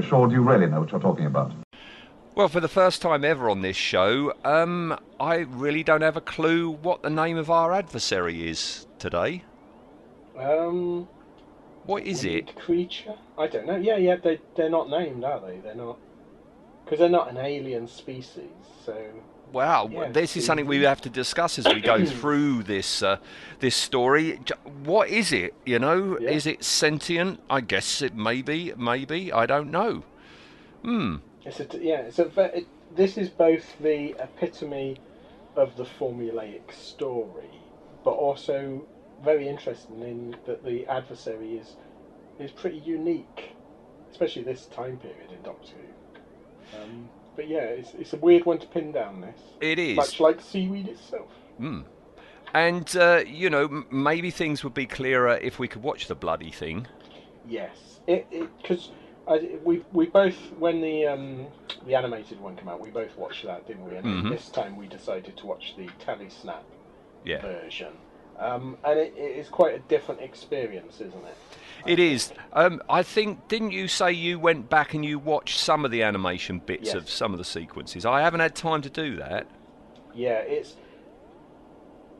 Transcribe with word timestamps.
Gibberish, 0.00 0.12
or 0.12 0.28
do 0.28 0.34
you 0.34 0.42
really 0.42 0.66
know 0.66 0.80
what 0.80 0.90
you're 0.90 1.00
talking 1.00 1.26
about? 1.26 1.52
Well, 2.34 2.48
for 2.48 2.60
the 2.60 2.68
first 2.68 3.02
time 3.02 3.24
ever 3.24 3.50
on 3.50 3.62
this 3.62 3.76
show, 3.76 4.32
um, 4.44 4.96
I 5.18 5.38
really 5.38 5.82
don't 5.82 6.02
have 6.02 6.16
a 6.16 6.20
clue 6.20 6.70
what 6.70 7.02
the 7.02 7.10
name 7.10 7.36
of 7.36 7.50
our 7.50 7.72
adversary 7.72 8.48
is 8.48 8.86
today. 8.98 9.42
Um, 10.38 11.08
What 11.84 12.04
is 12.04 12.24
it? 12.24 12.46
weird 12.46 12.56
Creature? 12.56 13.14
I 13.36 13.48
don't 13.48 13.66
know. 13.66 13.76
Yeah, 13.76 13.96
yeah, 13.96 14.16
they 14.16 14.40
they're 14.56 14.70
not 14.70 14.88
named, 14.88 15.24
are 15.24 15.40
they? 15.40 15.58
They're 15.58 15.74
not 15.74 15.98
because 16.84 17.00
they're 17.00 17.08
not 17.08 17.30
an 17.30 17.38
alien 17.38 17.88
species. 17.88 18.50
So 18.84 18.96
Wow, 19.52 19.88
Yeah, 19.90 20.10
this 20.10 20.36
is 20.36 20.44
something 20.44 20.66
we 20.66 20.82
have 20.82 21.00
to 21.02 21.10
discuss 21.10 21.58
as 21.58 21.64
we 21.66 21.80
go 21.80 22.04
through 22.20 22.64
this 22.64 23.02
uh, 23.02 23.16
this 23.60 23.74
story. 23.74 24.40
What 24.84 25.08
is 25.08 25.32
it? 25.32 25.54
You 25.64 25.78
know, 25.78 26.18
Yeah. 26.20 26.30
is 26.30 26.46
it 26.46 26.62
sentient? 26.64 27.40
I 27.48 27.60
guess 27.60 28.02
it 28.02 28.14
may 28.14 28.42
be, 28.42 28.72
maybe. 28.76 29.32
I 29.32 29.46
don't 29.46 29.70
know. 29.70 30.02
Hmm. 30.82 31.16
it's 31.44 31.60
a 31.60 31.66
yeah. 31.80 32.00
It's 32.02 32.18
a 32.18 32.56
it, 32.56 32.66
this 32.94 33.16
is 33.18 33.28
both 33.30 33.78
the 33.80 34.14
epitome 34.20 34.98
of 35.56 35.76
the 35.76 35.84
formulaic 35.84 36.72
story, 36.72 37.50
but 38.04 38.12
also 38.12 38.86
very 39.24 39.48
interesting 39.48 40.00
in 40.02 40.36
that 40.46 40.64
the 40.64 40.86
adversary 40.86 41.56
is 41.56 41.76
is 42.38 42.52
pretty 42.52 42.78
unique, 42.78 43.56
especially 44.12 44.42
this 44.42 44.66
time 44.66 44.96
period 44.98 45.32
in 45.32 45.42
Doctor 45.42 45.72
Who. 45.74 46.80
Um, 46.82 47.08
but 47.38 47.48
yeah, 47.48 47.60
it's, 47.60 47.94
it's 47.94 48.12
a 48.12 48.16
weird 48.16 48.44
one 48.44 48.58
to 48.58 48.66
pin 48.66 48.90
down. 48.90 49.20
This 49.20 49.40
It 49.60 49.78
is. 49.78 49.96
much 49.96 50.18
like 50.18 50.40
seaweed 50.40 50.88
itself. 50.88 51.30
Hmm. 51.56 51.82
And 52.52 52.96
uh, 52.96 53.22
you 53.24 53.48
know, 53.48 53.64
m- 53.66 53.86
maybe 53.92 54.32
things 54.32 54.64
would 54.64 54.74
be 54.74 54.86
clearer 54.86 55.36
if 55.36 55.60
we 55.60 55.68
could 55.68 55.82
watch 55.82 56.08
the 56.08 56.16
bloody 56.16 56.50
thing. 56.50 56.88
Yes, 57.48 58.00
it 58.08 58.26
because 58.60 58.90
we 59.64 59.84
we 59.92 60.06
both 60.06 60.36
when 60.58 60.80
the 60.80 61.06
um, 61.06 61.46
the 61.86 61.94
animated 61.94 62.40
one 62.40 62.56
came 62.56 62.68
out, 62.68 62.80
we 62.80 62.90
both 62.90 63.16
watched 63.16 63.44
that, 63.44 63.68
didn't 63.68 63.88
we? 63.88 63.96
And 63.96 64.04
Mhm. 64.06 64.30
this 64.30 64.48
time 64.48 64.76
we 64.76 64.88
decided 64.88 65.36
to 65.36 65.46
watch 65.46 65.74
the 65.76 65.88
Tele 66.04 66.28
Snap 66.28 66.64
Yeah. 67.24 67.40
version, 67.40 67.92
um, 68.38 68.76
and 68.84 68.98
it, 68.98 69.14
it 69.16 69.36
is 69.36 69.48
quite 69.48 69.74
a 69.74 69.78
different 69.80 70.20
experience, 70.20 70.96
isn't 70.96 71.24
it? 71.24 71.36
It 71.86 71.98
is. 71.98 72.32
Um, 72.52 72.82
I 72.88 73.02
think, 73.02 73.48
didn't 73.48 73.70
you 73.70 73.88
say 73.88 74.12
you 74.12 74.38
went 74.38 74.68
back 74.68 74.94
and 74.94 75.04
you 75.04 75.18
watched 75.18 75.58
some 75.58 75.84
of 75.84 75.90
the 75.90 76.02
animation 76.02 76.58
bits 76.58 76.86
Yes. 76.86 76.94
of 76.94 77.08
some 77.10 77.32
of 77.32 77.38
the 77.38 77.44
sequences? 77.44 78.04
I 78.04 78.20
haven't 78.20 78.40
had 78.40 78.54
time 78.54 78.82
to 78.82 78.90
do 78.90 79.16
that. 79.16 79.46
Yeah, 80.14 80.38
it's. 80.38 80.74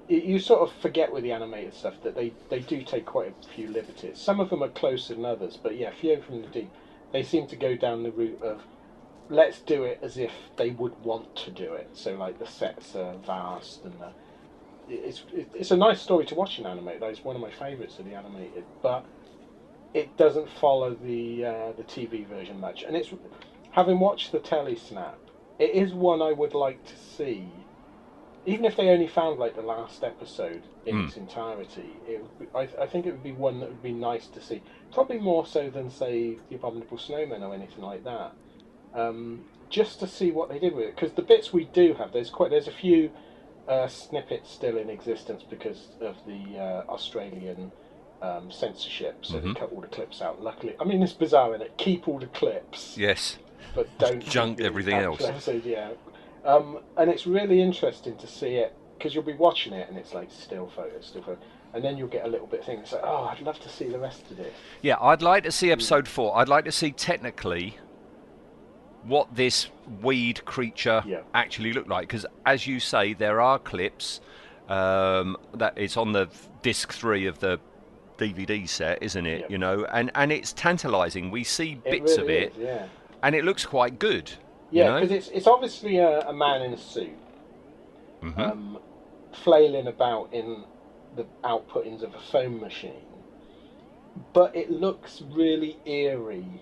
It, 0.09 0.25
you 0.25 0.39
sort 0.39 0.61
of 0.61 0.73
forget 0.81 1.13
with 1.13 1.23
the 1.23 1.33
animated 1.33 1.75
stuff 1.75 1.95
that 2.03 2.15
they, 2.15 2.33
they 2.49 2.61
do 2.61 2.83
take 2.83 3.05
quite 3.05 3.35
a 3.43 3.49
few 3.55 3.69
liberties. 3.69 4.19
Some 4.19 4.41
of 4.41 4.49
them 4.49 4.63
are 4.63 4.69
closer 4.69 5.15
than 5.15 5.25
others, 5.27 5.59
but 5.63 5.77
yeah, 5.77 5.91
Fury 5.91 6.23
from 6.23 6.41
the 6.41 6.49
Deep, 6.49 6.71
they 7.13 7.23
seem 7.23 7.47
to 7.49 7.57
go 7.57 7.77
down 7.77 8.05
the 8.05 8.11
route 8.13 8.41
of 8.43 8.63
let's 9.29 9.61
do 9.61 9.85
it 9.85 9.99
as 10.03 10.17
if 10.17 10.33
they 10.57 10.71
would 10.71 10.99
want 11.05 11.37
to 11.37 11.51
do 11.51 11.75
it. 11.75 11.91
So 11.93 12.15
like 12.15 12.39
the 12.39 12.47
sets 12.47 12.95
are 12.97 13.15
vast 13.19 13.85
and 13.85 13.93
the, 14.01 14.09
it's 14.89 15.25
it's 15.33 15.71
a 15.71 15.77
nice 15.77 16.01
story 16.03 16.27
to 16.27 16.35
watch 16.35 16.59
in 16.59 16.67
animated. 16.67 17.03
It's 17.05 17.25
one 17.25 17.37
of 17.37 17.43
my 17.43 17.51
favourites 17.51 17.99
of 17.99 18.07
the 18.07 18.15
animated, 18.15 18.67
but 18.83 19.07
it 19.95 20.17
doesn't 20.17 20.51
follow 20.51 20.95
the 20.95 21.45
uh, 21.45 21.73
the 21.73 21.85
TV 21.85 22.25
version 22.25 22.61
much. 22.61 22.83
And 22.87 22.97
it's 22.97 23.13
having 23.71 24.01
watched 24.01 24.33
the 24.33 24.41
telly 24.41 24.77
snap, 24.77 25.21
it 25.59 25.71
is 25.71 25.95
one 25.95 26.23
I 26.23 26.33
would 26.33 26.55
like 26.55 26.85
to 26.85 26.97
see. 26.97 27.69
Even 28.47 28.65
if 28.65 28.77
they 28.77 28.89
only 28.91 29.09
found 29.09 29.39
like 29.39 29.55
the 29.55 29.63
last 29.63 30.05
episode 30.05 30.69
in 30.87 30.97
Hmm. 30.97 31.01
its 31.01 31.17
entirety, 31.17 32.03
it 32.07 32.23
would 32.23 32.39
be, 32.39 32.47
I, 32.55 32.69
I 32.83 32.87
think 32.87 33.07
it 33.07 33.13
would 33.13 33.23
be 33.23 33.33
one 33.33 33.61
that 33.61 33.69
would 33.71 33.83
be 33.83 33.93
nice 33.93 34.29
to 34.31 34.41
see. 34.41 34.65
Probably 34.93 35.19
more 35.19 35.47
so 35.47 35.71
than 35.71 35.91
say 35.91 36.41
the 36.49 36.57
Abominable 36.57 36.99
Snowman 36.99 37.43
or 37.43 37.55
anything 37.55 37.85
like 37.85 38.05
that. 38.05 38.37
Um, 38.95 39.47
just 39.71 40.01
to 40.01 40.07
see 40.07 40.31
what 40.33 40.49
they 40.49 40.59
did 40.59 40.75
with 40.75 40.87
it, 40.87 40.97
because 40.97 41.15
the 41.15 41.23
bits 41.23 41.53
we 41.53 41.67
do 41.67 41.95
have, 41.95 42.13
there's 42.13 42.31
quite 42.31 42.51
there's 42.51 42.69
a 42.69 42.73
few 42.73 43.13
uh, 43.69 43.87
snippets 43.89 44.51
still 44.51 44.77
in 44.79 44.89
existence 44.91 45.43
because 45.49 45.89
of 46.01 46.17
the 46.27 46.59
uh, 46.59 46.85
Australian 46.93 47.71
um, 48.23 48.51
censorship, 48.51 49.25
so 49.25 49.39
they 49.39 49.49
Mhm. 49.49 49.57
cut 49.57 49.71
all 49.73 49.81
the 49.81 49.87
clips 49.87 50.21
out. 50.21 50.43
Luckily, 50.43 50.75
I 50.81 50.85
mean 50.85 51.03
it's 51.03 51.13
bizarre 51.13 51.55
in 51.55 51.63
it. 51.63 51.77
Keep 51.77 52.09
all 52.09 52.19
the 52.19 52.27
clips, 52.27 52.97
Yes. 52.99 53.39
but 53.75 53.87
don't 53.99 54.21
Junk 54.25 54.61
everything 54.61 54.95
else. 54.97 55.23
Episode, 55.23 55.65
yeah, 55.65 55.91
um, 56.45 56.79
and 56.97 57.09
it's 57.11 57.27
really 57.27 57.61
interesting 57.63 58.17
to 58.17 58.27
see 58.27 58.55
it 58.57 58.75
because 58.97 59.15
you'll 59.15 59.23
be 59.23 59.35
watching 59.35 59.73
it 59.73 59.89
and 59.89 59.97
it's 59.97 60.15
like 60.15 60.31
still 60.33 60.67
photos, 60.75 61.07
still 61.07 61.23
photos, 61.23 61.45
and 61.75 61.85
then 61.85 61.97
you'll 61.97 62.09
get 62.09 62.25
a 62.25 62.29
little 62.29 62.49
bit 62.49 62.61
of 62.61 62.67
thing. 62.67 62.81
It's 62.81 62.91
like, 62.93 63.03
oh, 63.05 63.29
I'd 63.31 63.41
love 63.43 63.61
to 63.61 63.69
see 63.69 63.89
the 63.89 63.99
rest 64.01 64.29
of 64.31 64.37
this. 64.37 64.53
Yeah, 64.83 64.97
I'd 65.01 65.23
like 65.23 65.45
to 65.45 65.53
see 65.53 65.71
episode 65.71 66.09
four. 66.09 66.37
I'd 66.37 66.49
like 66.49 66.65
to 66.65 66.73
see 66.73 66.91
technically 66.91 67.77
what 69.09 69.35
this 69.35 69.69
weed 70.03 70.45
creature 70.45 71.03
Yeah. 71.07 71.21
actually 71.35 71.73
looked 71.73 71.89
like. 71.89 72.07
Because 72.09 72.27
as 72.47 72.67
you 72.67 72.79
say, 72.79 73.15
there 73.15 73.41
are 73.41 73.59
clips 73.59 74.21
um, 74.69 75.37
that 75.55 75.73
it's 75.77 75.97
on 75.97 76.13
the 76.13 76.29
disc 76.63 76.93
three 76.93 77.27
of 77.27 77.39
the 77.39 77.59
DVD 78.19 78.69
set, 78.69 79.03
isn't 79.03 79.27
it? 79.27 79.41
Yep. 79.43 79.51
You 79.51 79.59
know, 79.59 79.85
and 79.93 80.11
and 80.15 80.31
it's 80.33 80.53
tantalising. 80.53 81.31
We 81.31 81.43
see 81.45 81.81
It 81.85 81.91
bits 81.91 82.17
of 82.19 82.27
really 82.27 82.45
it, 82.45 82.53
is, 82.53 82.59
yeah. 82.59 82.87
and 83.23 83.35
it 83.35 83.45
looks 83.45 83.65
quite 83.65 83.99
good. 83.99 84.31
you 84.71 84.83
Yeah, 84.83 84.89
know? 84.91 85.01
because 85.01 85.11
it's 85.17 85.29
it's 85.29 85.47
obviously 85.47 85.97
a, 85.99 86.21
a 86.29 86.33
man 86.33 86.61
in 86.63 86.75
a 86.75 86.77
suit, 86.77 87.17
Mhm. 88.23 88.39
um, 88.39 88.79
flailing 89.33 89.87
about 89.87 90.29
in 90.35 90.65
the 91.17 91.25
outputtings 91.45 92.03
of 92.03 92.15
a 92.15 92.19
foam 92.19 92.61
machine, 92.61 93.07
but 94.35 94.55
it 94.55 94.71
looks 94.71 95.23
really 95.31 95.79
eerie, 95.87 96.61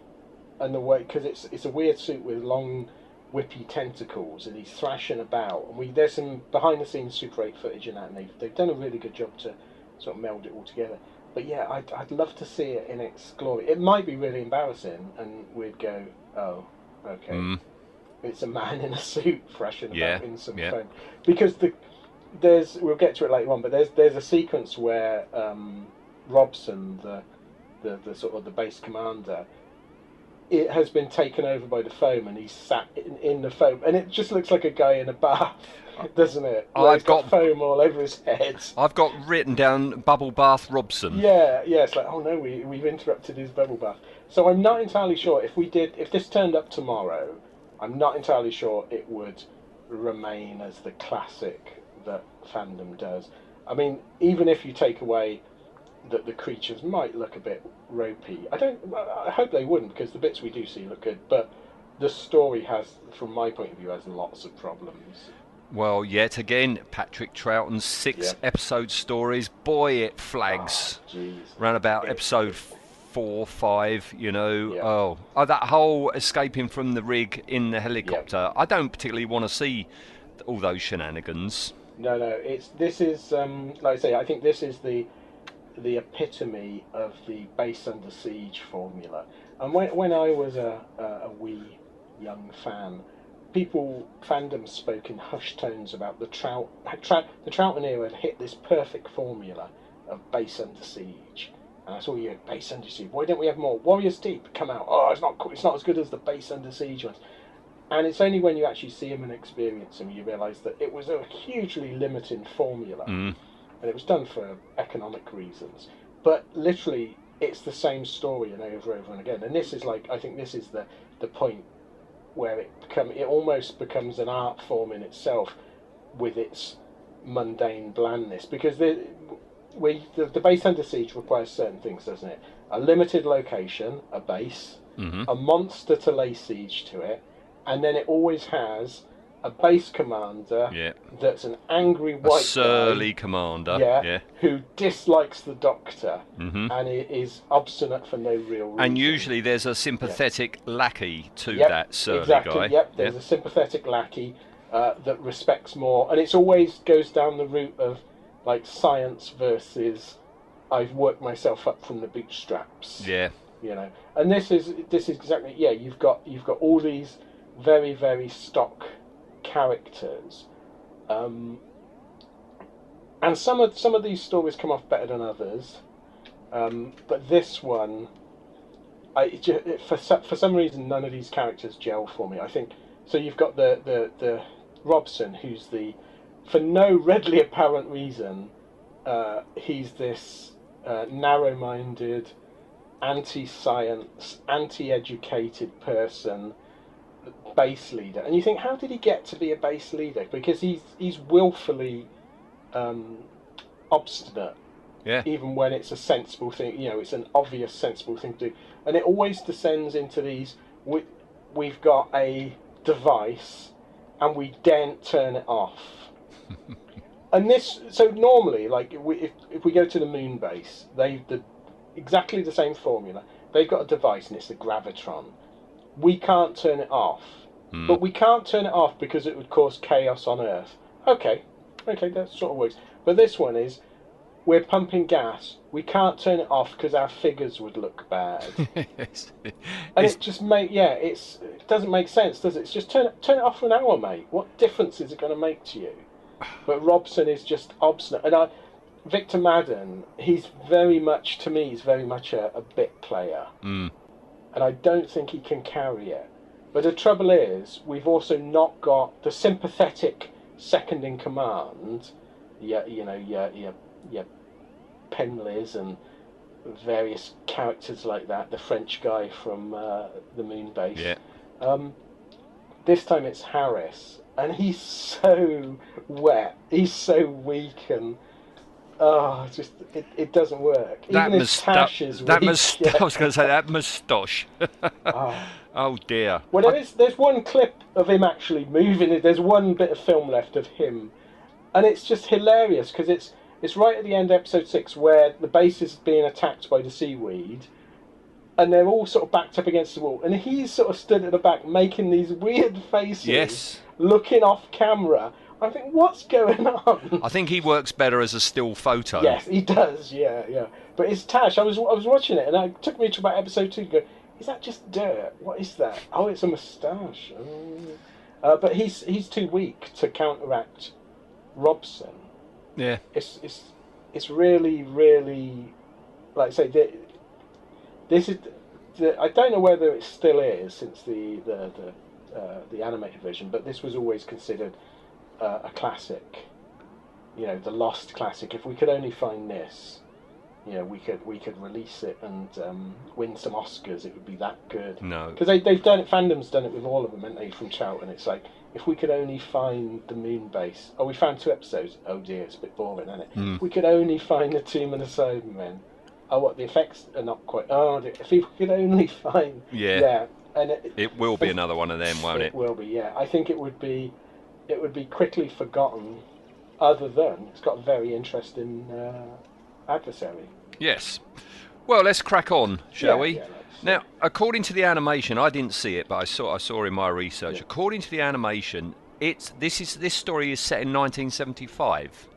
and 0.60 0.74
the 0.74 0.80
way 0.80 0.98
because 1.00 1.24
it's 1.24 1.46
it's 1.52 1.64
a 1.64 1.70
weird 1.70 1.98
suit 1.98 2.24
with 2.24 2.42
long, 2.42 2.90
whippy 3.34 3.66
tentacles, 3.68 4.46
and 4.46 4.56
he's 4.56 4.72
thrashing 4.72 5.20
about. 5.20 5.66
And 5.68 5.78
we 5.78 5.90
there's 5.92 6.14
some 6.14 6.42
behind 6.52 6.80
the 6.80 6.86
scenes 6.86 7.14
Super 7.16 7.44
8 7.44 7.56
footage 7.58 7.88
in 7.88 7.96
that, 7.96 8.08
and 8.10 8.16
they've 8.16 8.32
they've 8.40 8.54
done 8.54 8.70
a 8.70 8.74
really 8.74 8.98
good 8.98 9.14
job 9.14 9.36
to 9.38 9.54
sort 9.98 10.16
of 10.16 10.22
meld 10.22 10.46
it 10.46 10.52
all 10.52 10.64
together. 10.64 10.98
But 11.34 11.46
yeah, 11.46 11.66
I'd, 11.70 11.92
I'd 11.92 12.10
love 12.12 12.34
to 12.36 12.46
see 12.46 12.72
it 12.72 12.88
in 12.88 13.00
its 13.00 13.34
glory. 13.38 13.68
It 13.68 13.80
might 13.80 14.06
be 14.06 14.16
really 14.16 14.42
embarrassing, 14.42 15.12
and 15.18 15.46
we'd 15.54 15.78
go, 15.78 16.06
oh, 16.36 16.66
okay 17.06 17.34
Mm. 17.34 17.60
it's 18.22 18.42
a 18.42 18.46
man 18.48 18.80
in 18.82 18.94
a 18.94 18.98
suit 18.98 19.44
thrashing 19.56 19.92
about 19.92 20.20
Yeah, 20.20 20.20
in 20.22 20.38
some 20.38 20.58
yeah. 20.58 20.70
foam. 20.70 20.90
Because 21.26 21.56
the 21.58 21.74
there's 22.32 22.76
we'll 22.76 22.96
get 22.96 23.16
to 23.16 23.24
it 23.26 23.30
later 23.30 23.52
on, 23.52 23.62
but 23.62 23.70
there's 23.70 23.90
there's 23.92 24.16
a 24.16 24.22
sequence 24.22 24.78
where 24.78 25.26
um, 25.34 25.92
Robson, 26.26 26.98
the, 27.02 27.24
the 27.82 28.00
the 28.04 28.14
sort 28.14 28.34
of 28.34 28.44
the 28.44 28.50
base 28.52 28.80
commander, 28.80 29.46
it 30.50 30.70
has 30.70 30.90
been 30.90 31.08
taken 31.08 31.44
over 31.44 31.66
by 31.66 31.82
the 31.82 31.90
foam, 31.90 32.28
and 32.28 32.36
he's 32.36 32.52
sat 32.52 32.86
in, 32.96 33.16
in 33.18 33.42
the 33.42 33.50
foam, 33.50 33.82
and 33.86 33.96
it 33.96 34.08
just 34.08 34.32
looks 34.32 34.50
like 34.50 34.65
a 34.65 34.71
guy 34.71 34.94
in 34.94 35.09
a 35.09 35.12
bath, 35.12 35.54
doesn't 36.16 36.44
it? 36.44 36.68
I've 36.74 36.82
Where 36.82 36.92
he's 36.94 37.03
got, 37.03 37.22
got- 37.22 37.30
foam 37.30 37.62
all 37.62 37.80
over 37.80 38.00
his 38.00 38.21
head. 38.22 38.56
I've 38.76 38.94
got 38.94 39.12
written 39.26 39.54
down 39.54 40.00
Bubble 40.00 40.30
Bath 40.30 40.71
Robson. 40.71 41.18
Yeah, 41.18 41.62
yeah. 41.66 41.84
It's 41.84 41.97
like, 41.97 42.06
oh 42.09 42.21
no, 42.21 42.38
we 42.38 42.60
we've 42.65 42.86
interrupted 42.86 43.36
his 43.36 43.50
bubble 43.50 43.76
bath. 43.76 43.97
So 44.28 44.48
I'm 44.48 44.62
not 44.62 44.80
entirely 44.82 45.16
sure 45.16 45.42
if 45.44 45.56
we 45.56 45.68
did 45.68 45.94
if 45.97 46.10
this 46.10 46.28
turned 46.28 46.54
up 46.54 46.71
tomorrow. 46.71 47.36
I'm 47.80 47.98
not 47.98 48.16
entirely 48.16 48.50
sure 48.50 48.86
it 48.91 49.06
would 49.09 49.42
remain 49.88 50.60
as 50.62 50.78
the 50.80 50.92
classic 50.92 51.82
that 52.06 52.24
fandom 52.50 52.97
does. 52.97 53.28
I 53.66 53.74
mean, 53.74 53.98
even 54.21 54.48
if 54.48 54.65
you 54.65 54.72
take 54.72 55.00
away 55.03 55.42
that 56.10 56.26
the 56.26 56.32
creatures 56.32 56.82
might 56.82 57.14
look 57.16 57.36
a 57.36 57.41
bit 57.41 57.62
ropey, 57.91 58.41
I 58.53 58.56
don't. 58.56 58.78
I 58.94 59.30
hope 59.30 59.50
they 59.50 59.64
wouldn't 59.64 59.92
because 59.92 60.10
the 60.12 60.18
bits 60.18 60.42
we 60.42 60.50
do 60.50 60.66
see 60.66 60.86
look 60.86 61.03
good. 61.03 61.18
But 61.28 61.50
the 62.00 62.08
story 62.08 62.62
has, 62.64 62.86
from 63.18 63.32
my 63.32 63.50
point 63.50 63.72
of 63.72 63.78
view, 63.78 63.88
has 63.91 64.06
lots 64.06 64.44
of 64.44 64.56
problems. 64.58 65.30
Well, 65.72 66.04
yet 66.04 66.38
again, 66.38 66.78
Patrick 66.92 67.32
Troughton's 67.34 67.84
six 67.84 68.28
Yeah. 68.28 68.32
episode 68.48 68.91
stories. 68.91 69.48
Boy, 69.48 69.94
it 70.04 70.20
flags. 70.20 71.00
Oh. 71.16 71.32
Round 71.58 71.76
about 71.76 72.09
episode 72.09 72.54
four, 72.54 73.47
five. 73.47 74.14
You 74.16 74.30
know, 74.30 74.74
Yeah. 74.74 74.82
oh, 74.84 75.18
oh, 75.34 75.44
that 75.44 75.64
whole 75.64 76.10
escaping 76.10 76.68
from 76.68 76.92
the 76.92 77.02
rig 77.02 77.42
in 77.48 77.72
the 77.72 77.80
helicopter. 77.80 78.52
I 78.54 78.64
don't 78.64 78.91
particularly 78.91 79.24
want 79.26 79.44
to 79.44 79.48
see 79.48 79.88
all 80.47 80.59
those 80.60 80.80
shenanigans. 80.82 81.72
No, 81.98 82.16
no. 82.18 82.28
It's 82.28 82.68
this 82.78 83.00
is 83.00 83.32
um, 83.32 83.72
like 83.80 83.98
I 83.98 84.00
say. 84.00 84.14
I 84.14 84.24
think 84.24 84.42
this 84.44 84.62
is 84.62 84.78
the 84.78 85.06
the 85.78 85.96
epitome 85.98 86.84
of 86.92 87.14
the 87.26 87.46
base 87.56 87.86
under 87.86 88.10
siege 88.10 88.62
formula. 88.70 89.24
And 89.60 89.72
when 89.74 89.94
when 89.94 90.12
I 90.12 90.30
was 90.30 90.56
a 90.56 90.80
a, 90.98 91.02
a 91.02 91.30
wee 91.30 91.78
young 92.20 92.50
fan, 92.64 93.00
people 93.52 94.08
fandom 94.22 94.68
spoke 94.68 95.10
in 95.10 95.18
hushed 95.18 95.58
tones 95.58 95.94
about 95.94 96.18
the 96.18 96.26
trout. 96.26 96.68
Tra- 97.02 97.28
the 97.44 97.50
Troughton 97.50 97.84
era 97.84 98.08
had 98.10 98.18
hit 98.18 98.38
this 98.38 98.54
perfect 98.54 99.08
formula 99.08 99.70
of 100.08 100.30
base 100.32 100.60
under 100.60 100.82
siege. 100.82 101.52
And 101.86 101.94
I 101.94 102.00
saw 102.00 102.16
you 102.16 102.30
had 102.30 102.44
base 102.46 102.72
under 102.72 102.88
siege. 102.88 103.08
Why 103.12 103.24
don't 103.26 103.38
we 103.38 103.46
have 103.46 103.56
more? 103.56 103.78
Warriors 103.78 104.18
Deep 104.18 104.52
come 104.54 104.70
out. 104.70 104.86
Oh, 104.88 105.10
it's 105.12 105.20
not. 105.20 105.36
It's 105.52 105.64
not 105.64 105.74
as 105.74 105.82
good 105.82 105.98
as 105.98 106.10
the 106.10 106.16
base 106.16 106.50
under 106.50 106.70
siege 106.72 107.04
ones. 107.04 107.18
And 107.90 108.06
it's 108.06 108.20
only 108.20 108.40
when 108.40 108.56
you 108.56 108.64
actually 108.66 108.90
see 108.90 109.10
them 109.10 109.22
and 109.22 109.32
experience 109.32 109.98
them 109.98 110.10
you 110.10 110.24
realise 110.24 110.58
that 110.60 110.76
it 110.80 110.92
was 110.92 111.08
a 111.08 111.22
hugely 111.22 111.94
limiting 111.94 112.44
formula, 112.56 113.04
Mm. 113.06 113.36
And 113.86 113.91
it 113.91 113.94
was 113.94 114.03
done 114.03 114.24
for 114.27 114.56
economic 114.78 115.33
reasons. 115.33 115.86
But 116.24 116.44
literally, 116.54 117.16
it's 117.41 117.60
the 117.60 117.71
same 117.71 118.04
story 118.04 118.53
and 118.53 118.60
over 118.60 118.92
and 118.92 119.00
over 119.03 119.12
and 119.12 119.21
again. 119.21 119.44
And 119.44 119.54
this 119.54 119.72
is 119.72 119.84
like 119.84 120.09
I 120.10 120.18
think 120.18 120.36
this 120.36 120.54
is 120.54 120.68
the 120.68 120.86
the 121.21 121.28
point 121.28 121.62
where 122.34 122.59
it 122.59 122.71
become 122.80 123.12
it 123.12 123.27
almost 123.27 123.78
becomes 123.78 124.18
an 124.18 124.28
art 124.28 124.60
form 124.60 124.91
in 124.91 125.03
itself 125.03 125.54
with 126.18 126.36
its 126.36 126.77
mundane 127.24 127.91
blandness 127.92 128.44
because 128.44 128.78
the 128.78 128.98
we 129.77 130.04
the, 130.16 130.27
the 130.27 130.41
base 130.41 130.66
under 130.66 130.83
siege 130.83 131.15
requires 131.15 131.48
certain 131.50 131.78
things, 131.78 132.04
doesn't 132.06 132.28
it? 132.28 132.41
A 132.72 132.80
limited 132.80 133.24
location, 133.24 134.00
a 134.10 134.18
base, 134.18 134.78
hmm 134.97 135.22
a 135.28 135.34
monster 135.36 135.94
to 135.94 136.10
lay 136.10 136.33
siege 136.34 136.84
to 136.86 137.03
it, 137.03 137.22
and 137.66 137.84
then 137.84 137.94
it 137.94 138.04
always 138.09 138.47
has 138.47 139.03
a 139.47 139.51
base 139.51 139.91
commander 139.91 140.69
Yeah, 140.72 140.93
that's 141.21 141.45
an 141.45 141.57
angry 141.71 142.15
a 142.22 142.41
surly 142.41 143.13
guy, 143.13 143.21
commander. 143.21 143.77
yeah, 143.81 144.03
yeah. 144.03 144.19
who 144.41 144.60
dislikes 144.77 145.41
the 145.43 145.54
Doctor 145.54 146.21
hmm 146.37 146.71
and 146.71 146.89
is 146.89 147.43
obstinate 147.51 148.07
for 148.07 148.16
no 148.16 148.34
real 148.34 148.66
reason. 148.71 148.81
And 148.81 148.98
usually 148.98 149.41
there's 149.41 149.66
a 149.66 149.75
sympathetic 149.75 150.60
lackey 150.66 151.31
to 151.37 151.53
Yep, 151.54 151.69
that 151.69 151.95
surly 151.95 152.21
exactly. 152.21 152.54
guy. 152.54 152.66
Yep, 152.66 152.97
there's 152.97 153.16
a 153.16 153.22
sympathetic 153.22 153.87
lackey 153.87 154.34
uh, 154.72 154.95
that 155.04 155.19
respects 155.21 155.77
more, 155.77 156.09
and 156.10 156.21
it's 156.21 156.34
always 156.34 156.78
goes 156.84 157.10
down 157.10 157.39
the 157.39 157.47
route 157.47 157.75
of 157.78 158.01
like 158.45 158.66
science 158.66 159.33
versus 159.39 160.19
I've 160.71 160.93
worked 160.93 161.22
myself 161.22 161.66
up 161.69 161.84
from 161.87 162.01
the 162.01 162.09
bootstraps. 162.09 163.07
yeah. 163.07 163.28
you 163.63 163.75
know 163.75 163.91
and 164.16 164.31
this 164.31 164.51
is 164.51 164.72
this 164.91 165.09
is 165.09 165.16
exactly 165.16 165.54
yeah 165.57 165.71
you've 165.71 165.98
got 165.98 166.21
you've 166.27 166.45
got 166.45 166.59
all 166.59 166.78
these 166.81 167.16
very 167.65 167.95
very 167.95 168.28
stock 168.28 168.84
characters. 169.47 170.47
Um, 171.09 171.60
and 173.22 173.39
some 173.39 173.60
of 173.60 173.78
some 173.78 173.95
of 173.95 174.03
these 174.03 174.22
stories 174.22 174.57
come 174.57 174.71
off 174.71 174.89
better 174.89 175.07
than 175.07 175.22
others. 175.22 175.78
Um, 176.53 176.93
but 177.09 177.28
this 177.28 177.63
one 177.63 178.09
I 179.16 179.41
for 179.87 179.97
for 179.97 180.37
some 180.37 180.54
reason 180.54 180.89
none 180.89 181.04
of 181.04 181.13
these 181.13 181.31
characters 181.31 181.77
gel 181.77 182.07
for 182.07 182.28
me. 182.28 182.39
I 182.41 182.48
think 182.48 182.71
so 183.07 183.19
you've 183.19 183.37
got 183.37 183.57
the 183.57 183.81
the, 183.84 184.10
the 184.19 184.43
Robson 184.84 185.34
who's 185.34 185.69
the 185.69 185.95
for 186.51 186.60
no 186.60 186.97
readily 186.97 187.41
apparent 187.41 187.89
reason 187.89 188.51
uh, 189.07 189.43
he's 189.57 189.93
this 189.93 190.53
uh, 190.87 191.07
narrow-minded 191.10 192.33
anti-science, 193.03 194.41
anti-educated 194.48 195.81
person, 195.81 196.54
base 197.54 197.93
leader, 197.93 198.21
and 198.21 198.34
you 198.34 198.43
think, 198.43 198.60
how 198.60 198.77
did 198.77 198.91
he 198.91 198.98
get 198.98 199.25
to 199.27 199.37
be 199.37 199.53
a 199.53 199.57
base 199.57 199.93
leader? 199.93 200.27
Because 200.31 200.60
he's 200.60 200.83
he's 200.98 201.19
willfully 201.19 202.10
um, 202.72 203.25
obstinate, 203.91 204.57
Yeah. 205.04 205.22
even 205.27 205.54
when 205.54 205.72
it's 205.72 205.93
a 205.93 205.97
sensible 205.97 206.51
thing. 206.53 206.81
You 206.81 206.91
know, 206.91 207.01
it's 207.01 207.13
an 207.13 207.27
obvious 207.34 207.72
sensible 207.75 208.16
thing 208.19 208.34
to 208.34 208.51
do, 208.51 208.57
and 208.87 208.97
it 208.97 209.04
always 209.04 209.43
descends 209.43 209.95
into 209.95 210.22
these. 210.22 210.57
We, 210.84 211.04
we've 211.54 211.81
got 211.81 212.10
a 212.15 212.59
device, 212.84 213.72
and 214.21 214.37
we 214.37 214.54
daren't 214.63 215.04
turn 215.04 215.37
it 215.37 215.45
off. 215.48 216.10
and 217.33 217.51
this, 217.51 217.81
so 217.91 218.10
normally, 218.10 218.69
like 218.69 218.95
if 218.95 219.01
we, 219.03 219.16
if, 219.16 219.33
if 219.51 219.65
we 219.65 219.72
go 219.72 219.87
to 219.87 219.98
the 219.98 220.07
moon 220.07 220.39
base, 220.39 220.87
they've 220.97 221.27
the 221.28 221.43
exactly 221.97 222.43
the 222.43 222.53
same 222.53 222.75
formula. 222.75 223.25
They've 223.53 223.69
got 223.69 223.83
a 223.83 223.87
device, 223.87 224.28
and 224.28 224.37
it's 224.37 224.48
the 224.48 224.54
gravitron. 224.57 225.33
We 225.98 226.16
can't 226.19 226.57
turn 226.57 226.81
it 226.81 226.91
off, 226.91 227.22
Hmm. 227.72 227.87
but 227.87 228.01
we 228.01 228.10
can't 228.10 228.47
turn 228.47 228.66
it 228.66 228.72
off 228.72 228.98
because 228.98 229.27
it 229.27 229.37
would 229.37 229.51
cause 229.51 229.78
chaos 229.78 230.27
on 230.27 230.41
Earth. 230.41 230.77
Okay, 231.07 231.43
okay, 231.89 232.09
that 232.10 232.28
sort 232.31 232.53
of 232.53 232.57
works. 232.59 232.77
But 233.04 233.16
this 233.16 233.39
one 233.39 233.57
is, 233.57 233.81
we're 234.45 234.63
pumping 234.63 235.07
gas. 235.07 235.57
We 235.72 235.83
can't 235.83 236.19
turn 236.19 236.39
it 236.41 236.47
off 236.51 236.72
because 236.72 236.95
our 236.95 237.09
figures 237.09 237.60
would 237.60 237.77
look 237.77 238.09
bad. 238.09 238.45
And 238.77 240.04
It's- 240.04 240.15
it 240.15 240.21
just 240.21 240.43
make 240.43 240.71
yeah, 240.71 240.93
it's 240.93 241.39
it 241.43 241.66
doesn't 241.69 241.91
make 241.91 242.09
sense, 242.09 242.41
does 242.41 242.57
it? 242.57 242.60
It's 242.60 242.72
just 242.72 242.91
turn 242.91 243.07
it 243.07 243.22
turn 243.22 243.39
it 243.39 243.43
off 243.45 243.60
for 243.60 243.66
an 243.66 243.72
hour, 243.72 243.97
mate. 243.98 244.27
What 244.31 244.57
difference 244.59 245.01
is 245.01 245.10
it 245.13 245.19
going 245.19 245.33
to 245.33 245.39
make 245.39 245.65
to 245.72 245.78
you? 245.81 245.93
But 246.66 246.84
Robson 246.84 247.28
is 247.28 247.43
just 247.45 247.72
obstinate, 247.81 248.25
and 248.27 248.34
I, 248.34 248.48
Victor 249.07 249.39
Maddern, 249.39 250.03
he's 250.19 250.48
very 250.69 250.98
much 251.01 251.39
to 251.39 251.51
me, 251.51 251.71
he's 251.71 251.81
very 251.81 252.04
much 252.04 252.33
a, 252.34 252.54
a 252.54 252.60
bit 252.60 253.01
player, 253.01 253.47
Mm. 253.65 253.91
And 254.56 254.64
I 254.64 254.72
don't 254.72 255.08
think 255.08 255.30
he 255.30 255.38
can 255.38 255.62
carry 255.62 256.11
it. 256.11 256.28
But 256.73 256.82
the 256.85 256.92
trouble 256.92 257.30
is, 257.30 257.80
we've 257.87 258.08
also 258.08 258.38
not 258.38 258.80
got 258.80 259.23
the 259.23 259.30
sympathetic 259.30 260.30
second 260.56 261.04
in 261.04 261.18
command. 261.18 262.11
Yeah, 262.61 262.87
you 262.87 263.04
know, 263.04 263.14
your 263.14 263.50
your 263.50 263.75
your 264.11 264.25
Penleys 265.11 265.76
and 265.76 265.99
various 266.85 267.35
characters 267.47 268.06
like 268.06 268.28
that. 268.28 268.50
The 268.50 268.58
French 268.58 269.02
guy 269.02 269.28
from 269.28 269.75
uh, 269.75 270.08
the 270.37 270.42
moon 270.42 270.73
base. 270.73 270.99
Yeah. 270.99 271.16
Um, 271.61 271.94
this 272.87 273.04
time 273.04 273.26
it's 273.26 273.42
Harris, 273.42 274.20
and 274.38 274.54
he's 274.54 274.80
so 274.80 275.78
wet. 276.09 276.56
He's 276.70 276.94
so 276.94 277.26
weak, 277.26 277.90
and 277.90 278.16
oh, 279.00 279.45
it's 279.47 279.57
just 279.57 279.73
it, 279.95 280.07
it 280.16 280.33
doesn't 280.33 280.61
work. 280.61 281.07
That 281.11 281.28
Even 281.28 281.38
moustache. 281.40 282.02
is 282.02 282.21
That 282.21 282.43
must. 282.43 282.81
yeah. 282.85 282.93
I 283.00 283.04
was 283.04 283.16
going 283.16 283.31
to 283.31 283.33
say 283.33 283.47
that 283.47 283.69
moustache. 283.69 284.47
Oh. 285.07 285.47
oh 285.75 285.97
dear. 286.07 286.43
Well, 286.52 286.62
there 286.64 286.76
is, 286.81 286.93
there's 286.93 287.19
one 287.19 287.43
clip 287.43 287.75
of 287.95 288.09
him 288.09 288.23
actually 288.25 288.64
moving. 288.66 289.21
There's 289.21 289.40
one 289.40 289.75
bit 289.75 289.90
of 289.90 289.99
film 289.99 290.31
left 290.31 290.57
of 290.57 290.67
him, 290.67 291.11
and 291.75 291.87
it's 291.87 292.05
just 292.05 292.26
hilarious 292.26 292.91
because 292.91 293.09
it's 293.09 293.33
it's 293.62 293.76
right 293.76 293.97
at 293.97 294.05
the 294.05 294.15
end 294.15 294.31
of 294.31 294.41
episode 294.41 294.67
six 294.69 294.97
where 294.97 295.35
the 295.41 295.49
base 295.49 295.81
is 295.83 295.97
being 295.97 296.25
attacked 296.25 296.69
by 296.71 296.83
the 296.83 296.91
seaweed, 296.91 297.67
and 298.59 298.73
they're 298.73 298.87
all 298.87 299.07
sort 299.07 299.25
of 299.25 299.31
backed 299.33 299.59
up 299.59 299.67
against 299.67 299.95
the 299.95 300.00
wall, 300.00 300.21
and 300.25 300.35
he's 300.35 300.73
sort 300.73 300.88
of 300.88 300.97
stood 300.97 301.25
at 301.25 301.33
the 301.33 301.38
back 301.38 301.67
making 301.67 302.11
these 302.11 302.33
weird 302.33 302.76
faces, 302.91 303.26
Yes. 303.26 303.81
looking 303.99 304.43
off 304.43 304.71
camera. 304.73 305.33
I 305.61 305.71
think 305.71 305.93
what's 305.93 306.25
going 306.27 306.67
on? 306.67 307.21
I 307.23 307.29
think 307.29 307.49
he 307.49 307.61
works 307.61 307.93
better 307.93 308.21
as 308.21 308.35
a 308.35 308.41
still 308.41 308.75
photo. 308.75 309.23
Yes, 309.23 309.47
he 309.47 309.61
does. 309.63 310.13
Yeah, 310.13 310.45
yeah. 310.49 310.67
But 310.97 311.11
it's 311.11 311.25
Tash. 311.25 311.59
I 311.59 311.63
was 311.63 311.79
I 311.79 311.95
was 311.95 312.05
watching 312.05 312.39
it, 312.39 312.47
and 312.47 312.57
it 312.57 312.83
took 312.83 312.99
me 312.99 313.09
to 313.09 313.21
about 313.21 313.39
episode 313.39 313.73
two. 313.73 313.85
To 313.85 313.91
go, 313.91 314.03
is 314.39 314.47
that 314.47 314.61
just 314.61 314.91
dirt? 314.91 315.33
What 315.41 315.61
is 315.61 315.75
that? 315.77 315.99
Oh, 316.13 316.29
it's 316.29 316.43
a 316.43 316.47
moustache. 316.47 317.33
Oh. 317.39 317.81
Uh, 318.43 318.57
but 318.57 318.77
he's 318.77 319.03
he's 319.03 319.29
too 319.29 319.49
weak 319.49 319.93
to 319.97 320.09
counteract 320.09 320.93
Robson. 321.55 322.13
Yeah. 322.77 322.99
It's 323.15 323.41
it's 323.43 323.63
it's 324.13 324.29
really 324.29 324.83
really 324.83 325.73
like 326.35 326.49
I 326.49 326.51
say 326.51 326.69
the, 326.69 326.93
this 328.09 328.29
is 328.29 328.39
the, 328.99 329.19
I 329.19 329.29
don't 329.29 329.53
know 329.53 329.61
whether 329.61 329.95
it 329.95 330.03
still 330.03 330.41
is 330.41 330.75
since 330.75 331.03
the 331.03 331.41
the 331.47 331.73
the, 332.33 332.39
uh, 332.39 332.61
the 332.71 332.83
animated 332.83 333.23
version, 333.23 333.49
but 333.49 333.65
this 333.65 333.83
was 333.83 333.95
always 333.95 334.25
considered 334.25 334.77
uh, 335.40 335.61
a 335.64 335.71
classic. 335.71 336.45
You 337.37 337.47
know, 337.47 337.59
the 337.59 337.71
lost 337.71 338.14
classic. 338.14 338.55
If 338.55 338.64
we 338.64 338.75
could 338.75 338.88
only 338.88 339.11
find 339.11 339.50
this, 339.50 340.00
you 340.66 340.73
know, 340.73 340.85
we 340.85 340.99
could 340.99 341.25
we 341.26 341.38
could 341.38 341.61
release 341.61 342.02
it 342.02 342.19
and 342.23 342.49
um, 342.64 342.95
win 343.14 343.37
some 343.37 343.52
Oscars. 343.52 344.05
It 344.07 344.14
would 344.14 344.26
be 344.26 344.37
that 344.37 344.57
good. 344.69 345.02
No. 345.02 345.31
Because 345.31 345.47
they, 345.47 345.61
they've 345.61 345.83
done 345.83 346.00
it, 346.00 346.09
fandom's 346.09 346.50
done 346.50 346.64
it 346.64 346.73
with 346.73 346.85
all 346.85 347.05
of 347.05 347.11
them, 347.11 347.21
haven't 347.21 347.38
they, 347.38 347.50
from 347.50 347.69
Charlton? 347.69 348.09
It's 348.09 348.26
like, 348.26 348.45
if 348.75 348.87
we 348.87 348.97
could 348.97 349.11
only 349.11 349.38
find 349.38 350.02
the 350.09 350.14
moon 350.14 350.49
base. 350.49 350.90
Oh, 350.99 351.07
we 351.07 351.14
found 351.14 351.38
two 351.40 351.52
episodes. 351.52 351.99
Oh 352.07 352.21
dear, 352.21 352.43
it's 352.43 352.57
a 352.57 352.61
bit 352.61 352.76
boring, 352.76 353.09
isn't 353.09 353.21
it? 353.21 353.28
Hmm. 353.35 353.57
We 353.61 353.69
could 353.69 353.85
only 353.85 354.19
find 354.19 354.52
the 354.52 354.61
Tomb 354.61 354.95
of 354.95 355.00
the 355.00 355.07
Cybermen. 355.07 355.78
Oh, 356.31 356.40
what, 356.40 356.57
the 356.57 356.64
effects 356.64 357.07
are 357.14 357.23
not 357.23 357.47
quite. 357.47 357.66
Oh, 357.71 358.00
dear, 358.00 358.12
if 358.19 358.31
we 358.31 358.45
could 358.59 358.71
only 358.71 359.07
find. 359.23 359.62
Yeah. 359.71 360.00
Yeah. 360.00 360.26
And 360.57 360.71
it, 360.71 360.93
It 360.97 361.16
will 361.19 361.37
be 361.37 361.50
another 361.50 361.75
one 361.75 361.90
of 361.90 361.99
them, 361.99 362.21
won't 362.23 362.40
it? 362.40 362.47
it? 362.47 362.55
will 362.55 362.75
be, 362.75 362.87
yeah. 362.87 363.12
I 363.16 363.26
think 363.26 363.50
it 363.50 363.59
would 363.59 363.78
be, 363.78 364.12
it 364.68 364.80
would 364.80 364.92
be 364.92 365.04
quickly 365.04 365.49
forgotten, 365.49 366.18
other 366.80 367.08
than 367.08 367.49
it's 367.50 367.61
got 367.61 367.78
a 367.78 367.82
very 367.82 368.14
interesting 368.14 368.90
uh, 368.90 369.92
adversary. 369.92 370.49
Yes. 370.78 371.20
Well, 371.87 372.02
let's 372.02 372.23
crack 372.23 372.50
on, 372.50 372.80
shall 372.92 373.16
Yeah, 373.16 373.20
we? 373.23 373.37
yeah, 373.37 373.44
now, 373.82 374.02
according 374.23 374.62
to 374.64 374.73
the 374.73 374.85
animation, 374.85 375.38
I 375.38 375.50
didn't 375.50 375.75
see 375.75 375.96
it, 375.96 376.08
but 376.08 376.16
I 376.16 376.25
saw 376.25 376.54
I 376.54 376.58
saw 376.58 376.85
in 376.85 376.94
my 376.94 377.08
research. 377.08 377.61
According 377.61 378.00
to 378.02 378.11
the 378.11 378.20
animation, 378.20 378.94
it's 379.20 379.50
this 379.58 379.80
is 379.80 379.96
this 379.96 380.14
story 380.14 380.50
is 380.52 380.61
set 380.61 380.82
in 380.82 380.92
1975. 380.92 382.28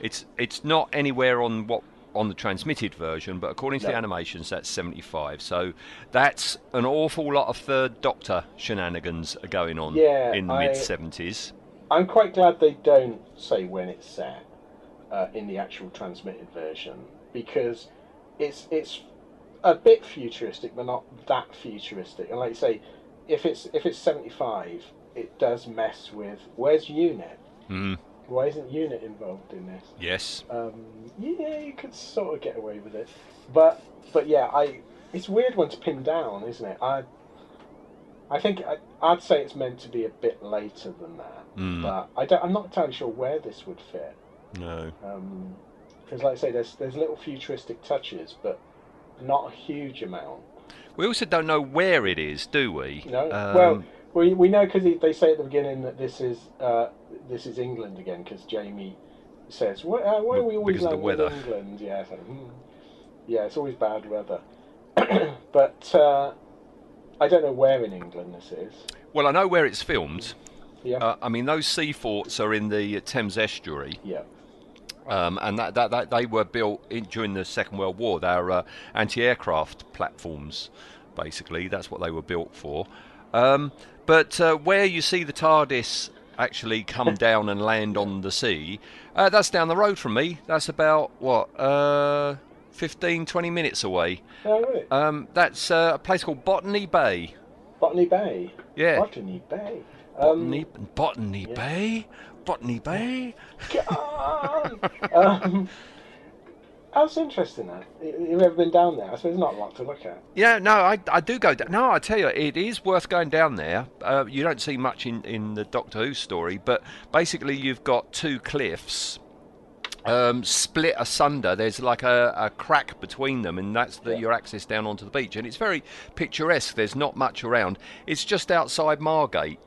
It's 0.00 0.26
it's 0.38 0.64
not 0.64 0.88
anywhere 0.92 1.42
on 1.42 1.66
what 1.66 1.82
on 2.14 2.28
the 2.28 2.34
transmitted 2.34 2.94
version, 2.94 3.38
but 3.38 3.50
according 3.50 3.80
to 3.80 3.86
the 3.86 3.94
animations, 3.94 4.50
that's 4.50 4.68
75. 4.68 5.40
So 5.40 5.72
that's 6.10 6.58
an 6.72 6.84
awful 6.84 7.32
lot 7.32 7.48
of 7.48 7.56
Third 7.56 8.00
Doctor 8.00 8.44
shenanigans 8.56 9.36
are 9.42 9.48
going 9.48 9.78
on 9.78 9.94
Yeah, 9.94 10.32
in 10.32 10.46
the 10.46 10.58
mid 10.58 10.72
70s. 10.72 11.52
I'm 11.90 12.06
quite 12.06 12.34
glad 12.34 12.60
they 12.60 12.76
don't 12.82 13.20
say 13.36 13.64
when 13.64 13.88
it's 13.88 14.08
set 14.08 14.44
uh, 15.10 15.26
in 15.34 15.46
the 15.46 15.58
actual 15.58 15.90
transmitted 15.90 16.48
version 16.52 17.04
because 17.32 17.88
it's 18.38 18.68
it's 18.70 19.02
a 19.62 19.74
bit 19.74 20.04
futuristic, 20.04 20.74
but 20.74 20.86
not 20.86 21.04
that 21.26 21.54
futuristic. 21.54 22.30
And 22.30 22.38
like 22.38 22.50
you 22.50 22.54
say, 22.54 22.80
if 23.28 23.44
it's 23.44 23.68
if 23.72 23.86
it's 23.86 23.98
75, 23.98 24.84
it 25.14 25.38
does 25.38 25.66
mess 25.66 26.10
with 26.12 26.40
where's 26.56 26.88
Unit? 26.88 27.38
Mm, 27.68 27.98
Why 28.30 28.46
isn't 28.46 28.70
Unit 28.70 29.02
involved 29.02 29.52
in 29.52 29.66
this? 29.66 29.82
yes. 30.00 30.44
Um, 30.48 30.72
yeah, 31.18 31.58
you 31.58 31.72
could 31.72 31.94
sort 31.94 32.34
of 32.36 32.40
get 32.40 32.56
away 32.56 32.78
with 32.78 32.94
it, 32.94 33.08
but 33.52 33.82
but 34.12 34.28
yeah, 34.28 34.46
I 34.46 34.80
it's 35.12 35.28
a 35.28 35.32
weird 35.32 35.56
one 35.56 35.68
to 35.70 35.76
pin 35.76 36.02
down, 36.04 36.44
isn't 36.44 36.64
it? 36.64 36.78
I 36.80 37.02
I 38.30 38.40
think 38.40 38.62
I, 38.64 38.76
I'd 39.02 39.22
say 39.22 39.42
it's 39.42 39.56
meant 39.56 39.80
to 39.80 39.88
be 39.88 40.04
a 40.04 40.08
bit 40.08 40.42
later 40.42 40.92
than 41.00 41.16
that, 41.16 41.36
Mm. 41.56 41.82
but 41.82 42.08
I 42.16 42.24
don't, 42.26 42.44
I'm 42.44 42.52
not 42.52 42.66
entirely 42.66 42.92
sure 42.92 43.08
where 43.08 43.40
this 43.40 43.66
would 43.66 43.80
fit. 43.90 44.14
No. 44.60 44.92
Because, 46.04 46.22
like 46.22 46.32
I 46.34 46.40
say, 46.40 46.52
there's 46.52 46.76
there's 46.76 46.94
little 46.94 47.16
futuristic 47.16 47.82
touches, 47.82 48.36
but 48.40 48.60
not 49.20 49.52
a 49.52 49.56
huge 49.56 50.02
amount. 50.02 50.42
We 50.96 51.06
also 51.06 51.24
don't 51.24 51.46
know 51.48 51.60
where 51.60 52.06
it 52.06 52.18
is, 52.20 52.46
do 52.46 52.70
we? 52.72 53.04
No, 53.08 53.24
Um, 53.32 53.54
well, 53.54 53.84
we, 54.14 54.34
we 54.34 54.48
know 54.48 54.64
because 54.64 54.84
they 55.00 55.12
say 55.12 55.32
at 55.32 55.38
the 55.38 55.44
beginning 55.44 55.82
that 55.82 55.98
this 55.98 56.20
is 56.20 56.38
uh, 56.60 56.88
this 57.28 57.46
is 57.46 57.58
England 57.58 57.98
again 57.98 58.22
because 58.22 58.44
Jamie 58.44 58.96
says, 59.48 59.84
"Why, 59.84 60.00
uh, 60.02 60.20
why 60.22 60.38
are 60.38 60.42
we 60.42 60.56
always 60.56 60.76
Because 60.76 60.86
landing 60.86 61.02
weather." 61.02 61.26
in 61.26 61.32
England?" 61.32 61.80
Yeah, 61.80 62.04
so, 62.04 62.16
hmm. 62.16 62.48
yeah, 63.26 63.44
it's 63.44 63.56
always 63.56 63.74
bad 63.74 64.08
weather. 64.08 64.40
but 65.52 65.90
uh, 65.94 66.32
I 67.20 67.28
don't 67.28 67.42
know 67.42 67.52
where 67.52 67.84
in 67.84 67.92
England 67.92 68.34
this 68.34 68.52
is. 68.52 68.74
well, 69.12 69.26
I 69.26 69.30
know 69.32 69.46
where 69.46 69.66
it's 69.66 69.82
filmed. 69.82 70.34
Yeah, 70.82 70.96
Uh, 70.98 71.16
I 71.20 71.28
mean, 71.28 71.44
those 71.44 71.66
sea 71.66 71.92
forts 71.92 72.40
are 72.40 72.54
in 72.54 72.70
the 72.70 73.00
Thames 73.02 73.36
estuary, 73.36 73.98
yeah, 74.02 74.22
um, 75.06 75.38
and 75.42 75.58
that, 75.58 75.74
that, 75.74 75.90
that 75.90 76.10
they 76.10 76.24
were 76.24 76.44
built 76.44 76.82
in, 76.88 77.04
during 77.04 77.34
the 77.34 77.44
Second 77.44 77.76
World 77.76 77.98
War. 77.98 78.18
They're 78.18 78.50
uh, 78.50 78.62
anti-aircraft 78.94 79.92
platforms, 79.92 80.70
basically. 81.16 81.68
That's 81.68 81.90
what 81.90 82.00
they 82.00 82.10
were 82.10 82.22
built 82.22 82.54
for. 82.54 82.86
Um, 83.34 83.72
but 84.06 84.40
uh, 84.40 84.56
where 84.56 84.86
you 84.86 85.02
see 85.02 85.22
the 85.22 85.34
TARDIS 85.34 86.08
actually 86.40 86.82
come 86.82 87.14
down 87.14 87.48
and 87.48 87.60
land 87.60 87.96
on 87.96 88.22
the 88.22 88.32
sea, 88.32 88.80
uh, 89.14 89.28
that's 89.28 89.50
down 89.50 89.68
the 89.68 89.76
road 89.76 89.98
from 89.98 90.14
me. 90.14 90.38
That's 90.46 90.68
about 90.68 91.10
what, 91.20 91.48
uh, 91.58 92.36
15, 92.72 93.26
20 93.26 93.50
minutes 93.50 93.84
away. 93.84 94.22
oh, 94.44 94.60
really? 94.60 94.86
Um, 94.90 95.28
that's 95.34 95.70
uh, 95.70 95.92
a 95.94 95.98
place 95.98 96.24
called 96.24 96.44
Botany 96.44 96.86
Bay. 96.86 97.34
Botany 97.78 98.06
Bay. 98.06 98.52
Yeah. 98.74 99.00
Botany 99.00 99.42
Bay. 99.48 99.82
Um, 100.18 100.50
Botany, 100.50 100.66
Botany 100.94 101.46
yeah. 101.48 101.54
Bay, 101.54 102.06
Botany 102.44 102.78
Bay. 102.78 103.34
Um, 105.12 105.68
that's 106.94 107.16
interesting. 107.16 107.66
That 107.68 107.84
you've 108.02 108.42
ever 108.42 108.54
been 108.54 108.70
down 108.70 108.96
there? 108.96 109.10
I 109.10 109.16
suppose 109.16 109.32
it's 109.32 109.38
not 109.40 109.54
a 109.54 109.56
lot 109.56 109.74
to 109.76 109.82
look 109.82 110.04
at. 110.04 110.22
Yeah, 110.34 110.58
no, 110.58 110.72
I, 110.72 110.98
I 111.10 111.20
do 111.20 111.38
go 111.38 111.54
down. 111.54 111.70
No, 111.70 111.90
I 111.90 111.98
tell 111.98 112.18
you, 112.18 112.28
it 112.28 112.56
is 112.56 112.84
worth 112.84 113.08
going 113.08 113.28
down 113.28 113.56
there. 113.56 113.86
Uh, 114.02 114.24
you 114.28 114.42
don't 114.42 114.60
see 114.60 114.76
much 114.76 115.06
in, 115.06 115.22
in 115.24 115.54
the 115.54 115.64
Doctor 115.64 115.98
Who 116.04 116.14
story, 116.14 116.60
but 116.64 116.82
basically 117.12 117.56
you've 117.56 117.84
got 117.84 118.12
two 118.12 118.38
cliffs 118.40 119.18
um, 120.04 120.42
split 120.44 120.94
asunder. 120.98 121.54
There's 121.54 121.80
like 121.80 122.02
a, 122.02 122.32
a 122.36 122.50
crack 122.50 123.00
between 123.00 123.42
them, 123.42 123.58
and 123.58 123.74
that's 123.74 123.98
the, 123.98 124.12
Yeah. 124.12 124.18
your 124.18 124.32
access 124.32 124.64
down 124.64 124.86
onto 124.86 125.04
the 125.04 125.10
beach. 125.10 125.36
And 125.36 125.46
it's 125.46 125.56
very 125.56 125.82
picturesque. 126.14 126.74
There's 126.74 126.96
not 126.96 127.16
much 127.16 127.44
around. 127.44 127.78
It's 128.06 128.24
just 128.24 128.50
outside 128.50 129.00
Margate. 129.00 129.58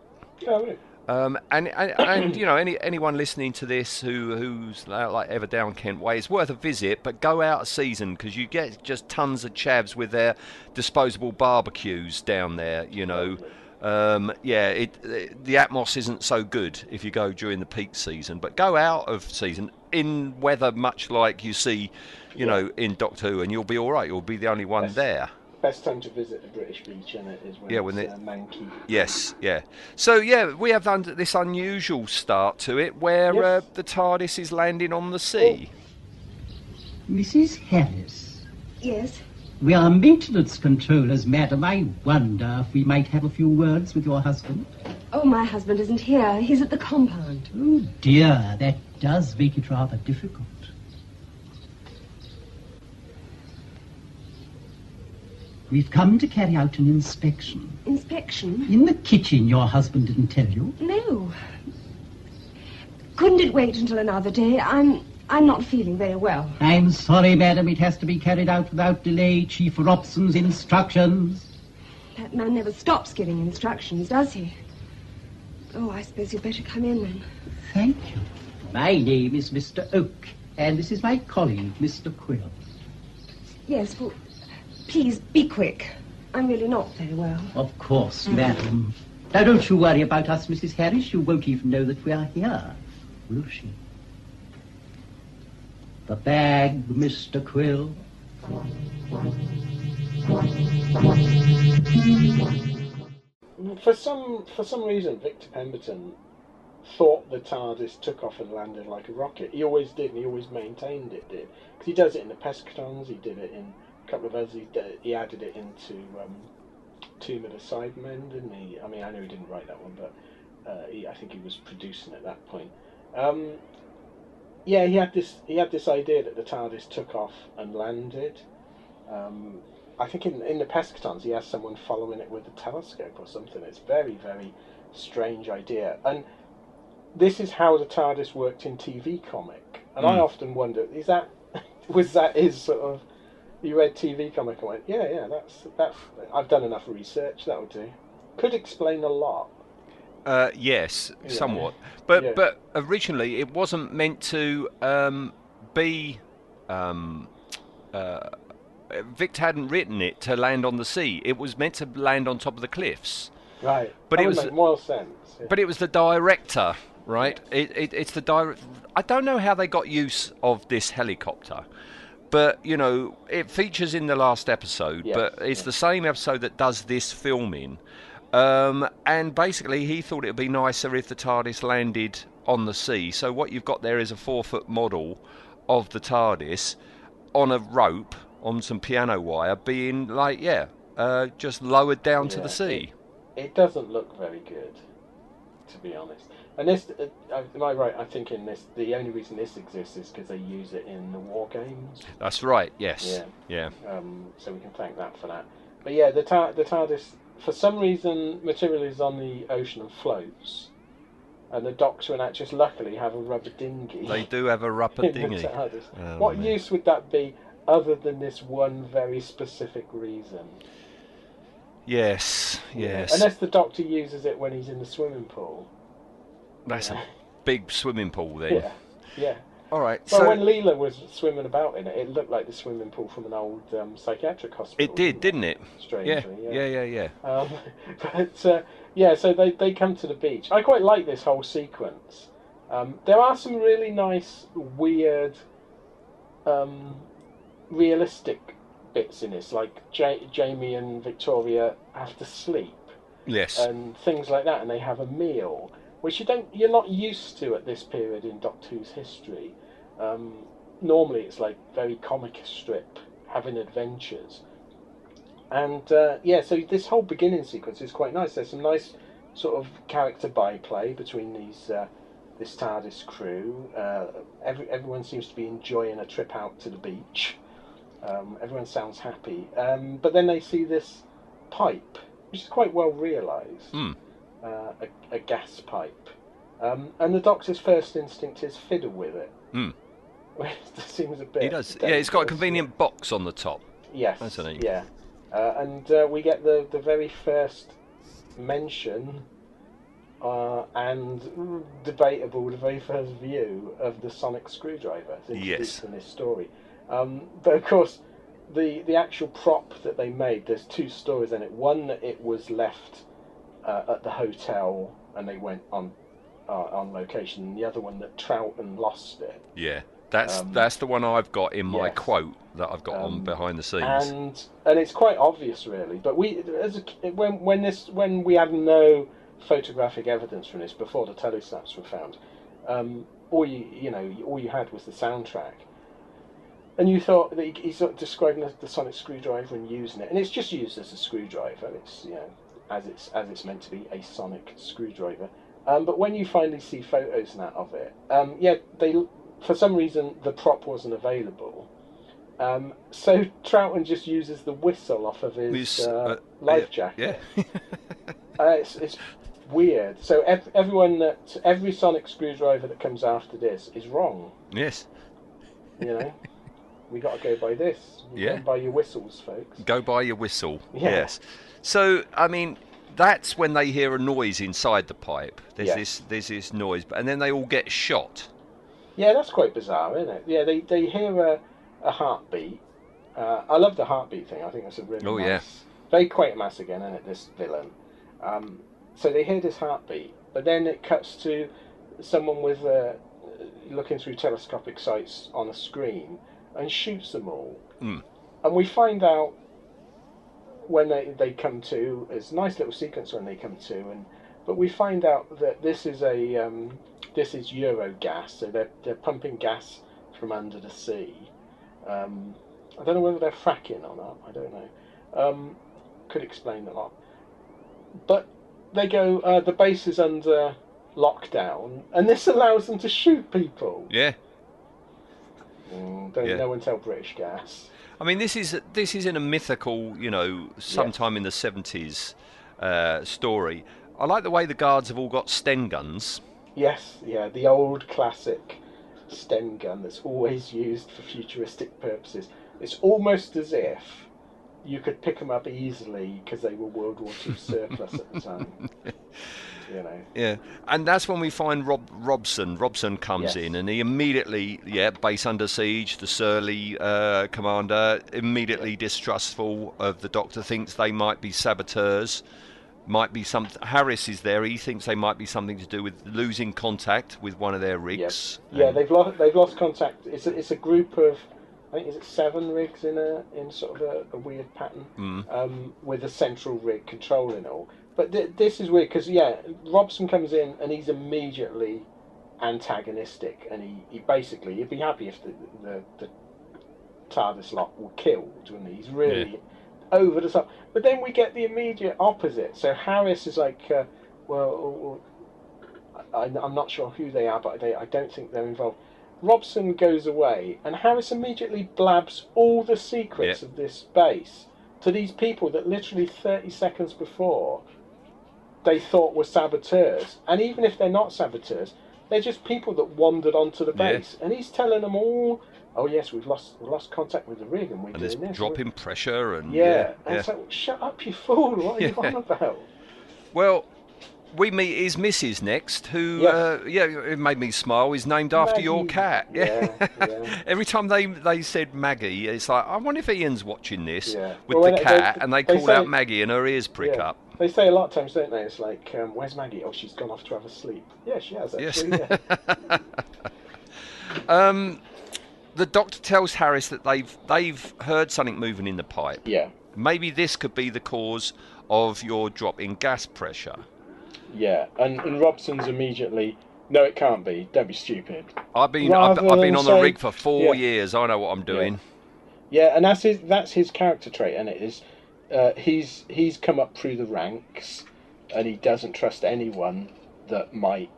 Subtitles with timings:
[0.48, 0.78] Oh, really?
[1.08, 5.30] Um, and, and, and you know any anyone listening to this who who's uh, like
[5.30, 7.00] ever down Kent Way, it's worth a visit.
[7.04, 10.36] But go out a season because you get just tons of chavs with their
[10.74, 12.88] disposable barbecues down there.
[12.90, 13.38] You know,
[13.82, 17.96] um, yeah, it, it the atmos isn't so good if you go during the peak
[17.96, 18.40] season.
[18.40, 21.92] But go out of season in weather much like you see,
[22.34, 24.08] you know, in Doctor Who, and you'll be all right.
[24.08, 24.96] You'll be the only one Yes.
[24.96, 25.30] there.
[25.64, 28.10] Best time to visit the British beach, in it is when Yeah, it's when it-
[28.10, 28.70] uh, manky.
[28.90, 29.62] Yes, yeah.
[29.96, 34.52] So yeah, we have done this unusual start to it, where uh, the TARDIS is
[34.52, 35.70] landing on the sea.
[37.10, 37.58] Mrs.
[37.60, 38.42] Harris,
[38.82, 39.22] Yes.
[39.62, 41.64] we are maintenance controllers, madam.
[41.64, 44.66] I wonder if we might have a few words with your husband.
[45.14, 46.42] Oh, my husband isn't here.
[46.42, 47.50] He's at the compound.
[47.58, 50.46] Oh dear, that does make it rather difficult.
[55.74, 57.68] We've come to carry out an inspection.
[57.88, 58.72] Inspection?
[58.72, 60.72] In the kitchen, your husband didn't tell you.
[60.80, 61.34] No.
[63.16, 64.60] Couldn't it wait until another day?
[64.60, 66.48] I'm I'm not feeling very well.
[66.60, 69.46] I'm sorry, madam, it has to be carried out without delay.
[69.46, 71.44] Chief Robson's instructions.
[72.18, 74.54] That man never stops giving instructions, does he?
[75.74, 77.24] Oh, I suppose you'd better come in then.
[77.74, 78.22] Thank you.
[78.74, 79.92] My name is Mr.
[79.96, 82.16] Oak, and this is my colleague, Mr.
[82.16, 82.52] Quill.
[83.68, 84.14] Yes, well,
[84.94, 85.88] please be quick.
[86.36, 87.42] I'm really not very well.
[87.56, 88.94] Of course, madam.
[89.34, 90.74] Now, don't you worry about us, Mrs.
[90.74, 91.12] Harris.
[91.12, 92.76] You won't even know that we are here,
[93.28, 93.74] will she?
[96.06, 97.44] The bag, Mr.
[97.44, 97.96] Quill.
[103.60, 106.14] Mm, for some for some reason, Victor Pemberton
[107.00, 109.50] thought the TARDIS took off and landed like a rocket.
[109.54, 111.48] He always did, and he always maintained it did.
[111.74, 114.54] Because he does it in the Pescatons, he did it in a couple of others.
[114.54, 116.50] He, d- he added it into um,
[117.20, 118.80] Tomb of the Cybermen, didn't he?
[118.84, 120.14] I mean, I know he didn't write that one, but
[120.66, 122.74] uh, he, I think he was producing at that point.
[123.14, 123.62] Um,
[124.66, 128.42] yeah, he had this he had this idea that the TARDIS took off and landed.
[129.08, 129.64] Um,
[130.00, 133.28] I think in in the Pescatons he has someone following it with a telescope or
[133.28, 133.64] something.
[133.64, 134.56] It's very very
[134.92, 136.26] strange idea, and
[137.16, 139.86] this is how the TARDIS worked in TV comic.
[139.96, 140.24] And I Mm.
[140.24, 141.30] often wonder, is that
[141.90, 143.06] was that his sort of?
[143.64, 145.96] You read TV comic and went, yeah, yeah, that's that's.
[146.34, 147.46] I've done enough research.
[147.46, 147.92] That would do.
[148.38, 149.48] Could explain a lot.
[150.26, 151.30] Uh, yes, Yeah.
[151.32, 151.74] somewhat.
[152.06, 152.32] But Yeah.
[152.36, 155.34] but originally it wasn't meant to um,
[155.74, 156.20] be.
[156.70, 157.28] Um,
[157.94, 158.30] uh,
[159.16, 161.22] Victor hadn't written it to land on the sea.
[161.26, 163.32] It was meant to land on top of the cliffs.
[163.62, 163.94] Right.
[164.10, 165.38] But that it was- more sense.
[165.40, 165.48] yeah.
[165.50, 167.40] But it was the director, right?
[167.52, 168.62] It, it, it's the direct.
[168.96, 171.66] I don't know how they got use of this helicopter,
[172.34, 175.06] but you know, it features in the last episode.
[175.06, 177.78] Yes, but it's the same episode that does this filming.
[178.34, 182.74] Um, and basically, he thought it would be nicer if the TARDIS landed on the
[182.74, 183.12] sea.
[183.12, 185.24] So what you've got there is a four-foot model
[185.70, 186.76] of the TARDIS
[187.34, 190.66] on a rope on some piano wire, being like, yeah,
[190.98, 192.94] uh, just lowered down to the sea.
[193.36, 194.74] it doesn't look very good,
[195.68, 196.33] to be honest.
[196.58, 197.96] And this, uh, uh, am I right?
[197.98, 201.12] I think in this, the only reason this exists is because they use it in
[201.12, 202.02] the war games.
[202.20, 202.72] That's right.
[202.78, 203.24] Yes.
[203.50, 203.70] Yeah.
[203.88, 203.92] Yeah.
[203.92, 205.46] Um, so we can thank that for that.
[205.84, 207.10] But yeah, the tar- the TARDIS,
[207.44, 210.70] for some reason, material is on the ocean and floats,
[211.52, 214.08] and the Doctor and Actress luckily have a rubber dinghy.
[214.08, 215.46] They do have a rubber dinghy.
[215.48, 216.46] Oh, what man.
[216.46, 217.36] use would that be,
[217.68, 220.48] other than this one very specific reason?
[221.86, 223.14] Yes, yes.
[223.14, 225.68] Unless the Doctor uses it when he's in the swimming pool.
[226.68, 227.02] That's Yeah.
[227.02, 227.06] a
[227.46, 228.56] big swimming pool then.
[228.56, 228.72] Yeah,
[229.18, 229.36] yeah.
[229.72, 230.00] All right.
[230.12, 233.08] Well, so when Leela was swimming about in it, it looked like the swimming pool
[233.10, 234.84] from an old um, psychiatric hospital.
[234.86, 235.60] it did, didn't it?
[235.80, 236.66] Strangely, Yeah, yeah.
[236.68, 237.30] yeah, yeah, yeah.
[237.30, 237.50] Um,
[238.14, 238.62] but uh,
[238.94, 240.50] yeah, so they, they come to the beach.
[240.52, 242.28] I quite like this whole sequence.
[242.70, 245.36] Um, there are some really nice, weird,
[246.46, 246.96] um,
[247.72, 248.56] realistic
[248.94, 252.76] bits in this, like ja- Jamie and Victoria have to sleep
[253.26, 253.58] Yes.
[253.60, 255.72] and things like that, and they have a meal,
[256.04, 259.54] which you don't, you're not used to at this period in Doctor Who's history.
[259.98, 260.34] Um,
[260.82, 264.42] normally, it's like very comic strip, having adventures,
[265.50, 268.36] and uh, yeah, so this whole beginning sequence is quite nice.
[268.36, 268.96] There's some nice
[269.34, 271.70] sort of character byplay between these.
[271.70, 271.88] Uh,
[272.40, 273.70] this TARDIS crew.
[273.78, 274.08] Uh,
[274.44, 277.38] every, everyone seems to be enjoying a trip out to the beach.
[278.02, 279.48] Um, everyone sounds happy.
[279.56, 281.04] Um, but then they see this
[281.52, 282.00] pipe,
[282.32, 283.92] which is quite well realised Hmm.
[284.44, 286.10] Uh, a, a gas pipe.
[286.62, 289.32] Um, and the doctor's first instinct is fiddle with it.
[289.52, 289.70] Hmm.
[290.36, 291.44] Which seems a bit.
[291.44, 291.78] He does.
[291.82, 293.62] Yeah, it's got a convenient box on the top.
[293.94, 294.20] Yes.
[294.20, 294.66] hasn't he?
[294.66, 294.84] Yeah.
[295.32, 297.74] Uh, and uh, we get the, the very first
[298.38, 299.24] mention
[300.22, 305.18] uh, and debatable, the very first view of the sonic screwdriver.
[305.30, 305.84] Yes.
[305.84, 306.50] in this story.
[306.90, 308.00] Um, but of course,
[308.54, 311.52] the, the actual prop that they made, there's two stories in it.
[311.52, 313.04] One, that it was left
[313.66, 315.92] uh, at the hotel and they went on
[316.50, 317.44] uh, on location.
[317.44, 319.42] And the other one that Troughton lost it.
[319.56, 319.82] Yeah.
[320.10, 321.96] That's Um, that's the one I've got in my yes.
[321.98, 324.10] quote that I've got on Um, behind the scenes.
[324.12, 328.36] and and it's quite obvious really but we as a, when when this when we
[328.36, 329.08] had no
[329.48, 332.18] photographic evidence from this before the telesnaps were found
[332.68, 335.54] um, all you you know all you had was the soundtrack
[336.78, 340.20] and you thought that he, he's describing the, the sonic screwdriver and using it and
[340.20, 342.30] it's just used as a screwdriver it's you know
[342.70, 345.30] as it's as it's meant to be a sonic screwdriver
[345.68, 348.94] um, but when you finally see photos that of it um, yeah they
[349.46, 351.70] for some reason the prop wasn't available
[352.40, 357.20] um, so Troughton just uses the whistle off of his uh, uh, life jacket.
[357.36, 357.44] Yeah.
[358.40, 358.98] Uh, it's, it's
[359.52, 360.04] weird.
[360.04, 364.32] So ev- everyone that every sonic screwdriver that comes after this is wrong.
[364.52, 364.88] yes.
[365.80, 366.14] You know,
[366.90, 367.78] we got to go by this.
[368.16, 368.38] You Yeah.
[368.38, 369.60] Go by your whistles, folks.
[369.60, 370.64] Go by your whistle.
[370.74, 370.90] Yeah.
[370.90, 371.20] Yes.
[371.64, 372.58] So I mean,
[372.96, 375.42] that's when they hear a noise inside the pipe.
[375.56, 378.28] There's this there's this noise, and then they all get shot.
[378.96, 380.24] Yeah, that's quite bizarre, isn't it?
[380.28, 381.40] Yeah, they they hear a,
[381.82, 382.60] a heartbeat.
[383.16, 384.44] Uh, I love the heartbeat thing.
[384.44, 385.40] I think that's a really Oh, nice, yeah.
[385.90, 387.06] very Quatermass again, isn't it?
[387.06, 387.72] This villain.
[388.22, 388.60] Um,
[388.96, 391.48] so they hear this heartbeat, but then it cuts to
[392.02, 392.94] someone with uh,
[393.70, 396.18] looking through telescopic sights on a screen
[396.56, 397.60] and shoots them all.
[397.82, 398.04] Mm.
[398.44, 399.34] And we find out
[400.68, 402.08] when they, they come to.
[402.12, 404.06] It's a nice little sequence when they come to, and
[404.46, 406.78] but we find out that this is a um,
[407.16, 409.80] this is Eurogas, so they're they're pumping gas
[410.20, 411.16] from under the sea.
[411.88, 412.36] Um,
[412.80, 414.18] I don't know whether they're fracking or not.
[414.28, 414.70] I don't know.
[415.14, 415.56] Um,
[416.10, 416.94] could explain a lot.
[418.08, 418.28] But
[418.74, 419.20] they go.
[419.20, 420.56] Uh, the base is under
[420.96, 423.88] lockdown, and this allows them to shoot people.
[423.90, 424.14] Yeah.
[425.74, 426.36] Mm, don't Yeah.
[426.36, 427.70] no one tell British Gas.
[428.04, 432.16] I mean, this is this is in a mythical, you know, sometime in the seventies
[432.60, 433.64] uh, story.
[433.98, 436.20] I like the way the guards have all got Sten guns.
[436.54, 438.58] Yes, yeah, the old classic
[439.08, 442.28] Sten gun that's always used for futuristic purposes.
[442.60, 443.80] It's almost as if
[444.66, 448.22] you could pick them up easily because they were World War II surplus at the
[448.22, 448.70] time.
[449.74, 450.02] You know.
[450.14, 450.36] Yeah,
[450.68, 452.58] and that's when we find Rob Robson.
[452.58, 453.46] Robson comes Yes.
[453.48, 455.98] in, and he immediately, yeah, base under siege.
[455.98, 462.24] The surly uh, commander immediately distrustful of the Doctor, thinks they might be saboteurs.
[462.86, 463.48] Might be some.
[463.62, 464.44] Harris is there.
[464.44, 467.80] He thinks they might be something to do with losing contact with one of their
[467.80, 468.02] rigs.
[468.02, 468.40] Yes.
[468.52, 470.06] Yeah, they've lost they've lost contact.
[470.06, 471.18] It's a, it's a group of
[471.74, 474.86] I think is it seven rigs in a in sort of a, a weird pattern
[474.98, 475.34] Mm.
[475.34, 477.68] um, with a central rig controlling it all.
[477.96, 481.82] But th- this is weird because yeah, Robson comes in and he's immediately
[482.42, 485.34] antagonistic, and he, he basically he'd be happy if the
[485.64, 486.10] the, the
[487.10, 488.76] TARDIS lot were killed, wouldn't he?
[488.76, 489.40] He's really
[489.92, 490.50] over the top.
[490.74, 492.56] But then we get the immediate opposite.
[492.56, 493.84] So Harris is like, uh,
[494.28, 495.02] well,
[496.14, 498.78] I, I'm not sure who they are, but they, I don't think they're involved.
[499.24, 503.48] Robson goes away, and Harris immediately blabs all the secrets Yeah.
[503.48, 504.48] of this base
[504.82, 507.62] to these people that literally 30 seconds before
[508.66, 510.18] they thought were saboteurs.
[510.28, 511.74] And even if they're not saboteurs,
[512.10, 513.94] they're just people that wandered onto the Yeah.
[513.94, 514.18] base.
[514.22, 515.42] And he's telling them all,
[515.74, 518.38] oh yes, we've lost we've lost contact with the rig, and we're and doing this.
[518.38, 520.20] drop in pressure and Yeah, yeah, and yeah.
[520.20, 521.56] it's like, shut up, you fool!
[521.56, 522.60] What are you on about?
[523.34, 523.66] Well,
[524.36, 526.34] we meet his missus next, who, Yes.
[526.34, 527.94] uh, yeah, it made me smile.
[527.94, 529.28] Is named after your cat.
[529.34, 530.44] Yeah, yeah.
[530.48, 534.36] Every time they they said Maggie, it's like I wonder if Ian's watching this Yeah.
[534.48, 536.68] with Well, the cat, they- and they they call say- out Maggie, and her ears
[536.68, 537.10] prick Yeah.
[537.10, 537.18] up.
[537.40, 538.42] They say a lot of times, don't they?
[538.44, 539.64] It's like, um, "Where's Maggie?
[539.64, 541.84] Oh, she's gone off to have a sleep." Yeah, she has Yes.
[541.84, 542.00] actually.
[542.70, 542.78] yeah.
[544.30, 544.80] Um,
[545.56, 549.22] the doctor tells Harris that they've they've heard something moving in the pipe.
[549.26, 551.34] yeah, Maybe this could be the cause
[551.70, 553.56] of your drop in gas pressure.
[554.34, 554.68] Yeah.
[554.78, 556.38] And, and Robson's immediately,
[556.70, 557.50] "No, it can't be.
[557.54, 560.62] Don't be stupid." I've been I've, I've been on the rig for four Yeah.
[560.62, 560.96] years.
[560.96, 561.80] I know what I'm doing.
[562.50, 564.82] Yeah, and that's his that's his character trait, and it is
[565.34, 567.86] uh, he's he's come up through the ranks,
[568.36, 569.90] and he doesn't trust anyone
[570.28, 570.92] that might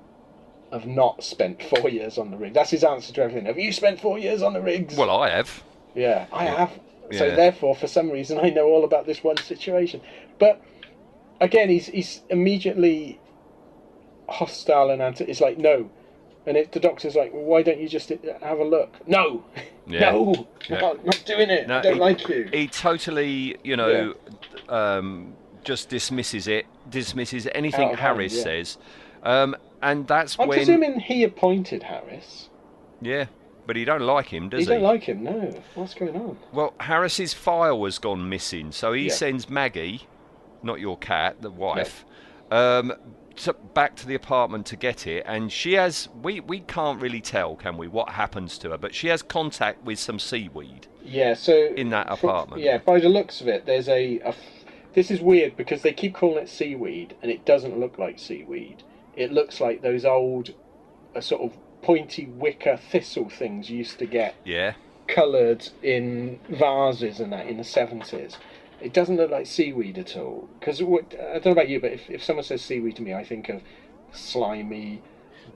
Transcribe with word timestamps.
have 0.72 0.86
not 0.86 1.24
spent 1.24 1.64
four 1.70 1.90
years 1.90 2.18
on 2.18 2.32
the 2.32 2.38
rig. 2.38 2.54
That's 2.54 2.72
his 2.72 2.84
answer 2.84 3.14
to 3.14 3.22
everything. 3.24 3.46
Have 3.46 3.58
you 3.60 3.72
spent 3.72 4.02
four 4.02 4.20
years 4.20 4.42
on 4.42 4.54
the 4.54 4.62
rigs? 4.62 4.98
Well, 4.98 5.10
I 5.10 5.30
have. 5.30 5.64
Yeah, 5.94 6.28
I 6.34 6.46
have. 6.46 6.80
So 7.14 7.28
Yeah. 7.28 7.36
therefore, 7.36 7.76
for 7.76 7.88
some 7.88 8.10
reason, 8.12 8.40
I 8.40 8.50
know 8.50 8.66
all 8.68 8.84
about 8.84 9.06
this 9.06 9.24
one 9.24 9.38
situation. 9.38 10.02
But 10.40 10.62
again, 11.40 11.70
he's 11.70 11.88
he's 11.88 12.22
immediately 12.30 13.22
hostile 14.30 14.90
and 14.90 15.02
anti. 15.02 15.26
It's 15.26 15.42
like 15.42 15.58
no, 15.58 15.90
and 16.46 16.58
it, 16.58 16.72
the 16.72 16.80
doctor's 16.80 17.16
like, 17.16 17.34
well, 17.34 17.44
why 17.44 17.62
don't 17.64 17.80
you 17.80 17.88
just 17.90 18.10
have 18.10 18.60
a 18.60 18.64
look? 18.64 18.94
No, 19.08 19.44
Yeah. 19.88 20.12
no, 20.12 20.48
Yeah. 20.70 20.78
I'm 20.92 21.06
not 21.06 21.24
doing 21.26 21.50
it. 21.50 21.68
No, 21.68 21.78
I 21.78 21.82
don't 21.82 21.94
he- 21.96 22.00
like 22.00 22.28
you. 22.28 22.50
He 22.52 22.68
totally, 22.68 23.58
you 23.64 23.76
know, 23.78 24.14
um, 24.70 25.34
just 25.64 25.90
dismisses 25.90 26.48
it, 26.48 26.66
dismisses 26.90 27.48
anything 27.54 27.88
Out 27.90 27.94
of 27.94 28.00
hand, 28.00 28.18
Harris 28.18 28.36
yeah. 28.38 28.44
says, 28.44 28.78
um, 29.24 29.56
and 29.82 30.08
that's 30.08 30.38
I'm 30.40 30.48
when, 30.48 30.58
presuming 30.60 31.00
he 31.00 31.24
appointed 31.24 31.84
Harris. 31.84 32.50
yeah, 33.02 33.26
but 33.68 33.76
he 33.76 33.86
don't 33.86 34.02
like 34.02 34.28
him, 34.28 34.50
does 34.50 34.60
he 34.60 34.66
he? 34.66 34.72
don't 34.72 34.84
like 34.84 35.04
him. 35.04 35.24
No, 35.24 35.52
what's 35.76 35.94
going 35.96 36.16
on? 36.16 36.38
well, 36.54 36.74
Harris's 36.80 37.34
file 37.34 37.84
has 37.86 37.98
gone 38.00 38.28
missing, 38.30 38.72
so 38.72 38.94
he 38.94 39.08
Yeah. 39.08 39.14
sends 39.14 39.50
Maggie, 39.50 40.08
not 40.64 40.80
your 40.80 40.98
cat, 40.98 41.42
the 41.42 41.50
wife, 41.52 42.06
um, 42.52 42.94
to, 43.38 43.54
back 43.54 43.96
to 43.98 44.08
the 44.08 44.16
apartment 44.16 44.66
to 44.68 44.76
get 44.76 45.08
it, 45.08 45.24
and 45.28 45.52
she 45.52 45.74
has. 45.74 46.10
We 46.22 46.40
we 46.40 46.60
can't 46.62 47.02
really 47.02 47.22
tell, 47.22 47.56
can 47.56 47.78
we, 47.78 47.88
what 47.88 48.10
happens 48.10 48.58
to 48.60 48.72
her? 48.72 48.78
But 48.78 48.94
she 48.96 49.08
has 49.08 49.22
contact 49.22 49.84
with 49.84 50.00
some 50.00 50.20
seaweed. 50.20 50.88
Yeah, 51.04 51.36
so 51.36 51.54
In 51.76 51.90
that 51.90 52.08
apartment. 52.12 52.62
yeah, 52.62 52.78
by 52.80 53.00
the 53.00 53.10
looks 53.10 53.42
of 53.42 53.48
it, 53.48 53.66
there's 53.66 53.88
a. 53.90 54.34
This 54.94 55.12
is 55.12 55.20
weird 55.22 55.58
because 55.58 55.82
they 55.82 55.92
keep 55.92 56.14
calling 56.16 56.42
it 56.44 56.50
seaweed, 56.50 57.16
and 57.22 57.30
it 57.32 57.46
doesn't 57.46 57.78
look 57.80 57.98
like 58.00 58.18
seaweed. 58.18 58.84
It 59.16 59.32
looks 59.32 59.60
like 59.62 59.82
those 59.82 60.06
old, 60.06 60.54
uh, 61.16 61.22
sort 61.22 61.42
of 61.42 61.58
pointy 61.82 62.26
wicker 62.26 62.78
thistle 62.78 63.30
things 63.30 63.70
you 63.70 63.78
used 63.80 64.00
to 64.00 64.06
get 64.06 64.36
Yeah, 64.44 64.74
coloured 65.08 65.70
in 65.84 66.40
vases 66.50 67.20
and 67.20 67.32
that 67.34 67.48
in 67.48 67.58
the 67.58 67.64
seventies. 67.64 68.38
It 68.82 68.94
doesn't 68.94 69.16
look 69.18 69.32
like 69.32 69.48
seaweed 69.48 69.98
at 69.98 70.16
all. 70.18 70.48
Because 70.60 70.82
I 70.82 70.86
don't 70.86 71.46
know 71.46 71.52
about 71.52 71.70
you, 71.70 71.80
but 71.80 71.92
if, 71.94 72.10
if 72.10 72.24
someone 72.24 72.44
says 72.44 72.62
seaweed 72.62 72.96
to 72.98 73.02
me, 73.02 73.14
I 73.14 73.24
think 73.24 73.50
of 73.50 73.62
slimy, 74.12 75.02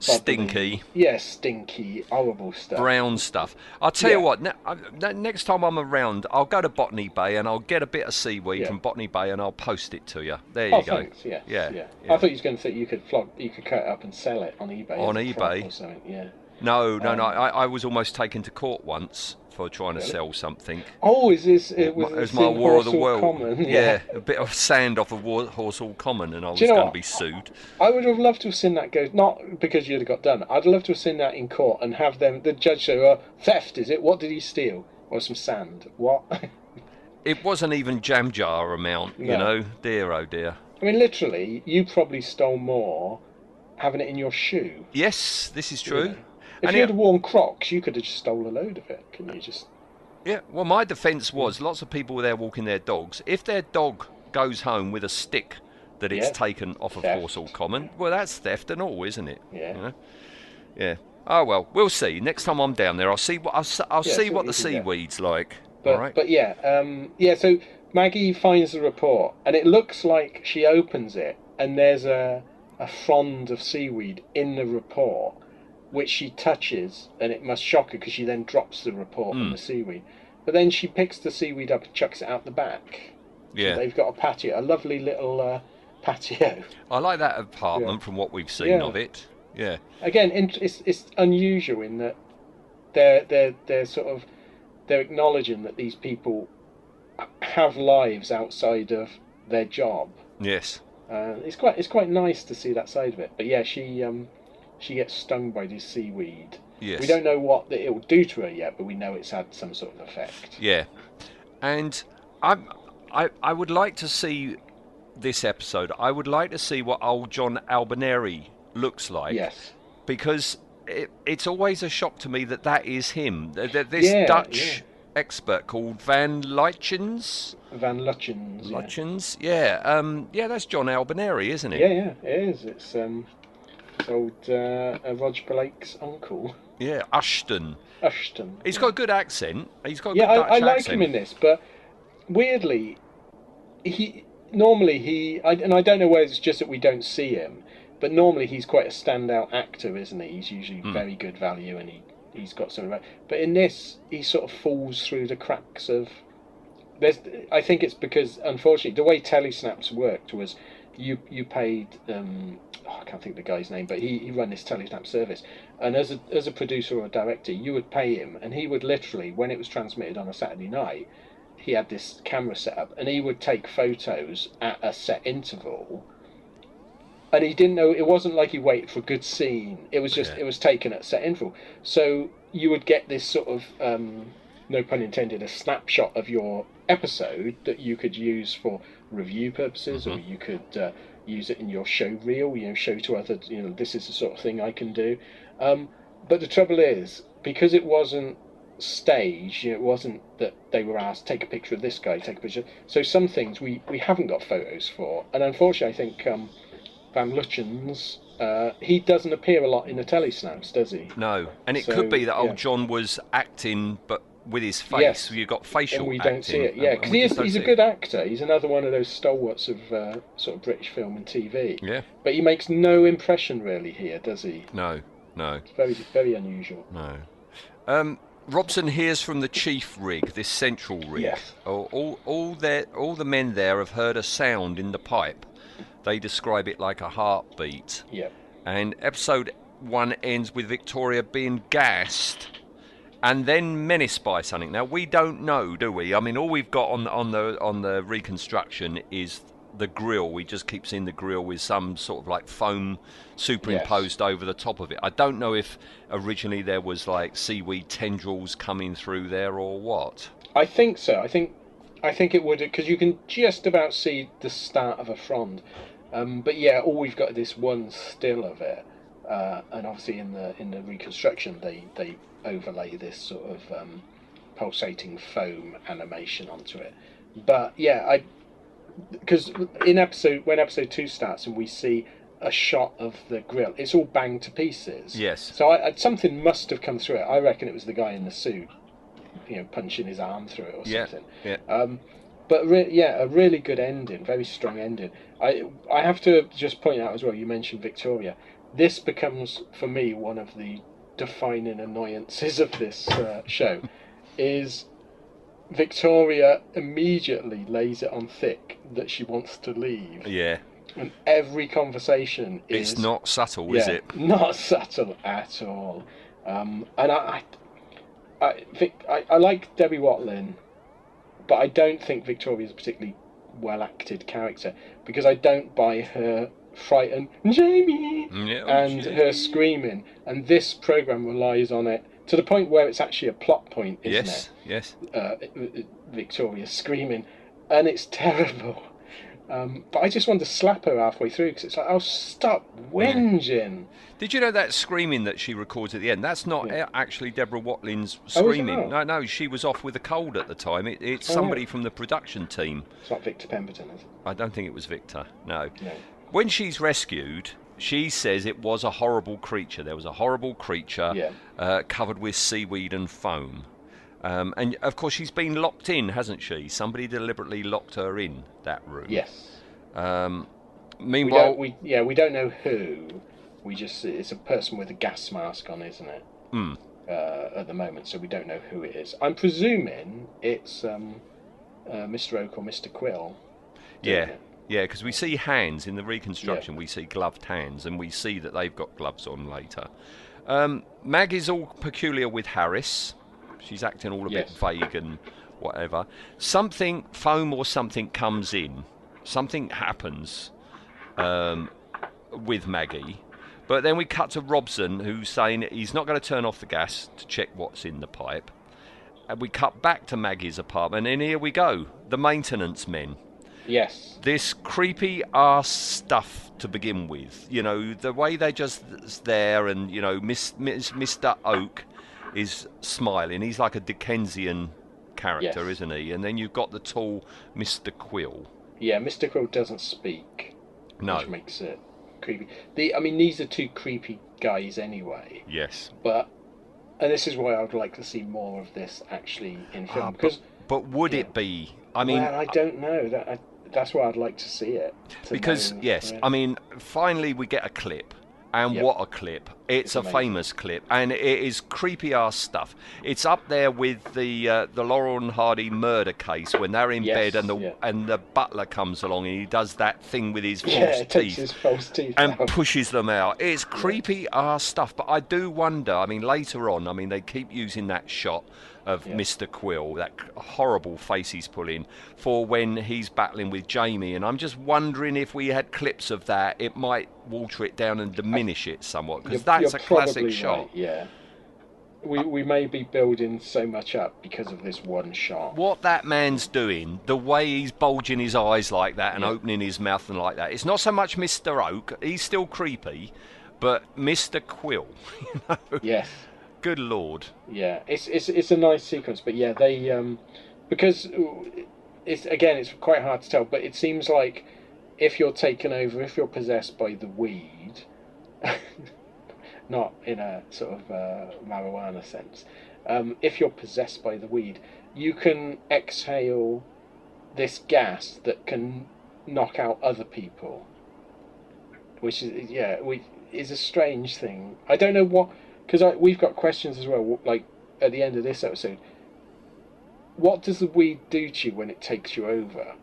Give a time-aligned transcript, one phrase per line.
[0.02, 0.82] stinky.
[0.94, 2.78] yeah, stinky, horrible stuff.
[2.78, 3.54] brown stuff.
[3.82, 4.22] I'll tell you Yeah.
[4.24, 4.42] what.
[4.42, 7.86] Ne- uh, next time I'm around, I'll go to Botany Bay and I'll get a
[7.86, 8.66] bit of seaweed Yeah.
[8.68, 10.36] from Botany Bay and I'll post it to you.
[10.52, 10.96] There you Oh, go.
[10.96, 11.24] thanks.
[11.24, 11.86] Yeah, Yeah, yeah.
[12.04, 14.04] I thought you was going to say you could flog, you could cut it up
[14.04, 14.98] and sell it on eBay.
[14.98, 15.66] On as a prop eBay?
[15.66, 16.02] or something.
[16.06, 16.28] Yeah.
[16.62, 17.24] No, no, no.
[17.24, 20.82] Um, I, I was almost taken to court once for trying to sell something.
[21.02, 21.72] Oh, is this?
[21.72, 23.20] Uh, it It was, was my War of the World.
[23.20, 23.64] Common?
[23.68, 24.00] Yeah.
[24.14, 26.86] a bit of sand off of War- Horsell Common, and I was you know going
[26.88, 27.50] to be sued.
[27.80, 29.08] I would have loved to have seen that go.
[29.12, 30.44] Not because you'd have got done.
[30.48, 33.20] I'd love to have seen that in court and have them, the judge say, "Well,
[33.42, 34.02] theft is it?
[34.02, 34.84] What did he steal?
[35.10, 35.90] Or some sand?
[35.96, 36.22] What?"
[37.22, 39.36] It wasn't even jam jar amount, you No.
[39.58, 39.64] know.
[39.82, 40.56] Dear, oh dear.
[40.80, 43.18] I mean, literally, you probably stole more
[43.76, 44.86] having it in your shoe.
[44.92, 46.04] Yes, this is true.
[46.06, 46.14] Yeah.
[46.62, 49.04] If And you had worn Crocs, you could have just stole a load of it.
[49.12, 49.40] Couldn't you?
[49.40, 49.66] Just
[50.24, 53.22] Yeah, well, my defence was lots of people were there walking their dogs.
[53.26, 55.56] If their dog goes home with a stick
[56.00, 56.32] that it's Yeah.
[56.32, 57.20] taken off of Theft.
[57.22, 59.40] Horsell Common, well, that's theft and all, isn't it?
[59.52, 59.74] Yeah.
[59.76, 59.92] You know?
[60.76, 60.94] Yeah.
[61.26, 62.20] Oh well, we'll see.
[62.20, 64.70] Next time I'm down there, I'll see what I'll, I'll Yeah, see what the can
[64.70, 64.84] get.
[64.84, 65.56] seaweed's like.
[65.82, 66.14] But all right.
[66.14, 67.34] but yeah, um, yeah.
[67.34, 67.58] So
[67.92, 72.42] Maggie finds the report, and it looks like she opens it, and there's a
[72.78, 75.34] a frond of seaweed in the report,
[75.90, 79.42] which she touches, and it must shock her because she then drops the report Hmm.
[79.42, 80.02] on the seaweed.
[80.44, 83.12] But then she picks the seaweed up and chucks it out the back.
[83.54, 83.74] yeah.
[83.76, 85.60] They've got a patio, a lovely little uh,
[86.02, 86.62] patio.
[86.90, 88.82] I like that apartment from what we've seen Yeah.
[88.82, 89.26] of it.
[89.56, 89.78] Yeah.
[90.00, 92.14] Again, it's it's unusual in that
[92.92, 94.24] they're they're they're sort of
[94.86, 96.48] they're acknowledging that these people
[97.42, 99.10] have lives outside of
[99.48, 100.08] their job.
[100.40, 100.80] Yes.
[101.10, 103.32] Uh, it's quite it's quite nice to see that side of it.
[103.36, 104.28] But yeah, she um,
[104.80, 106.58] she gets stung by this seaweed.
[106.80, 107.00] Yes.
[107.00, 109.30] We don't know what that it will do to her yet, but we know it's
[109.30, 110.56] had some sort of effect.
[110.58, 110.84] Yeah,
[111.62, 112.02] and
[112.42, 112.56] I,
[113.12, 114.56] I, I would like to see
[115.16, 115.92] this episode.
[115.98, 119.34] I would like to see what old John Abineri looks like.
[119.34, 119.72] Yes.
[120.06, 123.52] Because it, it's always a shock to me that that is him.
[123.54, 124.82] Th- th- This Yeah, Dutch yeah.
[125.16, 127.54] expert called Van Lychens.
[127.72, 129.36] Van Lutyens.
[129.40, 129.80] yeah.
[129.84, 131.80] Yeah, um, yeah, that's John Abineri, isn't it?
[131.80, 131.88] Yeah,
[132.22, 132.64] yeah, it is.
[132.64, 133.26] It's um,
[134.00, 137.76] it's old uh, uh, Roger Blake's uncle, Yeah, Ashton.
[138.02, 138.56] Ashton.
[138.64, 139.70] He's got a good accent.
[139.84, 140.94] He's got yeah, I, I like accent.
[140.96, 141.62] him in this, but
[142.28, 142.96] weirdly,
[143.84, 147.34] he normally he I, and I don't know whether it's just that we don't see
[147.34, 147.62] him,
[148.00, 150.28] but normally he's quite a standout actor, isn't he?
[150.28, 150.92] He's usually Hmm.
[150.92, 152.90] very good value, and he he's got something.
[152.90, 153.02] Right.
[153.28, 156.08] But in this, he sort of falls through the cracks of.
[157.00, 157.18] There's,
[157.50, 160.54] I think it's because unfortunately the way telesnaps worked was,
[160.96, 164.30] you you paid um, oh, I can't think of the guy's name, but he, he
[164.30, 165.42] ran this telesnap service,
[165.78, 168.66] and as a as a producer or a director, you would pay him, and he
[168.66, 171.08] would literally when it was transmitted on a Saturday night,
[171.56, 176.06] he had this camera set up, and he would take photos at a set interval.
[177.32, 179.88] And he didn't know it wasn't like he waited for a good scene.
[179.92, 180.40] It was just Yeah.
[180.40, 181.54] it was taken at set interval.
[181.82, 184.34] So you would get this sort of um,
[184.68, 190.06] no pun intended, a snapshot of your episode that you could use for review purposes,
[190.06, 190.92] or you could uh,
[191.26, 192.56] use it in your show reel.
[192.56, 193.38] You know, show to other.
[193.44, 195.18] You know, this is the sort of thing I can do.
[195.58, 195.88] Um,
[196.28, 198.36] but the trouble is, because it wasn't
[198.78, 202.18] staged, you know, it wasn't that they were asked take a picture of this guy,
[202.18, 202.64] take a picture.
[202.86, 206.50] So some things we we haven't got photos for, and unfortunately, I think um,
[207.14, 208.18] Van Lutyens.
[208.40, 211.10] Uh, he doesn't appear a lot in the telesnaps, does he?
[211.14, 212.54] No, and it So, could be that old yeah.
[212.54, 215.00] John was acting, but with his face.
[215.00, 215.30] Yes.
[215.30, 216.32] You got facial and we acting.
[216.34, 216.76] don't see it.
[216.76, 218.24] Yeah, because we he is, he's a good actor.
[218.26, 221.78] He's another one of those stalwarts of uh, sort of British film and TV.
[221.82, 222.02] Yeah.
[222.24, 224.64] But he makes no impression really here, does he?
[224.72, 225.00] No,
[225.36, 226.84] no, It's very, very unusual.
[226.92, 227.16] no.
[227.86, 231.22] Um, Robson hears from the chief rig, this central rig.
[231.22, 231.52] Yes.
[231.66, 235.46] All, all, all, their, all the men there have heard a sound in the pipe.
[236.04, 238.02] They describe it like a heartbeat.
[238.10, 238.28] Yeah.
[238.66, 242.48] And episode one ends with Victoria being gassed
[243.22, 244.72] and then menaced by something.
[244.72, 246.14] Now we don't know, do we?
[246.14, 249.40] I mean, all we've got on on the on the reconstruction is
[249.76, 250.30] the grill.
[250.30, 252.98] We just keep seeing the grill with some sort of like foam
[253.36, 254.98] superimposed over the top of it.
[255.02, 255.78] I don't know if
[256.10, 260.30] originally there was like seaweed tendrils coming through there or what.
[260.54, 261.20] I think so.
[261.20, 261.52] I think
[262.02, 265.62] I think it would because you can just about see the start of a frond.
[266.12, 268.84] Um, but yeah, all we've got is this one still of it,
[269.30, 274.02] uh, and obviously in the in the reconstruction they they overlay this sort of um,
[274.56, 276.92] pulsating foam animation onto it.
[277.46, 278.24] But yeah, I
[279.12, 279.52] because
[279.86, 282.06] in episode when episode two starts and we see
[282.42, 285.14] a shot of the grill, it's all banged to pieces.
[285.18, 285.52] Yes.
[285.54, 287.22] So I, I, something must have come through it.
[287.22, 288.68] I reckon it was the guy in the suit,
[289.46, 291.04] you know, punching his arm through it or Yeah.
[291.06, 291.24] something.
[291.44, 291.56] Yeah.
[291.68, 292.00] Um,
[292.48, 295.10] but re- yeah, a really good ending, very strong ending.
[295.40, 295.62] I
[295.92, 297.34] I have to just point out as well.
[297.34, 298.34] You mentioned Victoria.
[298.74, 300.80] This becomes for me one of the
[301.16, 303.82] defining annoyances of this uh, show,
[304.38, 304.86] is
[305.70, 310.58] Victoria immediately lays it on thick that she wants to leave, Yeah.
[310.96, 314.16] and every conversation is It's not subtle, is it?
[314.16, 316.04] Not subtle at all.
[316.46, 317.42] Um, and I,
[318.40, 320.56] I, I, Vic, I, I like Debbie Watling,
[321.46, 323.14] but I don't think Victoria's a particularly
[323.60, 329.16] well acted character because I don't buy her frightened Jamie Yeah, oh, and Jamie.
[329.16, 330.04] her screaming.
[330.26, 333.98] And this program relies on it to the point where it's actually a plot point,
[334.02, 334.50] isn't Yes.
[334.64, 334.96] Yes.
[335.02, 335.14] it?
[335.14, 337.24] Uh, Victoria screaming,
[337.70, 338.82] and it's terrible.
[339.48, 342.64] Um, but I just wanted to slap her halfway through because it's like, oh, stop
[342.92, 343.86] whinging.
[344.18, 346.22] Did you know that screaming that she records at the end?
[346.22, 346.86] That's not Yeah.
[346.94, 348.88] actually Deborah Watling's Oh, it screaming.
[348.90, 349.06] not?
[349.08, 350.86] no, no, she was off with a cold at the time.
[350.86, 351.66] It, it's Oh, somebody yeah.
[351.68, 352.84] from the production team.
[353.00, 354.06] It's not Victor Pemberton, is it?
[354.24, 355.26] I don't think it was Victor.
[355.46, 355.68] No.
[355.82, 355.90] No.
[356.30, 359.82] When she's rescued, she says it was a horrible creature.
[359.82, 361.30] There was a horrible creature Yeah.
[361.58, 363.64] uh, covered with seaweed and foam.
[364.22, 366.68] Um, and of course, she's been locked in, hasn't she?
[366.68, 369.06] Somebody deliberately locked her in that room.
[369.08, 369.58] Yes.
[369.94, 370.46] Um,
[370.98, 371.58] We meanwhile, don't.
[371.58, 372.02] We yeah.
[372.02, 373.08] We don't know who.
[373.64, 376.24] We just it's a person with a gas mask on, isn't it?
[376.50, 376.74] Hmm.
[377.08, 379.14] Uh, at the moment, so we don't know who it is.
[379.20, 381.16] I'm presuming it's um,
[381.90, 382.34] uh, Mr.
[382.38, 382.92] Oak or Mr.
[382.92, 383.34] Quill.
[384.02, 384.40] Yeah, it.
[384.70, 386.76] Yeah, because we see hands in the reconstruction.
[386.76, 389.88] We see gloved hands, and we see that they've got gloves on later.
[390.46, 393.14] Um, Mag is all peculiar with Harris.
[393.58, 394.48] She's acting all a Yes.
[394.48, 395.18] bit vague and
[395.58, 396.06] whatever.
[396.38, 398.84] Something foam or something comes in.
[399.24, 400.52] Something happens
[401.16, 401.68] um,
[402.30, 403.20] with Maggie.
[403.66, 406.66] But then we cut to Robson, who's saying he's not going to turn off the
[406.66, 408.52] gas to check what's in the pipe.
[409.28, 413.16] And we cut back to Maggie's apartment, and here we go the maintenance men.
[413.70, 414.18] Yes.
[414.22, 417.46] This creepy ass stuff to begin with.
[417.50, 421.36] You know, the way they just there, and, you know, Miss, Miss, Mr.
[421.44, 421.84] Oak
[422.34, 423.42] is smiling.
[423.42, 424.70] He's like a Dickensian
[425.16, 425.72] character, Yes.
[425.72, 426.12] isn't he?
[426.12, 427.96] And then you've got the tall Mr.
[427.96, 428.50] Quill.
[428.78, 429.30] Yeah, Mr.
[429.30, 430.54] Quill doesn't speak,
[431.00, 431.18] No.
[431.18, 431.78] which makes it
[432.22, 432.48] creepy.
[432.74, 435.90] The, I mean, these are two creepy guys anyway, Yes.
[436.02, 436.28] but
[436.98, 440.04] and this is why I would like to see more of this actually in film
[440.06, 441.20] Ah, because But would Yeah.
[441.20, 441.74] it be?
[441.94, 443.28] I mean, well, I don't know that.
[443.28, 443.38] I,
[443.72, 444.94] that's why I'd like to see it.
[445.24, 446.12] to because know, yes.
[446.22, 448.14] I mean, finally we get a clip,
[448.52, 448.84] and Yep.
[448.84, 449.48] what a clip!
[449.68, 450.18] It's, It's a amazing.
[450.18, 452.74] famous clip, and it is creepy ass stuff.
[453.04, 457.04] It's up there with the uh, the Laurel and Hardy murder case when they're in
[457.04, 457.72] Yes, bed and the yeah.
[457.82, 461.36] and the butler comes along and he does that thing with his false yeah, teeth.
[461.36, 462.48] his false teeth and out.
[462.48, 463.40] pushes them out.
[463.40, 465.94] It's creepy ass stuff, but I do wonder.
[465.94, 468.42] I mean, later on, I mean, they keep using that shot
[468.94, 469.14] of Yeah.
[469.14, 469.50] Mr.
[469.50, 474.56] Quill, that horrible face he's pulling, for when he's battling with Jamie, and I'm just
[474.58, 478.84] wondering if we had clips of that, it might water it down and diminish it
[478.84, 480.70] somewhat because that's you're a classic probably shot.
[480.74, 481.06] yeah.
[482.02, 485.54] We, we may be building so much up because of this one shot.
[485.56, 489.28] What that man's doing, the way he's bulging his eyes like that and Yeah.
[489.30, 491.62] opening his mouth and like that, it's not so much Mr.
[491.70, 493.12] Oak, he's still creepy,
[493.60, 494.40] but Mr.
[494.44, 494.86] Quill,
[495.34, 496.08] you know, Yes.
[496.62, 497.26] Good lord.
[497.50, 500.18] Yeah, it's it's it's a nice sequence, but yeah, they um,
[500.68, 501.08] because
[502.06, 504.44] it's again it's quite hard to tell, but it seems like
[504.98, 507.84] if you're taken over, if you're possessed by the weed,
[509.68, 512.44] not in a sort of uh, marijuana sense,
[512.86, 514.58] um, if you're possessed by the weed,
[514.94, 516.62] you can exhale
[517.36, 518.86] this gas that can
[519.26, 520.66] knock out other people,
[522.00, 524.56] which is yeah, we is a strange thing.
[524.68, 525.30] I don't know what
[525.70, 527.20] because we've got questions as well.
[527.24, 527.44] Like
[527.80, 528.78] at the end of this episode,
[530.16, 532.74] what does the weed do to you when it takes you over?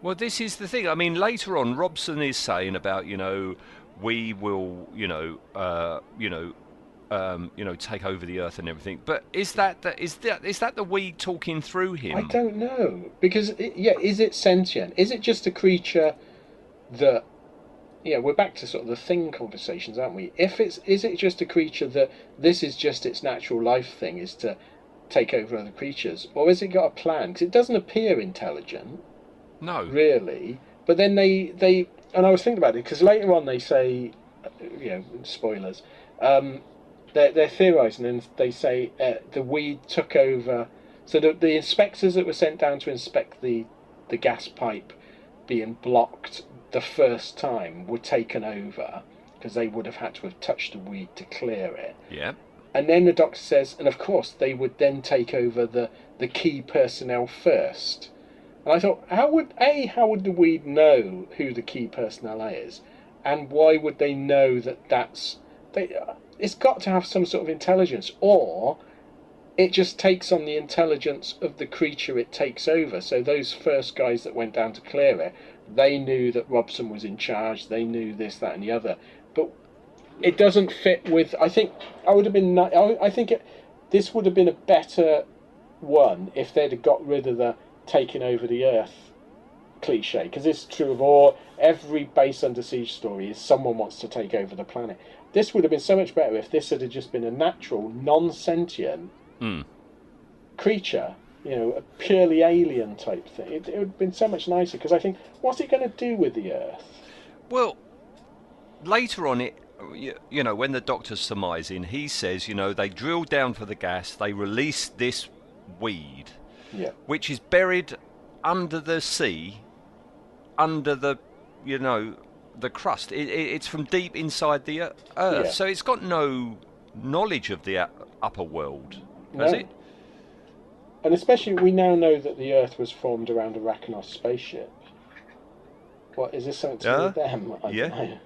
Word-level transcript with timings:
Well, 0.00 0.14
this 0.14 0.40
is 0.40 0.56
the 0.56 0.68
thing. 0.68 0.88
I 0.88 0.94
mean, 0.94 1.14
later 1.14 1.56
on, 1.58 1.76
Robson 1.76 2.22
is 2.22 2.36
saying 2.36 2.74
about 2.74 3.06
you 3.06 3.16
know 3.16 3.56
we 4.00 4.32
will 4.32 4.88
you 4.94 5.08
know 5.08 5.38
uh, 5.54 6.00
you 6.18 6.30
know 6.30 6.52
um, 7.10 7.50
you 7.54 7.64
know 7.64 7.74
take 7.74 8.04
over 8.04 8.24
the 8.24 8.40
earth 8.40 8.58
and 8.58 8.68
everything. 8.68 9.00
But 9.04 9.24
is 9.32 9.52
that 9.52 9.82
the, 9.82 10.00
is 10.02 10.14
that 10.16 10.44
is 10.44 10.58
that 10.60 10.74
the 10.74 10.84
weed 10.84 11.18
talking 11.18 11.60
through 11.60 11.94
him? 11.94 12.16
I 12.16 12.22
don't 12.22 12.56
know 12.56 13.10
because 13.20 13.50
it, 13.50 13.76
yeah, 13.76 13.92
is 14.00 14.20
it 14.20 14.34
sentient? 14.34 14.94
Is 14.96 15.10
it 15.10 15.20
just 15.20 15.46
a 15.46 15.50
creature 15.50 16.14
that? 16.92 17.24
Yeah, 18.06 18.18
we're 18.18 18.34
back 18.34 18.54
to 18.56 18.68
sort 18.68 18.84
of 18.84 18.88
the 18.88 18.94
thing 18.94 19.32
conversations, 19.32 19.98
aren't 19.98 20.14
we? 20.14 20.32
If 20.36 20.60
it's 20.60 20.78
is 20.86 21.02
it 21.02 21.18
just 21.18 21.40
a 21.40 21.44
creature 21.44 21.88
that 21.88 22.08
this 22.38 22.62
is 22.62 22.76
just 22.76 23.04
its 23.04 23.20
natural 23.20 23.60
life 23.60 23.94
thing 23.94 24.18
is 24.18 24.32
to 24.36 24.56
take 25.10 25.34
over 25.34 25.56
other 25.56 25.72
creatures, 25.72 26.28
or 26.32 26.46
has 26.46 26.62
it 26.62 26.68
got 26.68 26.84
a 26.84 26.90
plan? 26.90 27.32
Because 27.32 27.42
it 27.42 27.50
doesn't 27.50 27.74
appear 27.74 28.20
intelligent. 28.20 29.02
No. 29.60 29.84
really. 29.86 30.60
But 30.86 30.98
then 30.98 31.16
they 31.16 31.46
they 31.46 31.88
and 32.14 32.24
I 32.24 32.30
was 32.30 32.44
thinking 32.44 32.58
about 32.58 32.76
it 32.76 32.84
because 32.84 33.02
later 33.02 33.34
on 33.34 33.44
they 33.44 33.58
say, 33.58 34.12
uh, 34.44 34.50
you 34.78 34.88
know, 34.90 35.04
spoilers. 35.24 35.82
Um, 36.22 36.60
they're 37.12 37.32
they're 37.32 37.48
theorising 37.48 38.06
and 38.06 38.24
they 38.36 38.52
say 38.52 38.92
uh, 39.00 39.14
the 39.32 39.42
weed 39.42 39.80
took 39.88 40.14
over. 40.14 40.68
So 41.06 41.18
the 41.18 41.32
the 41.32 41.56
inspectors 41.56 42.14
that 42.14 42.24
were 42.24 42.32
sent 42.32 42.60
down 42.60 42.78
to 42.80 42.90
inspect 42.92 43.42
the 43.42 43.66
the 44.10 44.16
gas 44.16 44.46
pipe 44.46 44.92
being 45.48 45.74
blocked 45.82 46.42
the 46.72 46.80
first 46.80 47.38
time 47.38 47.86
were 47.86 47.98
taken 47.98 48.44
over 48.44 49.02
because 49.38 49.54
they 49.54 49.68
would 49.68 49.86
have 49.86 49.96
had 49.96 50.14
to 50.14 50.22
have 50.22 50.40
touched 50.40 50.72
the 50.72 50.78
weed 50.78 51.08
to 51.16 51.24
clear 51.24 51.74
it. 51.76 51.96
Yeah. 52.10 52.32
And 52.74 52.88
then 52.88 53.04
the 53.04 53.12
doctor 53.12 53.38
says, 53.38 53.76
and 53.78 53.88
of 53.88 53.98
course 53.98 54.30
they 54.30 54.52
would 54.54 54.78
then 54.78 55.02
take 55.02 55.32
over 55.32 55.66
the, 55.66 55.90
the 56.18 56.28
key 56.28 56.62
personnel 56.62 57.26
first. 57.26 58.10
And 58.66 58.74
I 58.74 58.80
thought, 58.80 59.04
how 59.08 59.30
would 59.30 59.54
a 59.60 59.86
how 59.86 60.08
would 60.08 60.24
the 60.24 60.32
weed 60.32 60.66
know 60.66 61.28
who 61.36 61.54
the 61.54 61.62
key 61.62 61.86
personnel 61.86 62.42
is, 62.42 62.80
and 63.24 63.48
why 63.48 63.76
would 63.76 63.98
they 63.98 64.12
know 64.12 64.58
that 64.58 64.88
that's 64.88 65.36
they? 65.72 65.96
It's 66.40 66.56
got 66.56 66.80
to 66.80 66.90
have 66.90 67.06
some 67.06 67.24
sort 67.24 67.44
of 67.44 67.48
intelligence, 67.48 68.10
or 68.20 68.78
it 69.56 69.72
just 69.72 70.00
takes 70.00 70.32
on 70.32 70.44
the 70.44 70.56
intelligence 70.56 71.36
of 71.40 71.58
the 71.58 71.66
creature 71.66 72.18
it 72.18 72.32
takes 72.32 72.66
over. 72.66 73.00
So 73.00 73.22
those 73.22 73.52
first 73.52 73.94
guys 73.94 74.24
that 74.24 74.34
went 74.34 74.54
down 74.54 74.72
to 74.72 74.80
clear 74.80 75.20
it, 75.20 75.34
they 75.74 75.98
knew 75.98 76.32
that 76.32 76.48
Robson 76.48 76.90
was 76.90 77.04
in 77.04 77.16
charge. 77.16 77.68
They 77.68 77.84
knew 77.84 78.14
this, 78.14 78.36
that, 78.38 78.54
and 78.54 78.62
the 78.62 78.70
other. 78.70 78.96
But 79.34 79.50
it 80.22 80.36
doesn't 80.36 80.72
fit 80.72 81.08
with. 81.08 81.34
I 81.40 81.48
think 81.48 81.72
I 82.06 82.12
would 82.12 82.24
have 82.24 82.32
been. 82.32 82.58
I, 82.58 82.96
I 83.00 83.10
think 83.10 83.30
it, 83.30 83.42
this 83.90 84.14
would 84.14 84.24
have 84.24 84.34
been 84.34 84.48
a 84.48 84.52
better 84.52 85.24
one 85.80 86.32
if 86.34 86.52
they'd 86.54 86.72
have 86.72 86.82
got 86.82 87.06
rid 87.06 87.26
of 87.26 87.36
the 87.36 87.54
taking 87.86 88.22
over 88.22 88.46
the 88.46 88.64
Earth 88.64 89.12
cliche. 89.82 90.24
Because 90.24 90.46
it's 90.46 90.64
true 90.64 90.92
of 90.92 91.00
all 91.00 91.36
every 91.58 92.04
base 92.04 92.42
under 92.42 92.62
siege 92.62 92.92
story 92.92 93.30
is 93.30 93.38
someone 93.38 93.78
wants 93.78 93.98
to 94.00 94.08
take 94.08 94.34
over 94.34 94.54
the 94.54 94.64
planet. 94.64 94.98
This 95.32 95.52
would 95.52 95.64
have 95.64 95.70
been 95.70 95.80
so 95.80 95.96
much 95.96 96.14
better 96.14 96.36
if 96.36 96.50
this 96.50 96.70
had 96.70 96.88
just 96.90 97.12
been 97.12 97.24
a 97.24 97.30
natural, 97.30 97.90
non-sentient 97.90 99.10
Hmm. 99.38 99.62
creature. 100.56 101.14
You 101.46 101.56
know, 101.56 101.72
a 101.72 101.82
purely 102.02 102.42
alien 102.42 102.96
type 102.96 103.28
thing. 103.28 103.52
It, 103.52 103.68
it 103.68 103.78
would 103.78 103.88
have 103.88 103.98
been 103.98 104.12
so 104.12 104.26
much 104.26 104.48
nicer. 104.48 104.76
Because 104.78 104.92
I 104.92 104.98
think, 104.98 105.16
what's 105.42 105.60
it 105.60 105.70
going 105.70 105.88
to 105.88 105.96
do 105.96 106.16
with 106.16 106.34
the 106.34 106.52
Earth? 106.52 106.82
Well, 107.50 107.76
later 108.84 109.26
on, 109.28 109.40
it 109.40 109.54
you, 109.94 110.14
you 110.30 110.42
know 110.42 110.54
when 110.54 110.72
the 110.72 110.80
doctor's 110.80 111.20
surmising, 111.20 111.84
he 111.84 112.08
says, 112.08 112.48
you 112.48 112.54
know, 112.54 112.72
they 112.72 112.88
drilled 112.88 113.28
down 113.28 113.54
for 113.54 113.64
the 113.64 113.74
gas, 113.74 114.14
they 114.14 114.32
released 114.32 114.98
this 114.98 115.28
weed, 115.80 116.24
Yeah. 116.72 116.90
which 117.06 117.30
is 117.30 117.38
buried 117.38 117.96
under 118.42 118.80
the 118.80 119.00
sea, 119.00 119.60
under 120.58 120.94
the, 120.94 121.16
you 121.64 121.78
know, 121.78 122.14
the 122.58 122.70
crust. 122.70 123.12
It, 123.12 123.28
it, 123.28 123.48
it's 123.54 123.66
from 123.66 123.84
deep 123.84 124.16
inside 124.16 124.64
the 124.64 124.80
earth, 124.82 125.04
Yeah. 125.16 125.50
so 125.50 125.66
it's 125.66 125.82
got 125.82 126.02
no 126.02 126.58
knowledge 126.94 127.50
of 127.50 127.62
the 127.64 127.78
uh, 127.78 127.86
upper 128.22 128.42
world, 128.42 128.94
has 129.38 129.52
No. 129.52 129.58
it? 129.58 129.68
And 131.06 131.14
especially, 131.14 131.54
we 131.54 131.70
now 131.70 131.94
know 131.94 132.18
that 132.18 132.36
the 132.36 132.52
Earth 132.52 132.80
was 132.80 132.90
formed 132.90 133.30
around 133.30 133.56
a 133.56 133.60
Racnoss 133.60 134.06
spaceship. 134.06 134.68
What 136.16 136.34
is 136.34 136.46
this 136.46 136.58
something 136.58 136.78
to 136.80 136.84
do 136.84 136.90
Yeah. 136.90 137.04
with 137.06 137.14
them? 137.14 137.56
I 137.62 137.70
Yeah. 137.70 137.88
know. 137.88 138.18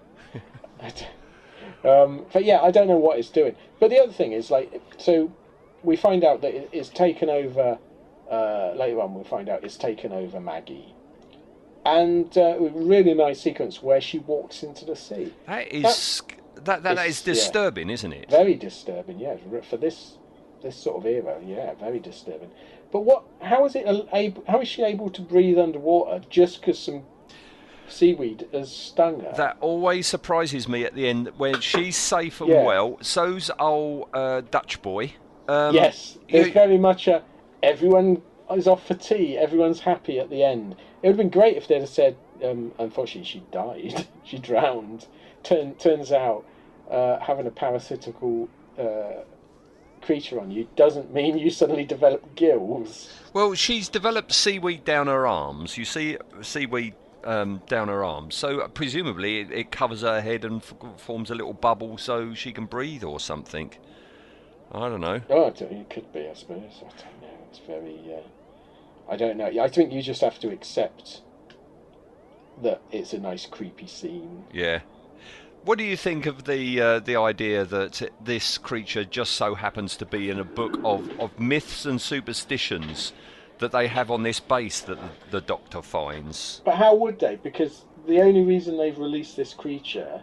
I 1.84 1.86
um, 2.02 2.24
but 2.32 2.42
yeah, 2.46 2.62
I 2.62 2.70
don't 2.70 2.88
know 2.88 2.96
what 2.96 3.18
it's 3.18 3.28
doing. 3.28 3.54
But 3.80 3.90
the 3.90 3.98
other 4.00 4.12
thing 4.14 4.32
is, 4.32 4.50
like, 4.50 4.80
so 4.96 5.30
we 5.82 5.94
find 5.94 6.24
out 6.24 6.40
that 6.40 6.54
it- 6.54 6.70
it's 6.72 6.88
taken 6.88 7.28
over. 7.28 7.78
Uh, 8.30 8.72
later 8.76 8.98
on, 9.02 9.12
we 9.14 9.24
find 9.24 9.50
out 9.50 9.62
it's 9.62 9.76
taken 9.76 10.11
over 10.12 10.40
Maggie, 10.40 10.94
and 11.84 12.38
uh, 12.38 12.57
a 12.59 12.68
really 12.70 13.12
nice 13.12 13.40
sequence 13.40 13.82
where 13.82 14.00
she 14.00 14.20
walks 14.20 14.62
into 14.62 14.86
the 14.86 14.96
sea. 14.96 15.34
That 15.46 15.70
is 15.70 16.22
that 16.54 16.64
that, 16.64 16.82
that 16.84 16.92
It's- 16.92 17.09
is 17.09 17.26
yeah. 17.26 17.34
disturbing, 17.34 17.90
isn't 17.90 18.12
it? 18.14 18.30
Very 18.30 18.54
disturbing, 18.54 19.18
yeah, 19.18 19.36
for 19.68 19.76
this 19.76 20.16
this 20.62 20.76
sort 20.76 20.98
of 20.98 21.07
era. 21.07 21.40
Yeah, 21.44 21.74
very 21.74 21.98
disturbing. 21.98 22.50
But 22.93 23.01
what? 23.03 23.24
How 23.41 23.64
is 23.66 23.74
it 23.76 23.86
able? 24.12 24.45
How 24.49 24.61
is 24.61 24.68
she 24.68 24.82
able 24.82 25.11
to 25.11 25.22
breathe 25.22 25.59
underwater 25.59 26.24
just 26.28 26.61
because 26.61 26.78
some 26.78 27.03
seaweed 27.88 28.47
has 28.53 28.74
stung 28.74 29.20
her? 29.20 29.32
That 29.36 29.57
always 29.61 30.07
surprises 30.07 30.68
me 30.68 30.84
at 30.84 30.95
the 30.95 31.09
end 31.09 31.30
when 31.36 31.61
she's 31.61 31.97
safe 31.97 32.41
and 32.41 32.51
Yeah. 32.51 32.64
well. 32.64 32.99
So's 33.01 33.51
old 33.59 34.09
uh, 34.12 34.43
Dutch 34.51 34.82
boy. 34.82 35.12
Um, 35.49 35.74
yes, 35.74 36.18
it's 36.28 36.49
you- 36.49 36.53
very 36.53 36.78
much 36.78 37.09
a 37.09 37.22
everyone 37.62 38.22
is 38.51 38.66
off 38.66 38.86
for 38.86 38.95
tea. 38.95 39.36
Everyone's 39.38 39.80
happy 39.80 40.18
at 40.18 40.30
the 40.30 40.43
end. 40.43 40.72
It 41.03 41.07
would 41.09 41.11
have 41.11 41.16
been 41.16 41.30
great 41.30 41.57
if 41.57 41.68
they'd 41.68 41.80
have 41.80 41.88
said, 41.88 42.16
um, 42.45 42.72
unfortunately, 42.78 43.24
she 43.28 43.43
died. 43.53 44.07
she 44.24 44.38
drowned. 44.38 45.07
Turn, 45.43 45.74
turns 45.76 46.12
out 46.12 46.45
uh, 46.91 47.18
having 47.20 47.47
a 47.47 47.51
parasitical 47.51 48.49
uh, 48.78 49.22
creature 50.03 50.40
on 50.40 50.51
you 50.51 50.68
doesn't 50.76 51.12
mean 51.12 51.38
you 51.38 51.51
suddenly 51.51 51.84
develop 51.84 52.34
gills. 52.34 53.12
Well, 53.32 53.55
she's 53.55 53.88
developed 53.88 54.32
seaweed 54.32 54.84
down 54.84 55.07
her 55.07 55.26
arms. 55.26 55.76
You 55.76 55.84
see 55.84 56.18
seaweed 56.42 56.94
um, 57.24 57.62
down 57.66 57.88
her 57.88 58.05
arms, 58.05 58.34
so 58.34 58.66
presumably 58.68 59.40
it, 59.40 59.53
it 59.53 59.70
covers 59.70 60.03
her 60.03 60.20
head 60.20 60.44
and 60.44 60.62
f- 60.62 60.74
forms 61.01 61.30
a 61.30 61.34
little 61.34 61.53
bubble 61.53 61.98
so 61.98 62.34
she 62.34 62.53
can 62.53 62.66
breathe 62.66 63.05
or 63.05 63.20
something. 63.20 63.72
I 64.72 64.88
don't 64.88 65.01
know. 65.01 65.20
Oh, 65.28 65.46
it 65.46 65.90
could 65.90 66.12
be, 66.12 66.28
I 66.28 66.34
suppose. 66.34 66.62
I 66.78 67.03
don't 67.03 67.22
know. 67.22 67.38
It's 67.51 67.59
very. 67.59 68.01
Uh, 68.14 69.12
I 69.12 69.16
don't 69.16 69.36
know. 69.36 69.46
I 69.46 69.68
think 69.68 69.92
you 69.92 70.01
just 70.03 70.20
have 70.20 70.38
to 70.38 70.51
accept 70.51 71.22
that 72.62 72.80
it's 72.92 73.12
a 73.12 73.18
nice, 73.18 73.46
creepy 73.46 73.86
scene. 73.88 74.44
Yeah. 74.53 74.80
What 75.64 75.76
do 75.76 75.84
you 75.84 75.96
think 75.96 76.26
of 76.26 76.44
the 76.44 76.80
uh, 76.80 76.98
the 77.00 77.16
idea 77.16 77.64
that 77.64 78.11
this 78.22 78.56
creature 78.56 79.04
just 79.04 79.32
so 79.32 79.54
happens 79.54 79.96
to 79.96 80.06
be 80.06 80.30
in 80.30 80.38
a 80.38 80.44
book 80.44 80.78
of, 80.84 81.20
of 81.20 81.38
myths 81.38 81.84
and 81.84 82.00
superstitions 82.00 83.12
that 83.58 83.70
they 83.72 83.86
have 83.88 84.11
on 84.11 84.22
this 84.22 84.40
base 84.40 84.80
that 84.80 84.98
the, 84.98 85.11
the 85.30 85.40
Doctor 85.42 85.82
finds? 85.82 86.62
But 86.64 86.76
how 86.76 86.94
would 86.94 87.20
they? 87.20 87.36
Because 87.36 87.84
the 88.06 88.20
only 88.20 88.42
reason 88.42 88.78
they've 88.78 88.98
released 88.98 89.36
this 89.36 89.52
creature 89.52 90.22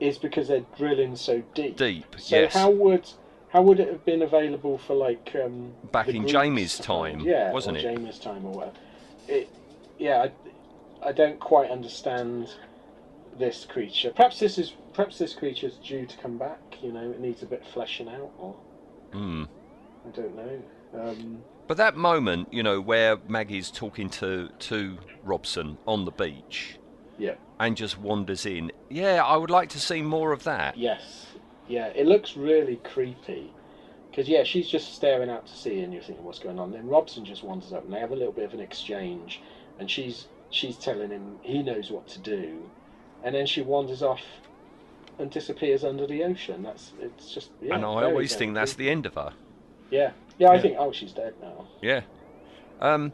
is 0.00 0.16
because 0.18 0.48
they're 0.48 0.64
drilling 0.76 1.16
so 1.16 1.42
deep. 1.54 1.76
Deep, 1.76 2.16
So 2.18 2.40
yes. 2.40 2.54
how 2.54 2.70
would 2.70 3.08
how 3.50 3.60
would 3.60 3.78
it 3.78 3.88
have 3.88 4.04
been 4.06 4.22
available 4.22 4.78
for 4.78 4.94
like 4.94 5.36
um, 5.44 5.74
Back 5.92 6.08
in 6.08 6.26
Jamie's 6.26 6.78
time, 6.78 7.20
yeah, 7.20 7.52
wasn't 7.52 7.76
it? 7.76 7.82
Jamie's 7.82 8.18
time 8.18 8.46
or 8.46 8.52
whatever. 8.52 8.76
It, 9.28 9.50
yeah, 9.98 10.28
I, 11.02 11.08
I 11.08 11.12
don't 11.12 11.38
quite 11.38 11.70
understand 11.70 12.48
this 13.38 13.64
creature. 13.64 14.12
Perhaps 14.14 14.38
this 14.38 14.58
is 14.58 14.74
perhaps 14.92 15.18
this 15.18 15.34
creature 15.34 15.66
is 15.66 15.74
due 15.76 16.06
to 16.06 16.16
come 16.18 16.38
back. 16.38 16.60
You 16.82 16.92
know, 16.92 17.10
it 17.10 17.20
needs 17.20 17.42
a 17.42 17.46
bit 17.46 17.62
of 17.62 17.68
fleshing 17.68 18.08
out, 18.08 18.30
or 18.38 18.56
Hmm. 19.12 19.44
I 20.06 20.10
don't 20.10 20.34
know. 20.36 20.62
Um, 20.94 21.42
But 21.66 21.76
that 21.76 21.96
moment, 21.96 22.48
you 22.52 22.62
know, 22.62 22.80
where 22.80 23.18
Maggie's 23.28 23.70
talking 23.70 24.10
to 24.10 24.48
to 24.48 24.98
Robson 25.22 25.78
on 25.86 26.04
the 26.04 26.10
beach 26.10 26.78
yeah. 27.18 27.34
and 27.60 27.76
just 27.76 27.98
wanders 27.98 28.44
in. 28.46 28.72
Yeah, 28.90 29.22
I 29.24 29.36
would 29.36 29.50
like 29.50 29.68
to 29.70 29.80
see 29.80 30.02
more 30.02 30.32
of 30.32 30.44
that. 30.44 30.76
Yes. 30.76 31.26
Yeah, 31.68 31.86
it 31.88 32.06
looks 32.06 32.36
really 32.36 32.76
creepy. 32.76 33.52
Because, 34.10 34.28
yeah, 34.28 34.42
she's 34.42 34.68
just 34.68 34.94
staring 34.94 35.30
out 35.30 35.46
to 35.46 35.56
sea 35.56 35.80
and 35.80 35.90
you're 35.92 36.02
thinking, 36.02 36.24
what's 36.24 36.38
going 36.38 36.58
on? 36.58 36.70
Then 36.70 36.86
Robson 36.86 37.24
just 37.24 37.42
wanders 37.42 37.72
up 37.72 37.84
and 37.84 37.92
they 37.94 38.00
have 38.00 38.10
a 38.10 38.16
little 38.16 38.32
bit 38.32 38.44
of 38.44 38.52
an 38.52 38.60
exchange. 38.60 39.40
And 39.78 39.90
she's 39.90 40.26
she's 40.50 40.76
telling 40.76 41.10
him 41.10 41.38
he 41.42 41.62
knows 41.62 41.90
what 41.90 42.06
to 42.08 42.18
do. 42.18 42.68
And 43.24 43.34
then 43.34 43.46
she 43.46 43.62
wanders 43.62 44.02
off 44.02 44.22
and 45.18 45.30
disappears 45.30 45.84
under 45.84 46.06
the 46.06 46.24
ocean. 46.24 46.62
That's 46.62 46.92
It's 47.00 47.32
just. 47.32 47.50
Yeah, 47.60 47.76
and 47.76 47.84
I 47.84 48.04
always 48.04 48.34
think 48.34 48.54
that's 48.54 48.74
the 48.74 48.90
end 48.90 49.06
of 49.06 49.14
her. 49.14 49.32
Yeah. 49.90 50.12
Yeah, 50.38 50.50
I 50.50 50.54
Yeah. 50.54 50.60
think, 50.60 50.76
oh, 50.78 50.92
she's 50.92 51.12
dead 51.12 51.34
now. 51.40 51.66
Yeah. 51.80 52.00
Um, 52.80 53.12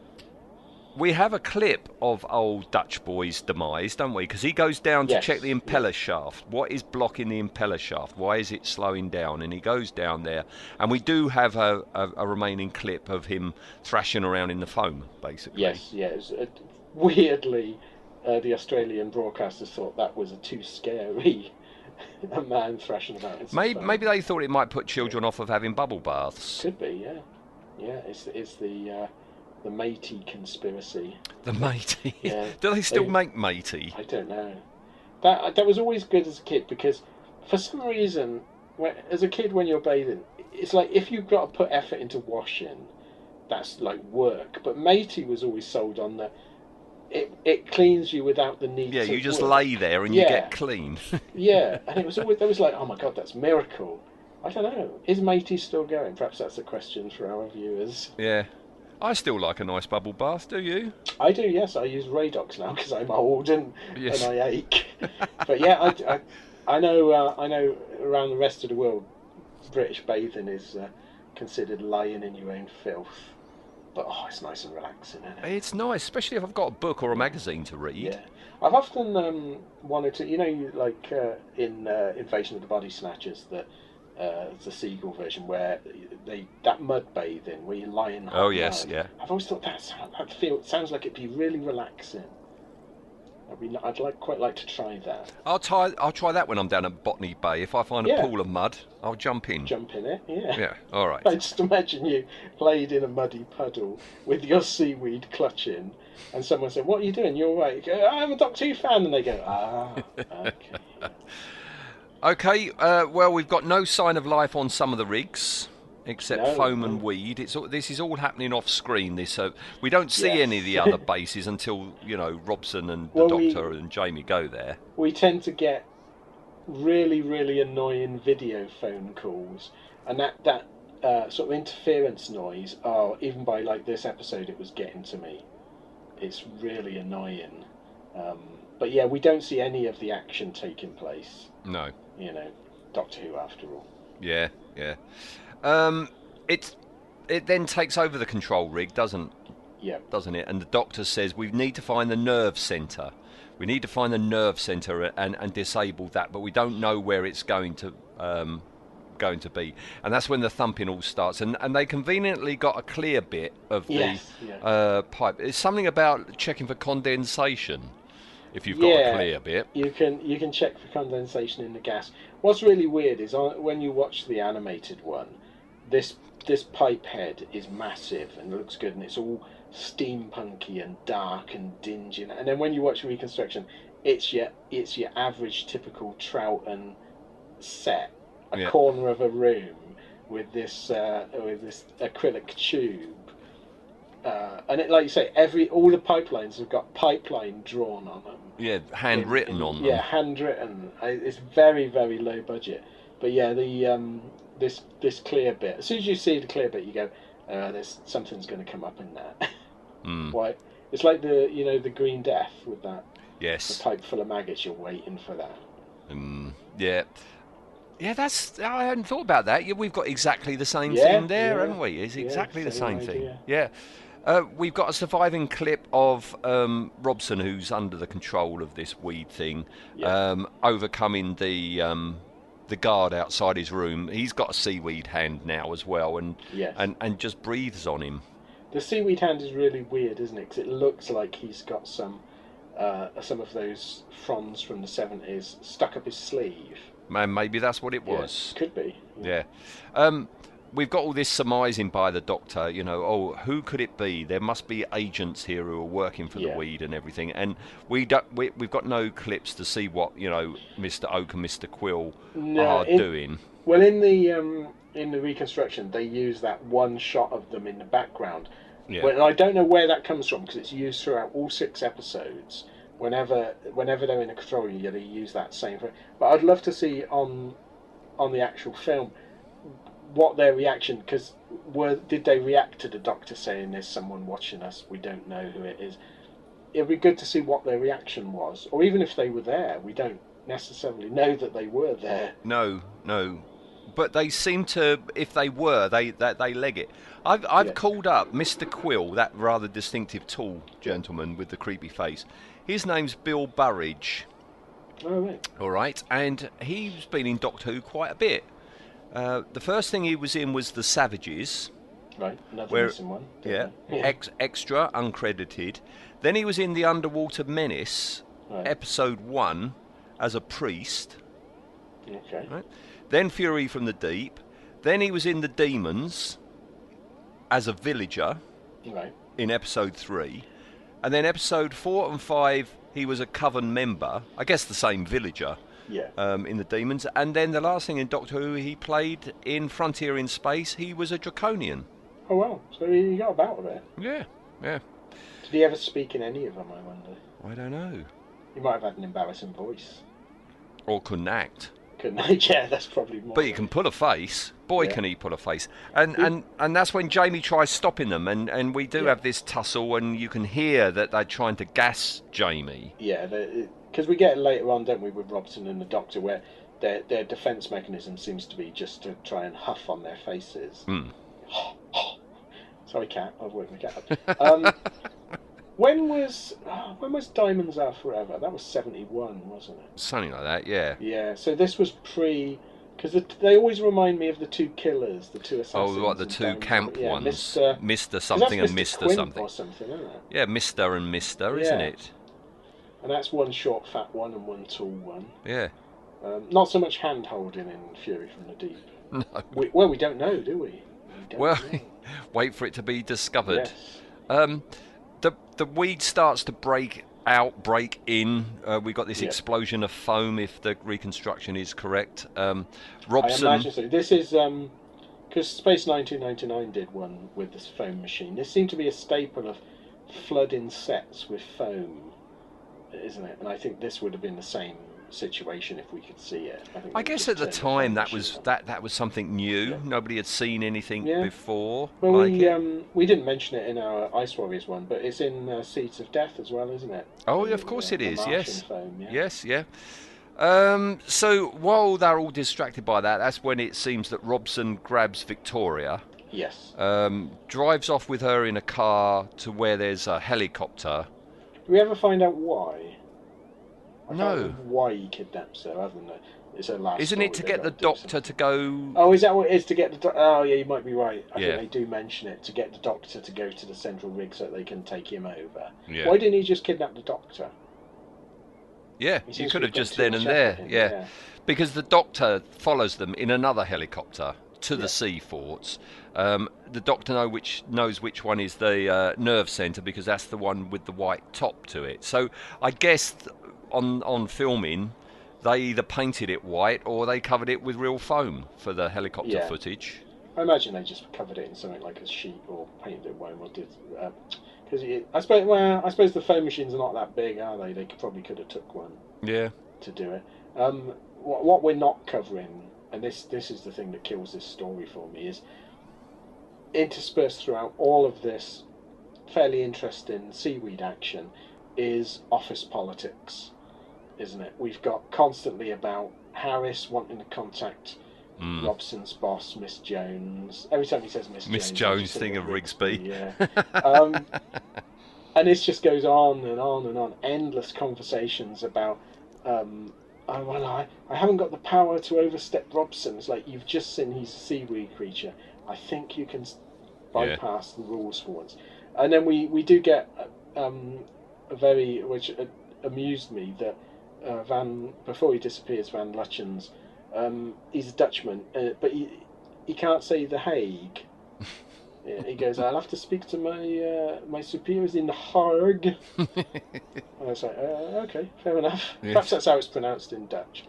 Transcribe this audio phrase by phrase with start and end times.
[0.97, 4.23] we have a clip of old Dutch boy's demise, don't we?
[4.23, 6.47] Because he goes down to Yes, check the impeller shaft.
[6.47, 8.17] What is blocking the impeller shaft?
[8.17, 9.41] Why is it slowing down?
[9.41, 10.45] And he goes down there,
[10.79, 13.53] and we do have a, a, a remaining clip of him
[13.83, 15.61] thrashing around in the foam, basically.
[15.61, 16.31] Yes, yes.
[16.95, 17.77] Weirdly,
[18.25, 21.51] uh, the Australian broadcasters thought that was a too scary.
[22.31, 23.51] a man thrashing about.
[23.53, 26.61] Maybe, maybe they thought it might put children off of having bubble baths.
[26.61, 27.19] Could be, yeah,
[27.77, 28.01] yeah.
[28.07, 29.07] It's it's the uh,
[29.63, 31.17] the matey conspiracy.
[31.43, 32.15] The matey.
[32.21, 32.47] Yeah.
[32.61, 33.93] do they still They- make matey?
[33.97, 34.55] I don't know.
[35.23, 37.01] That that was always good as a kid because
[37.49, 38.41] for some reason,
[38.77, 40.21] when, as a kid when you're bathing,
[40.53, 42.87] it's like if you've got to put effort into washing,
[43.49, 44.59] that's like work.
[44.63, 46.31] But matey was always sold on the.
[47.11, 48.93] It, it cleans you without the need.
[48.93, 49.51] Yeah, you just work.
[49.51, 50.97] lay there and you get clean.
[51.33, 54.01] Yeah, and it was always there was like, oh my god, that's miracle.
[54.43, 54.99] I don't know.
[55.05, 56.15] Is matey still going?
[56.15, 58.11] Perhaps that's a question for our viewers.
[58.17, 58.43] yeah.
[59.01, 60.91] I still like a nice bubble bath, do you?
[61.21, 61.77] I do, yes.
[61.77, 64.21] I use Radox now because I'm old and, Yes.
[64.21, 64.85] and I ache.
[65.47, 67.09] but yeah, I, I, I know.
[67.11, 67.77] Uh, I know.
[68.01, 69.05] Around the rest of the world,
[69.71, 70.89] British bathing is uh,
[71.35, 73.07] considered lying in your own filth.
[73.95, 75.51] But oh, it's nice and relaxing, isn't it?
[75.55, 77.95] It's nice, especially if I've got a book or a magazine to read.
[77.95, 78.21] Yeah,
[78.61, 80.27] I've often um, wanted to.
[80.27, 83.67] You know, like uh, in uh, Invasion of the Body Snatchers, that
[84.19, 85.79] uh, the seagull version where
[86.25, 88.29] they that mud bathing where you lie in.
[88.31, 89.07] Oh, yes, yeah.
[89.21, 90.57] I've always thought that's that feel.
[90.59, 92.25] It sounds like it'd be really relaxing.
[93.51, 95.31] I'd, I'd like quite like to try that.
[95.45, 95.91] I'll try.
[95.97, 97.61] I'll try that when I'm down at Botany Bay.
[97.61, 98.21] If I find a Yeah.
[98.21, 99.65] pool of mud, I'll jump in.
[99.65, 100.55] Jump in it, yeah.
[100.57, 100.73] Yeah.
[100.93, 101.21] All right.
[101.25, 102.25] I just imagine you
[102.57, 105.91] played in a muddy puddle with your seaweed clutching,
[106.33, 107.35] and someone said, "What are you doing?
[107.35, 110.53] You're right." You go, "I'm a Doctor Who fan," and they go, "Ah, okay."
[112.21, 112.69] Okay.
[112.77, 115.69] Uh, well, we've got no sign of life on some of the rigs,
[116.09, 116.85] except No, foam no.
[116.87, 117.39] and weed.
[117.39, 119.15] It's all, this is all happening off screen.
[119.15, 119.51] This uh,
[119.81, 120.39] we don't see Yes.
[120.39, 123.89] any of the other bases until you know Robson and the Well, we- Doctor and
[123.89, 124.77] Jamie go there.
[124.97, 125.85] we tend to get
[126.67, 129.71] really, really annoying video phone calls,
[130.07, 130.65] and that that
[131.03, 132.75] uh, sort of interference noise.
[132.83, 135.43] Oh, even by like this episode, it was getting to me.
[136.21, 137.63] It's really annoying.
[138.15, 138.39] Um,
[138.79, 141.45] but yeah, we don't see any of the action taking place.
[141.65, 141.89] No.
[142.17, 142.51] You know,
[142.93, 143.85] Doctor Who after all.
[144.21, 144.49] Yeah.
[144.75, 144.95] Yeah.
[145.63, 146.09] Um,
[146.47, 146.75] it
[147.27, 149.31] it then takes over the control rig, doesn't
[149.81, 149.99] Yeah.
[150.09, 150.47] doesn't it?
[150.47, 153.11] And the doctor says we need to find the nerve centre.
[153.57, 156.97] We need to find the nerve centre and, and disable that, but we don't know
[156.99, 158.61] where it's going to um,
[159.17, 159.75] going to be.
[160.03, 161.41] And that's when the thumping all starts.
[161.41, 164.55] And and they conveniently got a clear bit of the Yes, yeah.
[164.57, 165.39] uh, pipe.
[165.39, 167.81] It's something about checking for condensation.
[168.53, 171.79] If you've got a clear bit, You can you can check for condensation in the
[171.79, 172.11] gas.
[172.41, 175.27] What's really weird is on, when you watch the animated one,
[175.89, 176.15] this
[176.45, 181.79] this pipe head is massive and looks good, and it's all steampunky and dark and
[181.81, 182.23] dingy.
[182.23, 183.65] And then when you watch reconstruction,
[184.03, 186.93] it's your it's your average typical Troughton
[187.59, 188.11] set,
[188.51, 188.69] a Yeah.
[188.69, 189.75] corner of a room
[190.29, 193.15] with this uh, with this acrylic tube.
[194.25, 198.23] Uh, and it, like you say, every all the pipelines have got pipeline drawn on
[198.23, 198.35] them.
[198.57, 199.85] Yeah, handwritten In- on them.
[199.85, 200.91] Yeah, handwritten.
[201.01, 202.83] It's very very low budget.
[203.19, 204.21] But yeah, the um,
[204.59, 205.77] this this clear bit.
[205.79, 207.09] As soon as you see the clear bit, you go,
[207.49, 209.49] uh, "There's something's going to come up in that."
[210.05, 210.55] Mm, Why?
[210.93, 213.03] It's like the you know the Green Death with that
[213.41, 213.77] Yes.
[213.77, 214.63] the pipe full of maggots.
[214.63, 215.57] You're waiting for that.
[216.09, 217.03] Mm, yeah.
[217.99, 218.57] Yeah, that's.
[218.59, 219.65] I hadn't thought about that.
[219.65, 221.99] Yeah, we've got exactly the same Yeah, thing there, yeah, haven't we?
[222.01, 223.17] It's yeah, exactly the same same thing.
[223.17, 223.39] idea.
[223.45, 223.67] Yeah.
[224.25, 228.97] Uh, we've got a surviving clip of um, Robson, who's under the control of this
[228.99, 229.65] weed thing,
[230.03, 232.21] um, overcoming the um,
[232.69, 234.07] the guard outside his room.
[234.07, 236.75] He's got a seaweed hand now as well, and Yes.
[236.77, 238.21] and and just breathes on him.
[238.71, 240.49] The seaweed hand is really weird, isn't it?
[240.49, 242.19] Because it looks like he's got some
[242.77, 246.77] uh, some of those fronds from the seventies stuck up his sleeve.
[247.09, 248.53] Man, maybe that's what it Yeah, was.
[248.55, 248.95] could be.
[249.21, 249.43] Yeah.
[249.95, 250.29] Um,
[250.73, 254.23] we've got all this surmising by the doctor, you know, oh, who could it be?
[254.23, 256.51] There must be agents here who are working for Yeah.
[256.51, 257.31] the weed and everything.
[257.31, 257.55] And
[257.87, 261.05] we don't, we, we've got no clips to see what, you know, Mr.
[261.13, 261.69] Oak and Mr.
[261.69, 263.39] Quill No, are in- doing.
[263.65, 267.77] Well, in the um, in the reconstruction, they use that one shot of them in
[267.77, 268.49] the background.
[268.87, 269.03] Yeah.
[269.03, 272.63] Well, I don't know where that comes from because it's used throughout all six episodes.
[272.97, 275.91] Whenever whenever they're in a control they use that same thing.
[276.19, 277.53] But I'd love to see on
[278.17, 279.11] on the actual film
[280.13, 281.33] what their reaction because
[281.73, 285.49] were did they react to the doctor saying there's someone watching us we don't know
[285.49, 285.97] who it is
[286.73, 289.79] it'd be good to see what their reaction was or even if they were there
[289.83, 293.43] we don't necessarily know that they were there No, no.
[293.95, 296.91] But they seem to, if they were, they that they leg it.
[297.25, 297.73] I've I've Yeah.
[297.73, 298.69] called up Mr.
[298.69, 302.23] Quill, that rather distinctive tall gentleman with the creepy face.
[302.65, 304.25] His name's Bill Burridge.
[305.05, 308.43] oh right All right, and he's been in Doctor Who quite a bit.
[309.13, 311.71] Uh, the first thing he was in was The Savages,
[312.17, 315.79] right another Where- one yeah, yeah Ex- extra, uncredited.
[316.21, 318.67] Then he was in The Underwater Menace, Right.
[318.67, 319.73] episode one,
[320.19, 321.15] as a priest.
[322.09, 322.65] okay Right.
[323.09, 324.39] Then Fury from the Deep.
[324.83, 326.37] Then he was in The Demons,
[327.51, 328.37] as a villager
[328.85, 330.43] right in episode three.
[331.03, 334.21] And then episode four and five, he was a coven member.
[334.37, 335.57] I guess the same villager.
[335.89, 339.33] Yeah um, in the Demons, and then the last thing in Doctor Who, he played
[339.45, 340.75] in Frontier in Space.
[340.75, 341.85] He was a Draconian.
[342.29, 344.23] oh well so he got about with it Yeah,
[344.63, 344.79] yeah.
[345.43, 347.15] did he ever speak in any of them I wonder
[347.47, 348.03] I don't know,
[348.53, 350.01] he might have had an embarrassing voice
[350.85, 354.53] or couldn't act, couldn't he yeah that's probably more but he can pull a face.
[354.67, 354.91] Boy, Yeah.
[354.91, 355.67] can he pull a face!
[355.95, 359.09] And and and that's when Jamie tries stopping them, and and we do Yeah.
[359.09, 362.93] have this tussle, and you can hear that they're trying to gas Jamie.
[362.99, 363.25] Yeah,
[363.91, 366.41] because we get it later on, don't we, with Robson and the Doctor, where
[366.81, 370.83] their their defense mechanism seems to be just to try and huff on their faces.
[370.85, 371.09] Hmm.
[372.85, 373.33] Sorry, cat.
[373.41, 374.41] I've woken the cat up.
[374.41, 374.73] Um,
[375.77, 378.37] when was oh, when was Diamonds Are Forever?
[378.39, 379.99] That was seventy one, wasn't it?
[379.99, 380.95] Something like that, yeah.
[380.99, 381.35] Yeah.
[381.35, 382.59] So this was pre.
[382.95, 385.97] Because they always remind me of the two killers, the two assassins.
[385.97, 387.81] Oh, what the two Diamonds camp yeah, ones, Mr.
[387.81, 389.15] Mister 'cause something and Mr.
[389.15, 389.47] Something.
[389.47, 390.01] something?
[390.29, 392.11] Yeah, Mister and Mister, isn't it?
[393.01, 395.25] And that's one short, fat one and one tall one.
[395.45, 395.69] Yeah.
[396.23, 398.77] Um, not so much hand holding in Fury from the Deep.
[399.11, 399.23] No.
[399.55, 400.69] We, well, we don't know, do we?
[400.69, 400.81] we
[401.29, 401.79] don't Well, know.
[402.33, 403.65] wait for it to be discovered.
[403.65, 404.01] yes.
[404.29, 404.61] Um,
[405.21, 408.45] the the weed starts to break out, break in.
[408.63, 412.27] Uh, we got this explosion of foam, if the reconstruction is correct.
[412.35, 412.67] Um,
[413.09, 413.87] I Robson, imagine so.
[413.87, 418.35] This is because Space 1999 did one with this foam machine.
[418.35, 419.57] This seemed to be a staple of
[420.27, 422.11] flooding sets with foam,
[422.93, 423.37] isn't it?
[423.39, 424.75] And I think this would have been the same
[425.11, 426.67] situation if we could see it.
[426.93, 429.71] I, I guess at the time that was that that was something new.
[429.71, 429.77] Yeah.
[429.83, 431.23] Nobody had seen anything Yeah.
[431.23, 435.01] before Well, like we um, we didn't mention it in our Ice Warriors one, but
[435.03, 437.07] it's in uh, Seeds of Death as well, isn't it?
[437.27, 438.61] Oh, The, of course uh, it the is, yes.
[438.61, 439.07] Foam, yeah.
[439.11, 439.63] Yes, yeah.
[440.37, 445.23] Um, so while they're all distracted by that, that's when it seems that Robson grabs
[445.23, 446.01] Victoria.
[446.31, 446.75] Yes.
[446.77, 451.07] um, drives off with her in a car to where there's a helicopter.
[451.69, 452.95] Do we ever find out why?
[454.09, 454.47] I No.
[454.63, 456.09] why he kidnaps her, other than
[456.57, 456.99] it's her last.
[456.99, 458.91] Isn't it to get the doctor to go?
[458.95, 459.97] Oh, is that what it is to get the?
[459.97, 461.23] Do- oh, yeah, you might be right.
[461.31, 461.57] I Yeah.
[461.57, 464.33] think they do mention it to get the doctor to go to the central rig
[464.33, 465.69] so that they can take him over.
[465.87, 466.07] Yeah.
[466.07, 467.51] Why didn't he just kidnap the doctor?
[468.97, 470.57] Yeah, He you could have just then and there.
[470.59, 471.05] in, Yeah.
[471.45, 475.79] because the doctor follows them in another helicopter to the sea forts.
[476.15, 480.25] Um, the doctor know which knows which one is the uh, nerve center because that's
[480.25, 482.03] the one with the white top to it.
[482.03, 482.29] So
[482.61, 483.29] I guess th-
[483.71, 484.93] on on filming,
[485.43, 489.31] they either painted it white or they covered it with real foam for the helicopter
[489.31, 489.47] Yeah.
[489.47, 490.01] footage.
[490.37, 493.35] I imagine they just covered it in something like a sheet or painted it white
[493.39, 493.67] or did.
[494.65, 494.83] Because
[495.13, 497.73] I suppose, well, I suppose the foam machines are not that big, are they?
[497.73, 498.91] They could, probably could have took one
[499.23, 499.49] Yeah.
[499.81, 500.23] to do it.
[500.55, 504.45] Um, what, what we're not covering, and this this is the thing that kills this
[504.45, 505.41] story for me, is
[506.73, 508.63] interspersed throughout all of this
[509.33, 511.29] fairly interesting seaweed action
[511.77, 513.51] is office politics,
[514.17, 514.53] isn't it?
[514.57, 517.95] We've got constantly about Harris wanting to contact
[518.41, 518.65] Mm.
[518.65, 520.67] Robson's boss, Miss Jones.
[520.71, 523.05] Every time he says Miss Jones, Miss Jones, think of Rigsby.
[523.05, 523.47] Yeah.
[523.83, 524.25] um,
[525.35, 527.13] and this just goes on and on and on.
[527.21, 528.97] Endless conversations about,
[529.45, 529.91] um,
[530.29, 533.27] oh, well, I, I haven't got the power to overstep Robson's.
[533.29, 535.33] Like, you've just seen he's a seaweed creature.
[535.67, 536.55] I think you can s-
[537.13, 537.35] Yeah.
[537.35, 538.55] bypass the rules for once.
[538.95, 540.07] And then we, we do get
[540.55, 540.99] um,
[541.49, 542.45] a very, which uh,
[542.83, 543.75] amused me, that
[544.23, 546.69] uh, Van, before he disappears, Van Lutyens,
[547.13, 549.09] um, he's a Dutchman, uh, but he,
[549.65, 551.01] he can't say The Hague.
[552.05, 555.95] Yeah, he goes, I'll have to speak to my uh, my superiors in the Hague.
[556.17, 556.27] and
[557.21, 558.83] I was like, uh, okay, fair enough.
[559.03, 559.13] Yes.
[559.13, 560.63] Perhaps that's how it's pronounced in Dutch.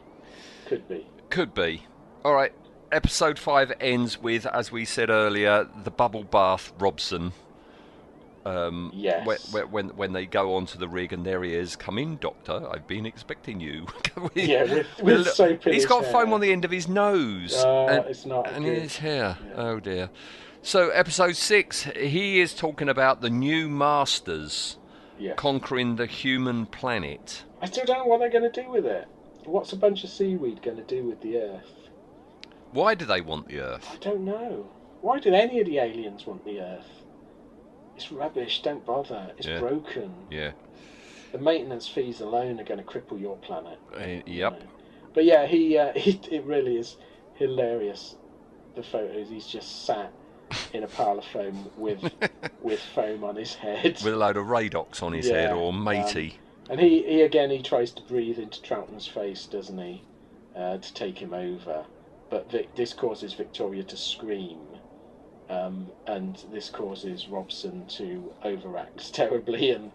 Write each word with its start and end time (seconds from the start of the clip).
Could 0.67 0.87
be. 0.89 1.07
Could 1.31 1.55
be. 1.55 1.85
All 2.25 2.35
right. 2.35 2.53
Episode 2.93 3.39
five 3.39 3.73
ends 3.81 4.21
with, 4.21 4.45
as 4.47 4.73
we 4.73 4.85
said 4.85 5.11
earlier, 5.11 5.69
the 5.85 5.91
bubble 5.93 6.25
bath 6.25 6.73
Robson. 6.79 7.33
Um, 8.45 8.91
Yes. 8.95 9.27
whe- 9.27 9.53
whe- 9.53 9.71
When, 9.71 9.89
when 9.91 10.13
they 10.13 10.27
go 10.27 10.55
onto 10.57 10.79
the 10.79 10.89
rig 10.89 11.13
and 11.13 11.25
there 11.25 11.43
he 11.43 11.55
is, 11.55 11.77
come 11.77 11.99
in, 11.99 12.17
Doctor. 12.17 12.69
I've 12.71 12.87
been 12.87 13.07
expecting 13.07 13.61
you. 13.61 13.87
Yeah, 14.35 14.65
with, 14.65 14.87
with 15.03 15.27
soap 15.29 15.65
He's 15.65 15.87
got 15.87 16.03
hair. 16.05 16.13
foam 16.13 16.33
on 16.33 16.41
the 16.41 16.51
end 16.53 16.65
of 16.65 16.71
his 16.71 16.89
nose. 16.89 17.55
Uh, 17.55 17.87
and, 17.87 18.07
it's 18.07 18.27
not 18.27 18.49
and 18.51 18.67
in 18.67 18.75
his 18.83 18.97
hair. 18.99 19.37
Yeah. 19.47 19.55
Oh 19.57 19.81
dear. 19.81 20.11
So 20.63 20.91
episode 20.91 21.37
six, 21.37 21.85
he 21.85 22.41
is 22.41 22.55
talking 22.55 22.89
about 22.89 23.23
the 23.23 23.31
new 23.31 23.69
masters 23.69 24.77
Yeah. 25.19 25.33
conquering 25.35 25.97
the 25.97 26.07
human 26.07 26.67
planet. 26.67 27.45
I 27.63 27.67
still 27.67 27.85
don't 27.87 27.99
know 27.99 28.05
what 28.05 28.21
they're 28.21 28.29
going 28.31 28.51
to 28.51 28.63
do 28.63 28.71
with 28.71 28.85
it. 28.85 29.09
What's 29.45 29.73
a 29.73 29.77
bunch 29.77 30.05
of 30.05 30.11
seaweed 30.11 30.63
going 30.63 30.77
to 30.77 30.83
do 30.83 31.05
with 31.05 31.23
the 31.23 31.39
Earth? 31.39 31.89
Why 32.73 32.95
do 32.95 33.05
they 33.07 33.21
want 33.23 33.49
the 33.49 33.61
Earth? 33.61 33.89
I 33.91 33.97
don't 33.97 34.25
know. 34.25 34.69
Why 35.01 35.19
do 35.19 35.33
any 35.33 35.61
of 35.61 35.67
the 35.67 35.79
aliens 35.79 36.27
want 36.27 36.45
the 36.45 36.61
Earth? 36.61 37.05
It's 37.97 38.13
rubbish. 38.13 38.61
Don't 38.63 38.85
bother. 38.85 39.33
It's 39.39 39.47
Yeah. 39.47 39.61
broken. 39.61 40.15
Yeah. 40.31 40.53
The 41.33 41.39
maintenance 41.39 41.89
fees 41.89 42.21
alone 42.21 42.61
are 42.61 42.65
going 42.65 42.85
to 42.85 42.87
cripple 42.87 43.19
your 43.21 43.37
planet. 43.39 43.79
Uh, 43.95 44.05
you 44.05 44.23
yep. 44.27 44.61
know. 44.61 44.67
But 45.15 45.25
yeah, 45.25 45.47
he, 45.47 45.79
uh, 45.79 45.93
he 45.97 46.21
it 46.31 46.45
really 46.45 46.77
is 46.77 46.97
hilarious. 47.35 48.17
The 48.75 48.83
photos. 48.83 49.31
He's 49.31 49.47
just 49.47 49.87
sat 49.87 50.13
in 50.73 50.85
a 50.85 50.87
pile 50.87 51.19
of 51.19 51.25
foam 51.27 51.71
with 51.77 52.03
with 52.63 52.81
foam 52.95 53.25
on 53.25 53.37
his 53.37 53.55
head. 53.55 54.01
With 54.05 54.15
a 54.15 54.17
load 54.17 54.37
of 54.37 54.47
radox 54.47 55.03
on 55.03 55.13
his 55.13 55.29
head 55.29 55.51
Yeah, 55.51 55.57
or 55.57 55.71
um, 55.71 55.83
matey. 55.83 56.39
And 56.69 56.79
he, 56.81 57.03
he 57.03 57.23
again 57.23 57.51
he 57.51 57.63
tries 57.63 57.91
to 57.93 58.03
breathe 58.03 58.39
into 58.39 58.63
Troughton's 58.63 59.07
face, 59.07 59.47
doesn't 59.47 59.79
he, 59.79 60.03
uh, 60.57 60.79
to 60.79 60.95
take 60.95 61.19
him 61.19 61.35
over. 61.35 61.85
But 62.31 62.51
Vic, 62.51 62.75
this 62.77 62.93
causes 62.93 63.35
Victoria 63.35 63.83
to 63.83 63.97
scream, 63.97 64.61
um, 65.49 65.89
and 66.07 66.43
this 66.53 66.69
causes 66.71 67.27
Robson 67.29 67.87
to 67.89 68.33
overact 68.45 69.13
terribly 69.15 69.71
and 69.71 69.91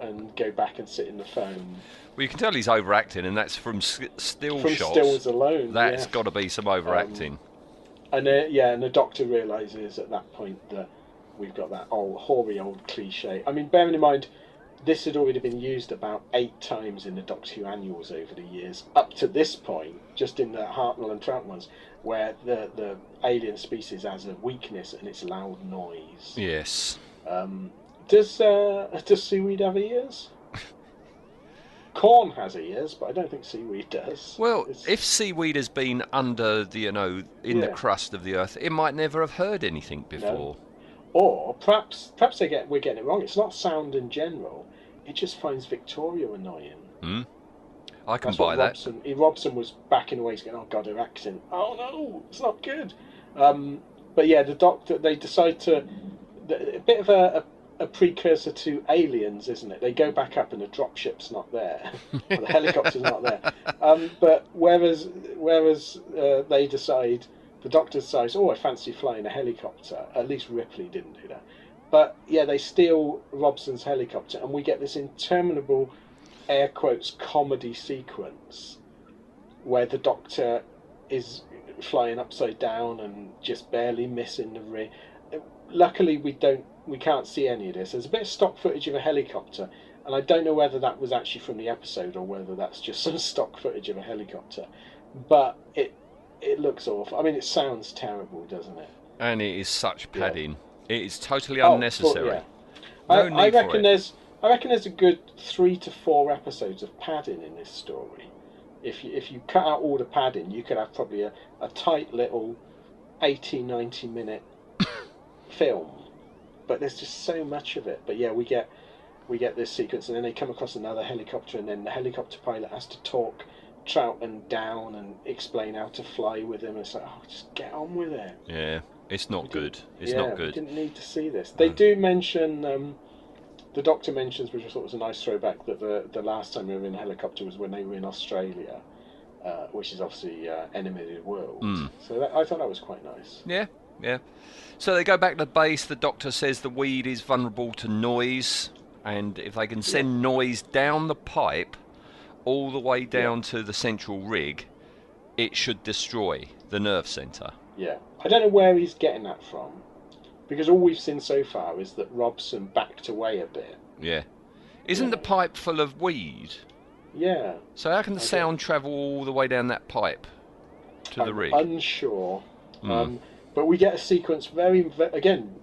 and 0.00 0.34
go 0.36 0.52
back 0.52 0.78
and 0.78 0.88
sit 0.88 1.08
in 1.08 1.16
the 1.16 1.24
foam 1.24 1.76
well, 2.18 2.24
you 2.24 2.28
can 2.28 2.38
tell 2.40 2.52
he's 2.52 2.66
overacting, 2.66 3.24
and 3.26 3.36
that's 3.36 3.54
from 3.54 3.76
s- 3.76 4.00
still 4.16 4.58
from 4.58 4.74
shots. 4.74 4.90
stills 4.90 5.26
alone. 5.26 5.72
That's 5.72 6.00
yeah. 6.00 6.06
Um, 6.06 6.10
got 6.10 6.22
to 6.24 6.32
be 6.32 6.48
some 6.48 6.66
overacting. 6.66 7.38
And 8.12 8.26
uh, 8.26 8.44
yeah, 8.48 8.72
and 8.72 8.82
the 8.82 8.88
doctor 8.88 9.24
realizes 9.24 9.98
at 9.98 10.10
that 10.10 10.32
point 10.32 10.58
that 10.70 10.88
we've 11.38 11.54
got 11.54 11.70
that 11.70 11.86
old 11.90 12.20
hoary 12.20 12.58
old 12.58 12.86
cliche. 12.88 13.42
I 13.46 13.52
mean, 13.52 13.68
bearing 13.68 13.94
in 13.94 14.00
mind, 14.00 14.28
this 14.84 15.04
had 15.04 15.16
already 15.16 15.40
been 15.40 15.60
used 15.60 15.92
about 15.92 16.22
eight 16.34 16.60
times 16.60 17.04
in 17.06 17.14
the 17.14 17.22
Doctor 17.22 17.54
Who 17.54 17.66
annuals 17.66 18.10
over 18.12 18.34
the 18.34 18.42
years, 18.42 18.84
up 18.94 19.12
to 19.14 19.26
this 19.26 19.56
point, 19.56 19.96
just 20.14 20.38
in 20.40 20.52
the 20.52 20.64
Hartnell 20.64 21.10
and 21.10 21.20
Trout 21.20 21.44
ones, 21.44 21.68
where 22.02 22.34
the 22.44 22.70
the 22.76 22.96
alien 23.24 23.56
species 23.56 24.02
has 24.04 24.26
a 24.26 24.34
weakness 24.36 24.92
and 24.92 25.08
it's 25.08 25.24
loud 25.24 25.64
noise. 25.64 26.34
yes. 26.36 26.98
Um, 27.26 27.72
does 28.08 28.40
uh, 28.40 29.00
does 29.04 29.22
seaweed 29.22 29.60
have 29.60 29.76
ears? 29.76 30.30
Corn 31.98 32.30
has 32.30 32.54
ears, 32.54 32.94
but 32.94 33.06
I 33.06 33.12
don't 33.12 33.28
think 33.28 33.44
seaweed 33.44 33.90
does. 33.90 34.36
Well, 34.38 34.60
It's- 34.62 34.86
if 34.86 35.04
seaweed 35.04 35.56
has 35.56 35.68
been 35.68 36.04
under 36.12 36.62
the, 36.62 36.78
you 36.78 36.92
know, 36.92 37.24
in 37.42 37.58
the 37.58 37.66
crust 37.66 38.14
of 38.14 38.22
the 38.22 38.36
earth, 38.36 38.56
it 38.60 38.70
might 38.70 38.94
never 38.94 39.20
have 39.20 39.32
heard 39.32 39.64
anything 39.64 40.04
before. 40.08 40.56
Or 41.12 41.54
perhaps 41.54 42.12
perhaps 42.16 42.38
they 42.38 42.46
get 42.46 42.68
we're 42.68 42.78
getting 42.78 42.98
it 42.98 43.04
wrong. 43.04 43.22
It's 43.22 43.36
not 43.36 43.52
sound 43.52 43.96
in 43.96 44.10
general. 44.10 44.64
It 45.06 45.14
just 45.14 45.40
finds 45.40 45.66
Victoria 45.66 46.30
annoying. 46.32 46.78
Hmm? 47.02 47.22
I 48.06 48.16
can 48.16 48.28
That's 48.28 48.38
buy 48.38 48.54
that. 48.54 48.68
Robson, 48.68 49.00
he, 49.02 49.14
Robson 49.14 49.54
was 49.56 49.72
backing 49.90 50.20
away, 50.20 50.36
going, 50.36 50.56
"Oh 50.56 50.66
God, 50.70 50.86
her 50.86 51.00
accent. 51.00 51.42
Oh 51.50 51.74
no, 51.76 52.22
it's 52.30 52.40
not 52.40 52.62
good." 52.62 52.94
Um, 53.34 53.82
but 54.14 54.28
yeah, 54.28 54.44
the 54.44 54.54
doctor 54.54 54.98
they 54.98 55.16
decide 55.16 55.58
to 55.60 55.78
a 55.78 56.78
bit 56.78 57.00
of 57.00 57.08
a, 57.08 57.38
a, 57.38 57.44
a 57.80 57.86
precursor 57.86 58.52
to 58.52 58.84
Aliens, 58.88 59.48
isn't 59.48 59.70
it? 59.70 59.80
They 59.80 59.92
go 59.92 60.10
back 60.10 60.36
up 60.36 60.52
and 60.52 60.60
the 60.60 60.66
dropship's 60.66 61.30
not 61.30 61.50
there, 61.52 61.92
the 62.28 62.46
helicopter's 62.46 63.02
not 63.02 63.22
there. 63.22 63.40
Um, 63.80 64.10
but 64.20 64.46
whereas 64.52 65.08
whereas 65.36 66.00
uh, 66.16 66.42
they 66.48 66.66
decide, 66.66 67.26
the 67.62 67.68
doctor 67.68 68.00
decides, 68.00 68.34
"Oh, 68.34 68.50
I 68.50 68.56
fancy 68.56 68.92
flying 68.92 69.26
a 69.26 69.30
helicopter." 69.30 70.06
At 70.14 70.28
least 70.28 70.48
Ripley 70.48 70.88
didn't 70.88 71.20
do 71.22 71.28
that. 71.28 71.42
But 71.90 72.16
yeah, 72.26 72.44
they 72.44 72.58
steal 72.58 73.20
Robson's 73.32 73.84
helicopter, 73.84 74.38
and 74.38 74.50
we 74.50 74.62
get 74.62 74.80
this 74.80 74.96
interminable 74.96 75.90
air 76.48 76.68
quotes 76.68 77.10
comedy 77.12 77.74
sequence 77.74 78.78
where 79.64 79.86
the 79.86 79.98
doctor 79.98 80.62
is 81.10 81.42
flying 81.80 82.18
upside 82.18 82.58
down 82.58 83.00
and 83.00 83.30
just 83.42 83.70
barely 83.70 84.06
missing 84.06 84.54
the 84.54 84.60
ring. 84.60 84.90
Luckily, 85.70 86.16
we 86.16 86.32
don't 86.32 86.64
we 86.88 86.98
can't 86.98 87.26
see 87.26 87.46
any 87.48 87.68
of 87.68 87.74
this. 87.74 87.92
There's 87.92 88.06
a 88.06 88.10
bit 88.10 88.22
of 88.22 88.28
stock 88.28 88.58
footage 88.58 88.88
of 88.88 88.94
a 88.94 89.00
helicopter, 89.00 89.68
and 90.06 90.14
I 90.14 90.20
don't 90.20 90.44
know 90.44 90.54
whether 90.54 90.78
that 90.80 91.00
was 91.00 91.12
actually 91.12 91.42
from 91.42 91.56
the 91.58 91.68
episode 91.68 92.16
or 92.16 92.26
whether 92.26 92.54
that's 92.54 92.80
just 92.80 93.02
some 93.04 93.18
stock 93.18 93.60
footage 93.60 93.88
of 93.88 93.96
a 93.96 94.02
helicopter. 94.02 94.66
But 95.28 95.56
it 95.74 95.92
it 96.40 96.58
looks 96.60 96.86
awful. 96.86 97.18
I 97.18 97.22
mean, 97.22 97.34
it 97.34 97.44
sounds 97.44 97.92
terrible, 97.92 98.44
doesn't 98.44 98.78
it? 98.78 98.88
And 99.18 99.42
it 99.42 99.58
is 99.58 99.68
such 99.68 100.08
Yeah. 100.14 100.20
padding. 100.28 100.56
It 100.88 101.02
is 101.02 101.18
totally 101.18 101.60
Oh, 101.60 101.70
but, 101.70 101.74
unnecessary. 101.74 102.28
yeah. 102.28 102.42
No 103.10 103.16
I, 103.36 103.46
I 103.46 103.48
reckon 103.50 103.82
there's 103.82 104.12
I 104.42 104.48
reckon 104.48 104.70
there's 104.70 104.86
a 104.86 104.90
good 104.90 105.18
three 105.36 105.76
to 105.78 105.90
four 105.90 106.30
episodes 106.30 106.82
of 106.82 106.96
padding 107.00 107.42
in 107.42 107.56
this 107.56 107.70
story. 107.70 108.30
If 108.82 109.02
you, 109.02 109.12
if 109.12 109.32
you 109.32 109.40
cut 109.48 109.66
out 109.66 109.80
all 109.80 109.98
the 109.98 110.04
padding, 110.04 110.52
you 110.52 110.62
could 110.62 110.76
have 110.76 110.94
probably 110.94 111.22
a, 111.22 111.32
a 111.60 111.68
tight 111.68 112.14
little 112.14 112.54
80, 113.20 113.62
90 113.64 114.06
minute 114.06 114.42
film. 115.50 115.97
But 116.68 116.78
there's 116.80 117.00
just 117.00 117.24
so 117.24 117.44
much 117.44 117.76
of 117.76 117.86
it. 117.88 118.02
But 118.06 118.18
yeah, 118.18 118.30
we 118.30 118.44
get 118.44 118.68
we 119.26 119.38
get 119.38 119.56
this 119.56 119.70
sequence, 119.70 120.08
and 120.08 120.16
then 120.16 120.22
they 120.22 120.32
come 120.32 120.50
across 120.50 120.76
another 120.76 121.02
helicopter, 121.02 121.58
and 121.58 121.68
then 121.68 121.84
the 121.84 121.90
helicopter 121.90 122.38
pilot 122.44 122.70
has 122.70 122.86
to 122.86 123.02
talk 123.02 123.44
Troughton 123.84 124.48
down 124.48 124.94
and 124.94 125.16
explain 125.24 125.74
how 125.74 125.88
to 125.88 126.02
fly 126.04 126.42
with 126.42 126.60
him. 126.62 126.76
It's 126.76 126.94
like, 126.94 127.04
oh, 127.06 127.22
just 127.26 127.52
get 127.54 127.72
on 127.72 127.94
with 127.94 128.12
it. 128.12 128.36
Yeah, 128.46 128.80
it's 129.08 129.28
not 129.30 129.44
We 129.44 129.48
good. 129.48 129.72
didn't- 129.72 129.86
It's 130.00 130.12
yeah, 130.12 130.18
not 130.18 130.30
We 130.32 130.36
good. 130.36 130.54
didn't 130.54 130.72
need 130.74 130.94
to 130.94 131.02
see 131.02 131.28
this. 131.30 131.50
They 131.52 131.68
No. 131.68 131.74
do 131.74 131.96
mention 131.96 132.64
um, 132.66 132.96
the 133.74 133.82
doctor 133.82 134.12
mentions, 134.12 134.52
which 134.52 134.64
I 134.64 134.68
thought 134.68 134.82
was 134.84 134.94
a 134.94 134.98
nice 134.98 135.22
throwback, 135.22 135.64
that 135.66 135.80
the 135.80 136.04
the 136.12 136.22
last 136.22 136.52
time 136.54 136.66
we 136.68 136.76
were 136.76 136.84
in 136.86 136.94
a 136.94 136.98
helicopter 136.98 137.44
was 137.46 137.56
when 137.58 137.70
they 137.70 137.84
were 137.84 137.94
in 137.94 138.04
Australia, 138.04 138.80
uh, 139.44 139.66
which 139.72 139.92
is 139.92 140.00
obviously 140.00 140.48
uh, 140.48 140.66
Enemy 140.74 141.02
of 141.02 141.08
the 141.16 141.20
World. 141.22 141.62
Mm. 141.62 141.90
So 142.06 142.18
that, 142.20 142.34
I 142.34 142.44
thought 142.44 142.58
that 142.60 142.68
was 142.68 142.80
quite 142.80 143.04
nice. 143.04 143.42
Yeah, 143.46 143.66
yeah. 144.02 144.18
So 144.78 144.94
they 144.94 145.02
go 145.04 145.16
back 145.16 145.32
to 145.32 145.38
the 145.38 145.46
base. 145.46 145.84
The 145.84 145.96
doctor 145.96 146.30
says 146.30 146.60
the 146.60 146.70
weed 146.70 147.06
is 147.06 147.20
vulnerable 147.20 147.72
to 147.74 147.88
noise, 147.88 148.70
and 149.04 149.38
if 149.38 149.54
they 149.54 149.66
can 149.66 149.82
send 149.82 150.22
noise 150.22 150.62
down 150.62 151.08
the 151.08 151.14
pipe 151.16 151.76
all 152.44 152.70
the 152.70 152.78
way 152.78 153.04
down 153.04 153.42
to 153.42 153.62
the 153.62 153.72
central 153.72 154.20
rig, 154.20 154.66
it 155.36 155.56
should 155.56 155.82
destroy 155.82 156.44
the 156.70 156.78
nerve 156.80 157.06
center. 157.06 157.50
Yeah, 157.76 157.96
I 158.24 158.28
don't 158.28 158.42
know 158.42 158.48
where 158.48 158.76
he's 158.76 158.94
getting 158.94 159.24
that 159.24 159.42
from, 159.42 159.70
because 160.48 160.68
all 160.68 160.78
we've 160.78 160.98
seen 160.98 161.20
so 161.20 161.42
far 161.44 161.80
is 161.80 161.92
that 161.92 162.08
Robson 162.12 162.66
backed 162.66 163.08
away 163.08 163.40
a 163.40 163.46
bit. 163.46 163.76
Yeah. 164.00 164.22
Isn't 164.86 165.10
the 165.10 165.18
pipe 165.18 165.56
full 165.56 165.80
of 165.80 166.00
weed? 166.00 166.54
Yeah, 167.14 167.54
So 167.74 167.90
how 167.90 168.02
can 168.02 168.14
the 168.14 168.20
Okay. 168.20 168.26
sound 168.26 168.60
travel 168.60 168.90
all 168.92 169.24
the 169.24 169.32
way 169.32 169.48
down 169.48 169.66
that 169.68 169.88
pipe 169.88 170.26
to 171.10 171.16
the 171.16 171.26
I'm 171.26 171.36
rig? 171.36 171.52
unsure. 171.52 172.42
Hmm. 172.82 172.90
Um, 172.90 173.20
but 173.58 173.66
we 173.66 173.76
get 173.76 173.92
a 173.92 173.98
sequence 173.98 174.46
very, 174.46 174.82
ve- 174.82 175.10
again, 175.12 175.56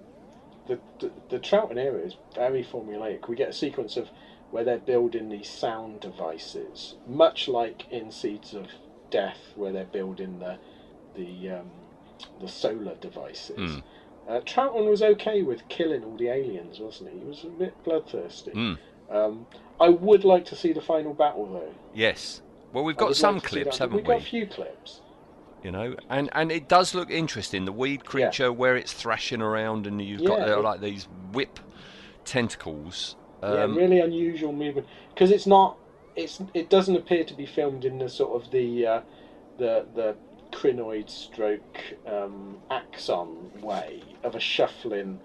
the, 0.68 0.78
the 1.00 1.10
the 1.30 1.40
Troughton 1.40 1.78
area 1.78 2.04
is 2.04 2.18
very 2.36 2.62
formulaic. 2.62 3.30
We 3.30 3.38
get 3.38 3.48
a 3.48 3.54
sequence 3.54 3.96
of 3.96 4.10
where 4.52 4.66
they're 4.66 4.80
building 4.80 5.30
these 5.30 5.50
sound 5.50 6.02
devices, 6.02 6.96
much 7.08 7.48
like 7.48 7.90
in 7.90 8.12
Seeds 8.12 8.54
of 8.54 8.68
Death, 9.10 9.38
where 9.56 9.72
they're 9.72 9.86
building 9.86 10.40
the 10.40 10.58
the 11.16 11.52
um, 11.52 11.72
the 12.42 12.50
solar 12.50 12.96
devices. 12.96 13.56
Hmm. 13.56 13.80
Uh, 14.28 14.42
Troughton 14.42 14.90
was 14.90 15.02
okay 15.02 15.42
with 15.42 15.66
killing 15.70 16.04
all 16.04 16.18
the 16.18 16.28
aliens, 16.28 16.82
wasn't 16.82 17.14
he? 17.14 17.20
He 17.20 17.24
was 17.24 17.46
a 17.46 17.48
bit 17.48 17.82
bloodthirsty. 17.86 18.52
Mm. 18.52 18.78
Um, 19.10 19.48
I 19.80 19.88
would 19.88 20.26
like 20.26 20.44
to 20.48 20.56
see 20.58 20.74
the 20.74 20.82
final 20.82 21.14
battle, 21.14 21.46
though. 21.46 21.74
Yes. 21.94 22.42
Well, 22.74 22.84
we've 22.84 22.98
got 22.98 23.16
some 23.16 23.36
like 23.36 23.44
clips, 23.44 23.78
haven't 23.78 23.96
we? 23.96 24.02
We've 24.02 24.08
got 24.08 24.22
a 24.22 24.26
few 24.26 24.48
clips. 24.48 25.00
You 25.64 25.72
know, 25.72 25.96
and 26.10 26.30
and 26.34 26.52
it 26.52 26.68
does 26.68 26.94
look 26.94 27.10
interesting. 27.10 27.66
The 27.66 27.72
weed 27.72 28.06
creature, 28.06 28.54
where 28.54 28.76
it's 28.76 28.94
thrashing 28.94 29.42
around, 29.42 29.88
and 29.88 30.00
you've 30.02 30.24
got 30.24 30.40
Yeah, 30.40 30.46
there 30.46 30.58
it- 30.60 30.64
like 30.64 30.80
these 30.82 31.08
whip 31.34 31.60
tentacles. 32.24 33.16
yeah, 33.42 33.64
Um, 33.64 33.76
really 33.76 34.00
unusual 34.00 34.52
movement 34.54 34.88
because 35.14 35.32
it's 35.32 35.48
not. 35.48 35.78
It's 36.16 36.42
it 36.54 36.70
doesn't 36.70 36.96
appear 36.96 37.24
to 37.24 37.34
be 37.34 37.46
filmed 37.46 37.84
in 37.84 37.98
the 38.00 38.10
sort 38.10 38.42
of 38.42 38.52
the 38.52 38.86
uh, 38.86 39.02
the 39.58 39.86
the 39.96 40.16
Krynoid 40.52 41.10
stroke 41.10 41.80
um, 42.08 42.58
axon 42.70 43.52
way 43.62 44.02
of 44.24 44.36
a 44.36 44.40
shuffling. 44.40 45.20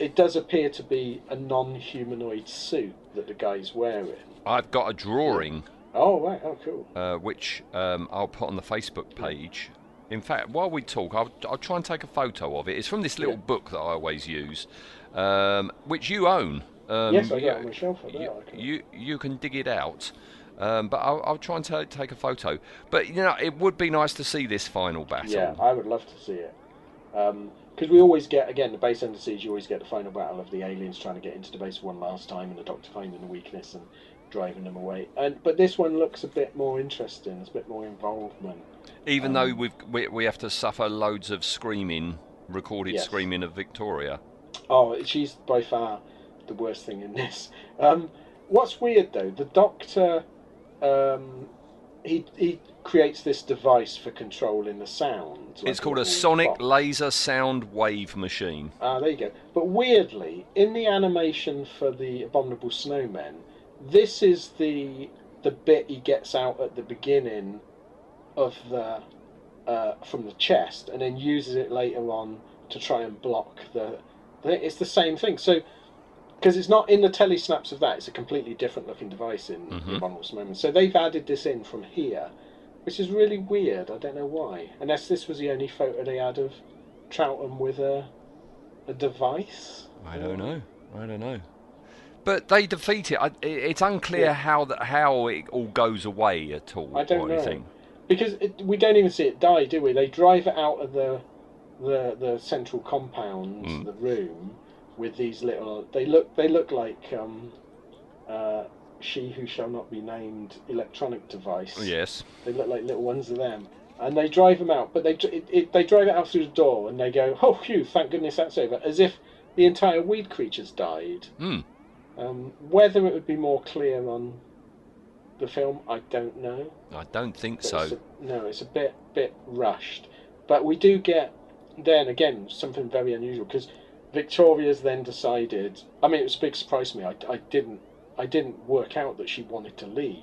It 0.00 0.16
does 0.16 0.34
appear 0.34 0.68
to 0.70 0.82
be 0.82 1.22
a 1.30 1.36
non-humanoid 1.36 2.48
suit 2.48 2.94
that 3.14 3.28
the 3.28 3.34
guy's 3.34 3.74
wearing. 3.74 4.16
I've 4.44 4.70
got 4.72 4.88
a 4.90 4.92
drawing 4.92 5.62
Oh 5.94 6.20
right, 6.20 6.40
oh 6.44 6.58
cool. 6.64 6.86
uh, 6.96 7.16
which 7.16 7.62
um, 7.72 8.08
I'll 8.10 8.28
put 8.28 8.48
on 8.48 8.56
the 8.56 8.62
Facebook 8.62 9.14
page. 9.14 9.70
In 10.10 10.20
fact, 10.20 10.50
while 10.50 10.68
we 10.70 10.82
talk, 10.82 11.14
I'll, 11.14 11.32
I'll 11.48 11.56
try 11.58 11.76
and 11.76 11.84
take 11.84 12.04
a 12.04 12.08
photo 12.08 12.58
of 12.58 12.68
it. 12.68 12.76
It's 12.76 12.88
from 12.88 13.02
this 13.02 13.18
little 13.18 13.34
Yeah. 13.34 13.40
book 13.40 13.70
that 13.70 13.78
I 13.78 13.92
always 13.92 14.26
use, 14.28 14.66
um, 15.14 15.70
which 15.84 16.10
you 16.10 16.26
own. 16.28 16.62
Um, 16.88 17.14
yes, 17.14 17.26
I 17.26 17.40
got 17.40 17.42
you, 17.42 17.48
it 17.48 17.56
on 17.56 17.64
my 17.66 17.72
shelf. 17.72 18.00
You, 18.12 18.30
can- 18.46 18.58
you 18.60 18.82
you 18.92 19.18
can 19.18 19.36
dig 19.38 19.54
it 19.56 19.66
out, 19.68 20.12
um, 20.58 20.88
but 20.88 20.98
I'll, 20.98 21.22
I'll 21.24 21.38
try 21.38 21.56
and 21.56 21.64
ta 21.64 21.84
take 21.84 22.12
a 22.12 22.16
photo. 22.16 22.58
But 22.90 23.08
you 23.08 23.14
know, 23.14 23.34
it 23.40 23.56
would 23.58 23.78
be 23.78 23.88
nice 23.88 24.12
to 24.14 24.24
see 24.24 24.46
this 24.46 24.68
final 24.68 25.04
battle. 25.04 25.30
Yeah, 25.30 25.54
I 25.58 25.72
would 25.72 25.86
love 25.86 26.04
to 26.06 26.22
see 26.22 26.34
it. 26.34 26.54
Because 27.12 27.90
we 27.90 28.00
always 28.00 28.26
get, 28.26 28.48
again, 28.48 28.72
the 28.72 28.78
base 28.78 29.02
under 29.02 29.18
siege, 29.18 29.44
you 29.44 29.50
always 29.50 29.66
get 29.68 29.78
the 29.80 29.84
final 29.86 30.10
battle 30.12 30.40
of 30.40 30.50
the 30.50 30.62
aliens 30.62 30.98
trying 30.98 31.14
to 31.14 31.20
get 31.20 31.34
into 31.34 31.50
the 31.52 31.58
base 31.58 31.82
one 31.82 31.98
last 32.00 32.28
time 32.28 32.50
and 32.50 32.58
the 32.58 32.62
Doctor 32.64 32.90
finding 32.92 33.20
the 33.20 33.26
weakness 33.26 33.74
and 33.74 33.84
driving 34.34 34.64
them 34.64 34.74
away. 34.76 35.08
And 35.16 35.40
But 35.44 35.56
this 35.56 35.78
one 35.78 35.96
looks 35.96 36.24
a 36.24 36.26
bit 36.26 36.56
more 36.56 36.80
interesting, 36.80 37.36
there's 37.36 37.48
a 37.50 37.52
bit 37.52 37.68
more 37.68 37.86
involvement. 37.86 38.58
Even 39.06 39.28
Um, 39.28 39.34
though 39.50 39.54
we've, 39.54 39.72
we 39.90 40.08
we 40.08 40.24
have 40.24 40.38
to 40.38 40.50
suffer 40.50 40.88
loads 40.88 41.30
of 41.30 41.44
screaming, 41.44 42.18
recorded 42.48 42.94
Yes. 42.94 43.04
screaming 43.04 43.44
of 43.44 43.52
Victoria. 43.52 44.18
Oh, 44.68 45.00
she's 45.04 45.34
by 45.46 45.62
far 45.62 46.00
the 46.48 46.54
worst 46.54 46.84
thing 46.84 47.00
in 47.02 47.12
this. 47.14 47.50
Um, 47.78 48.10
what's 48.48 48.80
weird, 48.80 49.12
though, 49.12 49.30
the 49.30 49.44
Doctor, 49.46 50.24
um, 50.82 51.46
he, 52.04 52.24
he 52.36 52.60
creates 52.82 53.22
this 53.22 53.40
device 53.42 53.96
for 53.96 54.10
controlling 54.10 54.78
the 54.80 54.86
sound. 54.86 55.38
like 55.62 55.68
it's 55.70 55.80
called 55.80 55.98
a 55.98 56.04
sonic 56.04 56.48
box. 56.48 56.60
laser 56.60 57.10
sound 57.10 57.72
wave 57.72 58.16
machine. 58.16 58.72
Ah, 58.80 58.98
there 59.00 59.10
you 59.10 59.16
go. 59.16 59.30
But 59.54 59.68
weirdly, 59.68 60.44
in 60.54 60.72
the 60.74 60.86
animation 60.86 61.66
for 61.78 61.90
the 61.92 62.24
Abominable 62.24 62.70
Snowmen, 62.70 63.36
this 63.90 64.22
is 64.22 64.48
the 64.58 65.08
the 65.42 65.50
bit 65.50 65.86
he 65.88 65.98
gets 66.00 66.34
out 66.34 66.58
at 66.60 66.74
the 66.74 66.82
beginning 66.82 67.60
of 68.36 68.56
the 68.70 69.02
uh, 69.66 69.94
from 70.04 70.24
the 70.26 70.32
chest, 70.32 70.88
and 70.88 71.00
then 71.00 71.16
uses 71.16 71.54
it 71.54 71.70
later 71.70 72.10
on 72.10 72.40
to 72.70 72.78
try 72.78 73.02
and 73.02 73.20
block 73.20 73.60
the. 73.72 73.98
It's 74.44 74.76
the 74.76 74.84
same 74.84 75.16
thing. 75.16 75.38
So, 75.38 75.60
because 76.36 76.56
it's 76.56 76.68
not 76.68 76.90
in 76.90 77.00
the 77.00 77.08
telesnaps 77.08 77.72
of 77.72 77.80
that, 77.80 77.96
it's 77.96 78.08
a 78.08 78.10
completely 78.10 78.52
different 78.54 78.86
looking 78.88 79.08
device 79.08 79.48
in 79.48 79.66
Mhm. 79.68 79.86
the 79.86 79.96
Abominable 79.96 80.22
Snowmen. 80.22 80.54
So 80.56 80.70
they've 80.70 80.94
added 80.94 81.26
this 81.26 81.46
in 81.46 81.64
from 81.64 81.84
here, 81.84 82.30
which 82.84 83.00
is 83.00 83.10
really 83.10 83.38
weird. 83.38 83.90
I 83.90 83.96
don't 83.96 84.14
know 84.14 84.26
why. 84.26 84.70
Unless 84.80 85.08
this 85.08 85.26
was 85.28 85.38
the 85.38 85.50
only 85.50 85.68
photo 85.68 86.04
they 86.04 86.18
had 86.18 86.36
of 86.38 86.52
Troughton 87.10 87.58
with 87.58 87.78
a 87.78 88.06
a 88.86 88.92
device. 88.92 89.86
I 90.06 90.18
don't 90.18 90.38
know. 90.38 90.60
I 90.94 91.06
don't 91.06 91.20
know. 91.20 91.40
But 92.24 92.48
they 92.48 92.66
defeat 92.66 93.10
it. 93.12 93.18
I, 93.20 93.30
it's 93.42 93.82
unclear 93.82 94.26
Yeah. 94.26 94.32
how 94.34 94.64
that 94.66 94.82
how 94.84 95.26
it 95.28 95.48
all 95.50 95.66
goes 95.68 96.04
away 96.04 96.52
at 96.52 96.76
all 96.76 96.96
I 96.96 97.04
don't 97.04 97.20
or 97.20 97.28
know. 97.28 97.34
anything. 97.34 97.64
because 98.08 98.34
it, 98.34 98.60
we 98.62 98.76
don't 98.76 98.96
even 98.96 99.10
see 99.10 99.24
it 99.24 99.40
die, 99.40 99.64
do 99.66 99.80
we? 99.82 99.92
They 99.92 100.06
drive 100.06 100.46
it 100.46 100.56
out 100.56 100.76
of 100.80 100.92
the 100.92 101.20
the 101.80 102.16
the 102.18 102.38
central 102.38 102.80
compound, 102.82 103.66
Mm. 103.66 103.84
the 103.84 103.92
room, 103.92 104.54
with 104.96 105.16
these 105.16 105.42
little. 105.42 105.86
They 105.92 106.06
look 106.06 106.34
they 106.36 106.48
look 106.48 106.70
like 106.70 107.12
um, 107.12 107.52
uh, 108.28 108.64
she 109.00 109.30
who 109.32 109.46
shall 109.46 109.68
not 109.68 109.90
be 109.90 110.00
named 110.00 110.56
electronic 110.68 111.28
device. 111.28 111.78
Yes. 111.84 112.24
They 112.44 112.52
look 112.52 112.68
like 112.68 112.82
little 112.84 113.02
ones 113.02 113.28
of 113.30 113.36
them, 113.38 113.66
and 114.00 114.16
they 114.16 114.28
drive 114.28 114.60
them 114.60 114.70
out. 114.70 114.94
But 114.94 115.02
they 115.02 115.12
it, 115.14 115.46
it, 115.50 115.72
they 115.72 115.84
drive 115.84 116.08
it 116.08 116.14
out 116.14 116.28
through 116.28 116.46
the 116.46 116.52
door, 116.52 116.88
and 116.88 116.98
they 116.98 117.10
go, 117.10 117.36
"Oh, 117.42 117.54
phew! 117.54 117.84
Thank 117.84 118.12
goodness 118.12 118.36
that's 118.36 118.56
over." 118.56 118.80
As 118.84 118.98
if 119.00 119.14
the 119.56 119.66
entire 119.66 120.00
weed 120.02 120.30
creature's 120.30 120.70
died. 120.70 121.26
Hmm. 121.38 121.60
Um, 122.16 122.52
whether 122.70 123.06
it 123.06 123.12
would 123.12 123.26
be 123.26 123.36
more 123.36 123.62
clear 123.62 124.06
on 124.08 124.34
the 125.40 125.48
film, 125.48 125.80
I 125.88 125.98
don't 126.10 126.36
know. 126.40 126.72
I 126.94 127.04
don't 127.12 127.36
think 127.36 127.62
But 127.62 127.66
so. 127.66 127.78
it's 127.78 127.92
a- 127.92 127.98
no, 128.24 128.46
it's 128.46 128.60
a 128.62 128.66
bit 128.66 128.94
bit 129.14 129.34
rushed. 129.46 130.08
But 130.46 130.64
we 130.64 130.76
do 130.76 130.98
get 130.98 131.32
then 131.78 132.08
again 132.08 132.48
something 132.48 132.88
very 132.88 133.14
unusual 133.14 133.44
because 133.44 133.68
Victoria's 134.12 134.82
then 134.82 135.02
decided. 135.02 135.82
I 136.02 136.08
mean, 136.08 136.20
it 136.20 136.24
was 136.24 136.36
a 136.36 136.40
big 136.40 136.54
surprise 136.54 136.92
to 136.92 136.98
me. 136.98 137.04
I, 137.04 137.14
I 137.28 137.36
didn't 137.50 137.80
I 138.16 138.26
didn't 138.26 138.68
work 138.68 138.96
out 138.96 139.18
that 139.18 139.28
she 139.28 139.42
wanted 139.42 139.76
to 139.78 139.86
leave. 139.86 140.18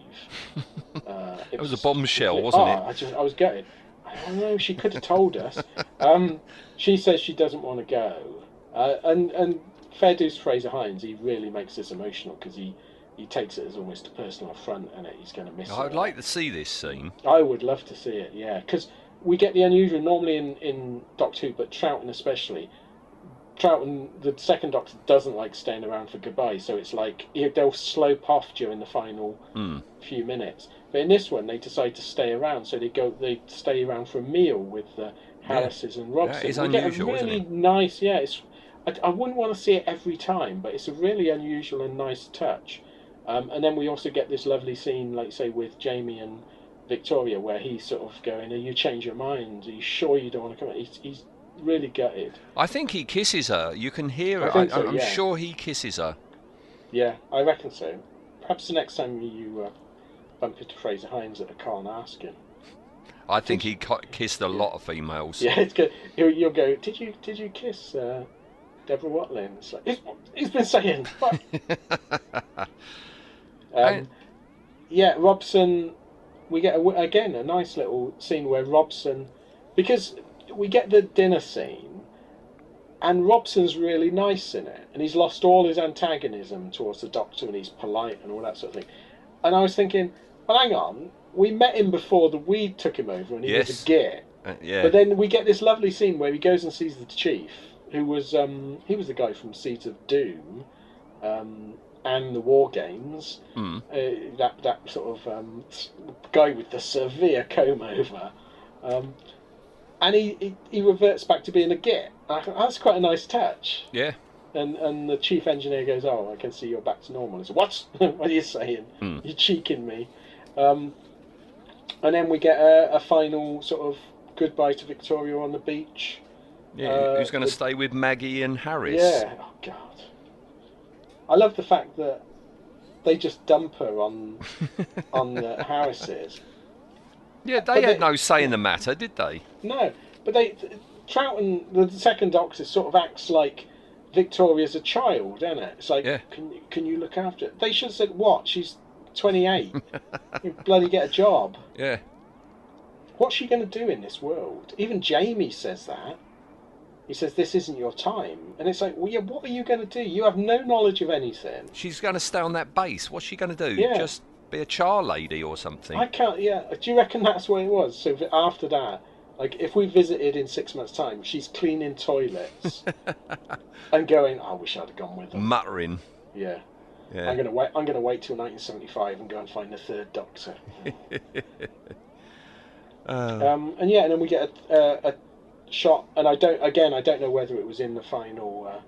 Uh, 1.08 1.38
It 1.54 1.60
was 1.62 1.72
a 1.72 1.78
bombshell, 1.78 2.42
wasn't 2.42 2.64
oh, 2.64 2.68
it? 2.68 2.90
I 2.90 2.92
just 2.92 3.14
I 3.14 3.22
was 3.22 3.34
gutted. 3.34 3.66
I 4.06 4.14
don't 4.26 4.40
know. 4.40 4.58
She 4.58 4.76
could 4.76 4.94
have 4.94 5.02
told 5.04 5.38
us. 5.38 5.62
Um, 6.02 6.42
she 6.78 6.98
says 6.98 7.22
she 7.22 7.32
doesn't 7.32 7.62
want 7.62 7.78
to 7.80 7.86
go, 7.86 8.44
uh, 8.74 8.96
and 9.04 9.30
and 9.32 9.60
fair 10.00 10.16
dues 10.16 10.38
Fraser 10.38 10.70
Hines. 10.70 11.02
He 11.04 11.16
really 11.16 11.50
makes 11.50 11.76
this 11.76 11.92
emotional 11.92 12.36
because 12.36 12.56
he. 12.56 12.76
He 13.18 13.28
takes 13.28 13.58
it 13.60 13.68
as 13.68 13.76
almost 13.76 14.08
a 14.08 14.10
personal 14.12 14.54
affront, 14.54 14.90
and 14.96 15.06
he's 15.20 15.32
going 15.34 15.46
to 15.48 15.54
miss. 15.54 15.70
It. 15.70 15.74
I 15.74 15.84
would 15.84 15.94
like 15.94 16.16
to 16.16 16.24
see 16.24 16.50
this 16.50 16.70
scene. 16.70 17.12
I 17.28 17.42
would 17.42 17.62
love 17.62 17.84
to 17.86 17.96
see 17.96 18.12
it, 18.12 18.32
yeah, 18.34 18.62
because 18.62 18.88
we 19.22 19.38
get 19.38 19.54
the 19.54 19.62
unusual 19.62 20.02
normally 20.02 20.38
in 20.38 20.56
in 20.58 21.02
Doctor 21.18 21.48
Who, 21.48 21.54
but 21.54 21.70
Troughton 21.72 22.10
especially. 22.10 22.70
Troughton, 23.60 24.08
the 24.22 24.34
second 24.38 24.72
Doctor, 24.72 24.94
doesn't 25.06 25.36
like 25.36 25.54
staying 25.54 25.84
around 25.84 26.10
for 26.10 26.18
goodbye, 26.18 26.58
so 26.58 26.78
it's 26.78 26.94
like 26.94 27.28
they'll 27.54 27.74
slope 27.74 28.28
off 28.30 28.56
during 28.56 28.80
the 28.80 28.86
final 28.88 29.38
Hmm. 29.54 29.80
few 30.02 30.26
minutes. 30.26 30.70
But 30.92 31.02
in 31.02 31.10
this 31.10 31.30
one, 31.30 31.46
they 31.46 31.58
decide 31.58 31.94
to 31.96 32.02
stay 32.02 32.32
around, 32.32 32.66
so 32.66 32.80
they 32.80 32.90
go 32.90 33.12
they 33.20 33.42
stay 33.46 33.84
around 33.84 34.08
for 34.10 34.18
a 34.20 34.24
meal 34.24 34.58
with 34.58 34.96
the 34.96 35.12
Harrises 35.42 35.98
and 35.98 36.14
Robson. 36.16 36.48
it's 36.48 36.58
we 36.58 36.70
get 36.70 36.84
a 36.84 36.86
unusual, 36.86 37.14
really 37.14 37.42
nice, 37.42 38.02
yeah. 38.02 38.18
It's 38.18 38.42
I, 38.88 38.96
I 39.04 39.10
wouldn't 39.10 39.38
want 39.38 39.54
to 39.54 39.60
see 39.60 39.74
it 39.74 39.84
every 39.88 40.18
time, 40.18 40.60
but 40.62 40.74
it's 40.74 40.88
a 40.88 40.94
really 40.94 41.30
unusual 41.30 41.82
and 41.84 41.98
nice 41.98 42.28
touch. 42.28 42.82
Um, 43.28 43.50
and 43.52 43.64
then 43.64 43.76
we 43.76 43.88
also 43.88 44.10
get 44.10 44.30
this 44.30 44.46
lovely 44.46 44.76
scene, 44.76 45.14
like 45.14 45.32
say, 45.32 45.50
with 45.50 45.78
Jamie 45.78 46.20
and 46.20 46.42
Victoria, 46.90 47.40
where 47.40 47.60
he's 47.60 47.86
sort 47.86 48.02
of 48.02 48.22
going, 48.24 48.52
"Are 48.52 48.56
you 48.58 48.74
change 48.74 49.06
your 49.06 49.16
mind? 49.16 49.68
Are 49.68 49.72
you 49.72 49.82
sure 49.82 50.18
you 50.18 50.32
don't 50.32 50.44
want 50.44 50.58
to 50.58 50.66
come?" 50.66 50.74
He's, 50.74 51.00
he's 51.02 51.24
really 51.60 51.88
gutted. 51.88 52.34
I 52.58 52.68
think 52.68 52.92
he 52.92 53.04
kisses 53.04 53.48
her. 53.48 53.74
You 53.76 53.92
can 53.92 54.10
hear 54.10 54.44
I 54.44 54.64
it. 54.64 54.72
so, 54.72 54.88
am 54.88 54.96
yeah. 54.96 55.06
sure 55.06 55.38
he 55.38 55.54
kisses 55.54 55.98
her. 55.98 56.16
Yeah, 56.92 57.16
I 57.32 57.42
reckon 57.42 57.72
so. 57.72 58.00
Perhaps 58.42 58.68
the 58.68 58.74
next 58.74 58.96
time 58.96 59.22
you 59.22 59.66
uh, 59.68 59.70
bump 60.40 60.60
into 60.60 60.76
Fraser 60.76 61.08
Hines 61.08 61.40
at 61.40 61.50
a 61.52 61.54
car 61.54 61.80
and 61.80 61.88
ask 61.88 62.20
him. 62.20 62.36
I 63.30 63.40
think 63.40 63.62
he 63.62 63.78
kissed 64.12 64.42
a 64.42 64.48
lot 64.48 64.74
of 64.74 64.84
females. 64.84 65.42
Yeah, 65.42 65.58
it's 65.60 65.74
good. 65.74 65.94
You'll, 66.18 66.32
you'll 66.32 66.50
go. 66.50 66.76
Did 66.76 67.00
you 67.00 67.14
did 67.22 67.40
you 67.40 67.48
kiss 67.50 67.96
uh, 67.96 68.26
Deborah 68.88 69.10
Watling? 69.10 69.58
Like 69.72 69.86
he's, 69.86 70.00
he's 70.36 70.50
been 70.50 70.66
saying. 70.66 71.08
Um, 73.74 74.10
yeah, 74.90 75.16
Robson. 75.18 75.94
we 76.50 76.60
get 76.60 76.76
a, 76.76 76.82
again 76.90 77.36
a 77.36 77.44
nice 77.44 77.78
little 77.78 78.14
scene 78.20 78.46
where 78.50 78.66
Robson, 78.66 79.30
because 79.76 80.16
we 80.54 80.68
get 80.68 80.90
the 80.90 81.02
dinner 81.02 81.40
scene, 81.40 82.02
and 83.02 83.26
Robson's 83.26 83.78
really 83.78 84.12
nice 84.12 84.54
in 84.54 84.68
it, 84.68 84.88
and 84.94 85.02
he's 85.02 85.16
lost 85.16 85.44
all 85.44 85.68
his 85.68 85.78
antagonism 85.78 86.70
towards 86.72 87.02
the 87.02 87.08
Doctor, 87.08 87.46
and 87.46 87.56
he's 87.56 87.70
polite 87.70 88.20
and 88.24 88.32
all 88.32 88.42
that 88.42 88.58
sort 88.58 88.76
of 88.76 88.82
thing. 88.84 88.92
And 89.44 89.56
I 89.56 89.62
was 89.62 89.76
thinking, 89.76 90.12
well, 90.48 90.60
hang 90.60 90.74
on, 90.74 91.10
we 91.34 91.52
met 91.52 91.76
him 91.76 91.90
before 91.90 92.30
the 92.30 92.38
weed 92.38 92.78
took 92.78 93.00
him 93.00 93.10
over, 93.10 93.36
and 93.36 93.44
he 93.44 93.54
was 93.54 93.84
a 93.84 93.86
git. 93.86 94.26
Uh, 94.46 94.56
yeah. 94.62 94.82
But 94.82 94.92
then 94.92 95.18
we 95.18 95.28
get 95.28 95.46
this 95.46 95.62
lovely 95.62 95.92
scene 95.92 96.20
where 96.20 96.34
he 96.34 96.40
goes 96.40 96.64
and 96.64 96.74
sees 96.74 96.98
the 96.98 97.06
chief, 97.06 97.52
who 97.92 98.06
was 98.06 98.34
um, 98.34 98.80
he 98.86 98.96
was 98.96 99.08
the 99.08 99.14
guy 99.14 99.34
from 99.34 99.54
Seeds 99.54 99.86
of 99.86 100.08
Doom, 100.08 100.66
um, 101.22 101.74
and 102.04 102.36
the 102.36 102.40
War 102.40 102.70
Games. 102.70 103.42
Hmm. 103.54 103.80
Uh, 103.92 104.38
that 104.38 104.60
that 104.64 104.90
sort 104.90 105.20
of 105.20 105.28
um, 105.28 105.64
guy 106.32 106.52
with 106.52 106.72
the 106.72 106.80
severe 106.80 107.46
comb 107.50 107.82
over, 107.82 108.32
um, 108.84 109.14
and 110.02 110.16
he, 110.16 110.38
he 110.40 110.56
he 110.72 110.82
reverts 110.82 111.24
back 111.24 111.44
to 111.46 111.52
being 111.52 111.72
a 111.72 111.76
git. 111.76 112.12
I 112.30 112.42
that's 112.46 112.78
quite 112.78 112.98
a 112.98 113.02
nice 113.02 113.26
touch. 113.26 113.86
yeah. 113.92 114.14
And 114.54 114.76
and 114.76 115.10
the 115.10 115.16
chief 115.16 115.48
engineer 115.48 115.86
goes, 115.86 116.04
"Oh, 116.04 116.34
I 116.34 116.36
can 116.36 116.52
see 116.52 116.68
you're 116.68 116.82
back 116.82 117.02
to 117.04 117.14
normal." 117.14 117.40
I 117.40 117.44
said, 117.44 117.56
"What? 117.56 117.86
what 117.98 118.30
are 118.30 118.34
you 118.34 118.42
saying? 118.42 118.86
Hmm. 119.00 119.20
You're 119.24 119.36
cheeking 119.36 119.86
me." 119.86 120.10
Um, 120.58 120.94
and 122.04 122.14
then 122.14 122.28
we 122.30 122.38
get 122.38 122.60
a, 122.60 122.96
a 122.96 123.00
final 123.00 123.62
sort 123.62 123.82
of 123.82 123.98
goodbye 124.36 124.74
to 124.74 124.86
Victoria 124.86 125.38
on 125.38 125.52
the 125.52 125.60
beach. 125.60 126.20
Yeah. 126.76 126.90
Uh, 126.90 127.18
Who's 127.20 127.32
going 127.32 127.46
to 127.46 127.52
stay 127.52 127.74
with 127.74 127.94
Maggie 127.94 128.44
and 128.44 128.58
Harris? 128.58 129.02
Yeah. 129.02 129.34
Oh 129.40 129.54
God. 129.64 130.02
I 131.30 131.36
love 131.36 131.56
the 131.56 131.64
fact 131.64 131.98
that 131.98 132.22
they 133.04 133.18
just 133.18 133.46
dump 133.46 133.76
her 133.76 134.00
on 134.00 134.40
on 135.14 135.34
the 135.34 135.64
Harrises. 135.64 136.42
Yeah, 137.44 137.60
they 137.62 137.66
But 137.66 137.84
had 137.84 137.96
they- 137.96 138.00
no 138.00 138.16
say 138.16 138.44
in 138.44 138.52
the 138.52 138.58
matter, 138.58 138.94
did 138.96 139.16
they? 139.16 139.42
No, 139.64 139.92
but 140.24 140.34
they 140.34 140.56
Troughton, 141.08 141.66
the 141.74 141.90
second 141.98 142.32
Doctor, 142.32 142.64
sort 142.64 142.88
of 142.88 142.96
acts 142.96 143.30
like 143.30 143.66
Victoria's 144.14 144.76
a 144.76 144.80
child, 144.80 145.42
isn't 145.44 145.58
it? 145.58 145.76
It's 145.80 145.90
like, 145.90 146.06
Yeah. 146.06 146.20
can 146.30 146.52
you- 146.52 146.62
can 146.70 146.86
you 146.86 146.98
look 146.98 147.18
after 147.18 147.46
it? 147.46 147.60
They 147.60 147.72
should 147.72 147.88
have 147.88 147.96
said, 147.96 148.12
"What? 148.12 148.48
She's 148.48 148.78
28. 149.16 149.74
you 150.44 150.52
bloody 150.66 150.88
get 150.90 151.06
a 151.06 151.10
job." 151.10 151.58
Yeah. 151.76 151.98
What's 153.18 153.36
she 153.36 153.48
going 153.48 153.68
to 153.68 153.80
do 153.80 153.88
in 153.90 154.02
this 154.02 154.22
world? 154.22 154.74
Even 154.78 155.02
Jamie 155.02 155.52
says 155.52 155.86
that. 155.86 156.18
He 157.08 157.14
says, 157.14 157.34
"This 157.34 157.56
isn't 157.56 157.78
your 157.78 157.92
time," 157.92 158.40
and 158.60 158.68
it's 158.70 158.82
like, 158.82 158.94
"Well, 158.96 159.12
yeah, 159.12 159.20
what 159.20 159.44
are 159.44 159.50
you 159.50 159.64
going 159.64 159.80
to 159.80 159.86
do? 159.86 160.02
You 160.02 160.24
have 160.24 160.38
no 160.38 160.60
knowledge 160.60 161.02
of 161.02 161.10
anything." 161.10 161.70
She's 161.74 162.00
going 162.00 162.14
to 162.14 162.20
stay 162.20 162.40
on 162.40 162.54
that 162.54 162.74
base. 162.74 163.12
What's 163.12 163.26
she 163.26 163.36
going 163.36 163.56
to 163.56 163.70
do? 163.70 163.76
Yeah. 163.76 163.98
Just 163.98 164.22
be 164.50 164.60
a 164.60 164.66
char 164.66 165.02
lady 165.04 165.42
or 165.44 165.58
something? 165.58 165.98
I 165.98 166.06
can't. 166.08 166.40
Yeah. 166.42 166.64
Do 166.80 166.92
you 166.92 166.98
reckon 166.98 167.24
that's 167.24 167.50
what 167.50 167.62
it 167.62 167.68
was? 167.68 167.98
So 167.98 168.18
after 168.32 168.68
that, 168.70 169.02
like, 169.40 169.56
if 169.60 169.76
we 169.76 169.88
visited 169.88 170.36
in 170.36 170.48
six 170.48 170.76
months' 170.76 170.92
time, 170.92 171.24
she's 171.24 171.48
cleaning 171.48 171.96
toilets 171.96 172.84
and 173.94 174.08
going, 174.08 174.40
"I 174.40 174.54
wish 174.54 174.78
I'd 174.78 174.88
have 174.88 174.96
gone 174.96 175.18
with 175.18 175.32
them." 175.32 175.44
Muttering. 175.44 176.00
Yeah. 176.36 176.60
Yeah. 177.14 177.30
I'm 177.30 177.36
gonna 177.36 177.52
wait. 177.52 177.70
I'm 177.76 177.84
gonna 177.84 178.00
wait 178.00 178.22
till 178.22 178.38
1975 178.38 179.20
and 179.20 179.30
go 179.30 179.40
and 179.40 179.50
find 179.50 179.74
the 179.74 179.78
third 179.78 180.14
Doctor. 180.14 180.56
Uh, 180.86 181.22
Um, 183.06 183.74
and 183.80 183.90
yeah, 183.90 184.04
and 184.04 184.12
then 184.12 184.20
we 184.20 184.28
get 184.28 184.52
a, 184.70 184.74
a, 184.74 185.10
a 185.10 185.14
shot, 185.72 186.06
and 186.16 186.28
I 186.28 186.36
don't. 186.36 186.62
Again, 186.64 186.94
I 186.94 187.02
don't 187.02 187.22
know 187.22 187.30
whether 187.32 187.56
it 187.56 187.66
was 187.66 187.80
in 187.80 187.94
the 187.96 188.04
final, 188.04 188.68
uh, 188.68 188.82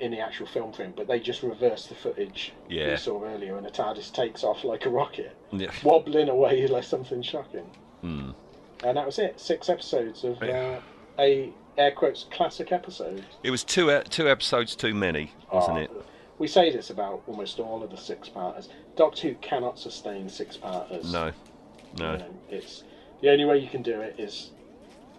in 0.00 0.10
the 0.12 0.20
actual 0.20 0.46
film 0.46 0.72
frame, 0.72 0.92
but 0.96 1.06
they 1.08 1.18
just 1.20 1.42
reversed 1.42 1.88
the 1.88 1.94
footage 1.94 2.52
Yeah. 2.68 2.90
we 2.90 2.96
saw 2.96 3.24
earlier, 3.24 3.56
and 3.56 3.66
the 3.66 3.70
TARDIS 3.70 4.12
takes 4.12 4.44
off 4.44 4.62
like 4.64 4.86
a 4.86 4.90
rocket, 4.90 5.36
yeah. 5.50 5.70
wobbling 5.82 6.28
away 6.28 6.66
like 6.68 6.84
something 6.84 7.20
shocking. 7.22 7.68
Hmm. 8.00 8.30
And 8.84 8.96
that 8.96 9.04
was 9.06 9.18
it. 9.18 9.40
Six 9.40 9.68
episodes 9.68 10.22
of 10.24 10.40
Yeah. 10.42 10.78
uh, 10.78 11.22
a 11.22 11.52
air 11.76 11.90
quotes 11.90 12.24
classic 12.30 12.70
episode. 12.72 13.24
It 13.42 13.50
was 13.50 13.64
two 13.64 13.90
e- 13.90 14.02
two 14.08 14.28
episodes 14.28 14.76
too 14.76 14.94
many, 14.94 15.32
wasn't 15.52 15.78
Oh, 15.78 15.80
it? 15.82 15.90
We 16.38 16.46
say 16.46 16.70
this 16.70 16.90
about 16.90 17.22
almost 17.26 17.58
all 17.58 17.82
of 17.82 17.90
the 17.90 17.96
six 17.96 18.28
parters. 18.28 18.68
Doctor 18.94 19.28
Who 19.30 19.34
cannot 19.36 19.78
sustain 19.80 20.28
six 20.28 20.56
parters. 20.56 21.12
No. 21.12 21.32
No. 21.98 22.12
You 22.12 22.18
know, 22.18 22.34
it's 22.50 22.84
the 23.20 23.30
only 23.30 23.44
way 23.44 23.58
you 23.58 23.68
can 23.68 23.82
do 23.82 24.00
it 24.00 24.14
is 24.18 24.50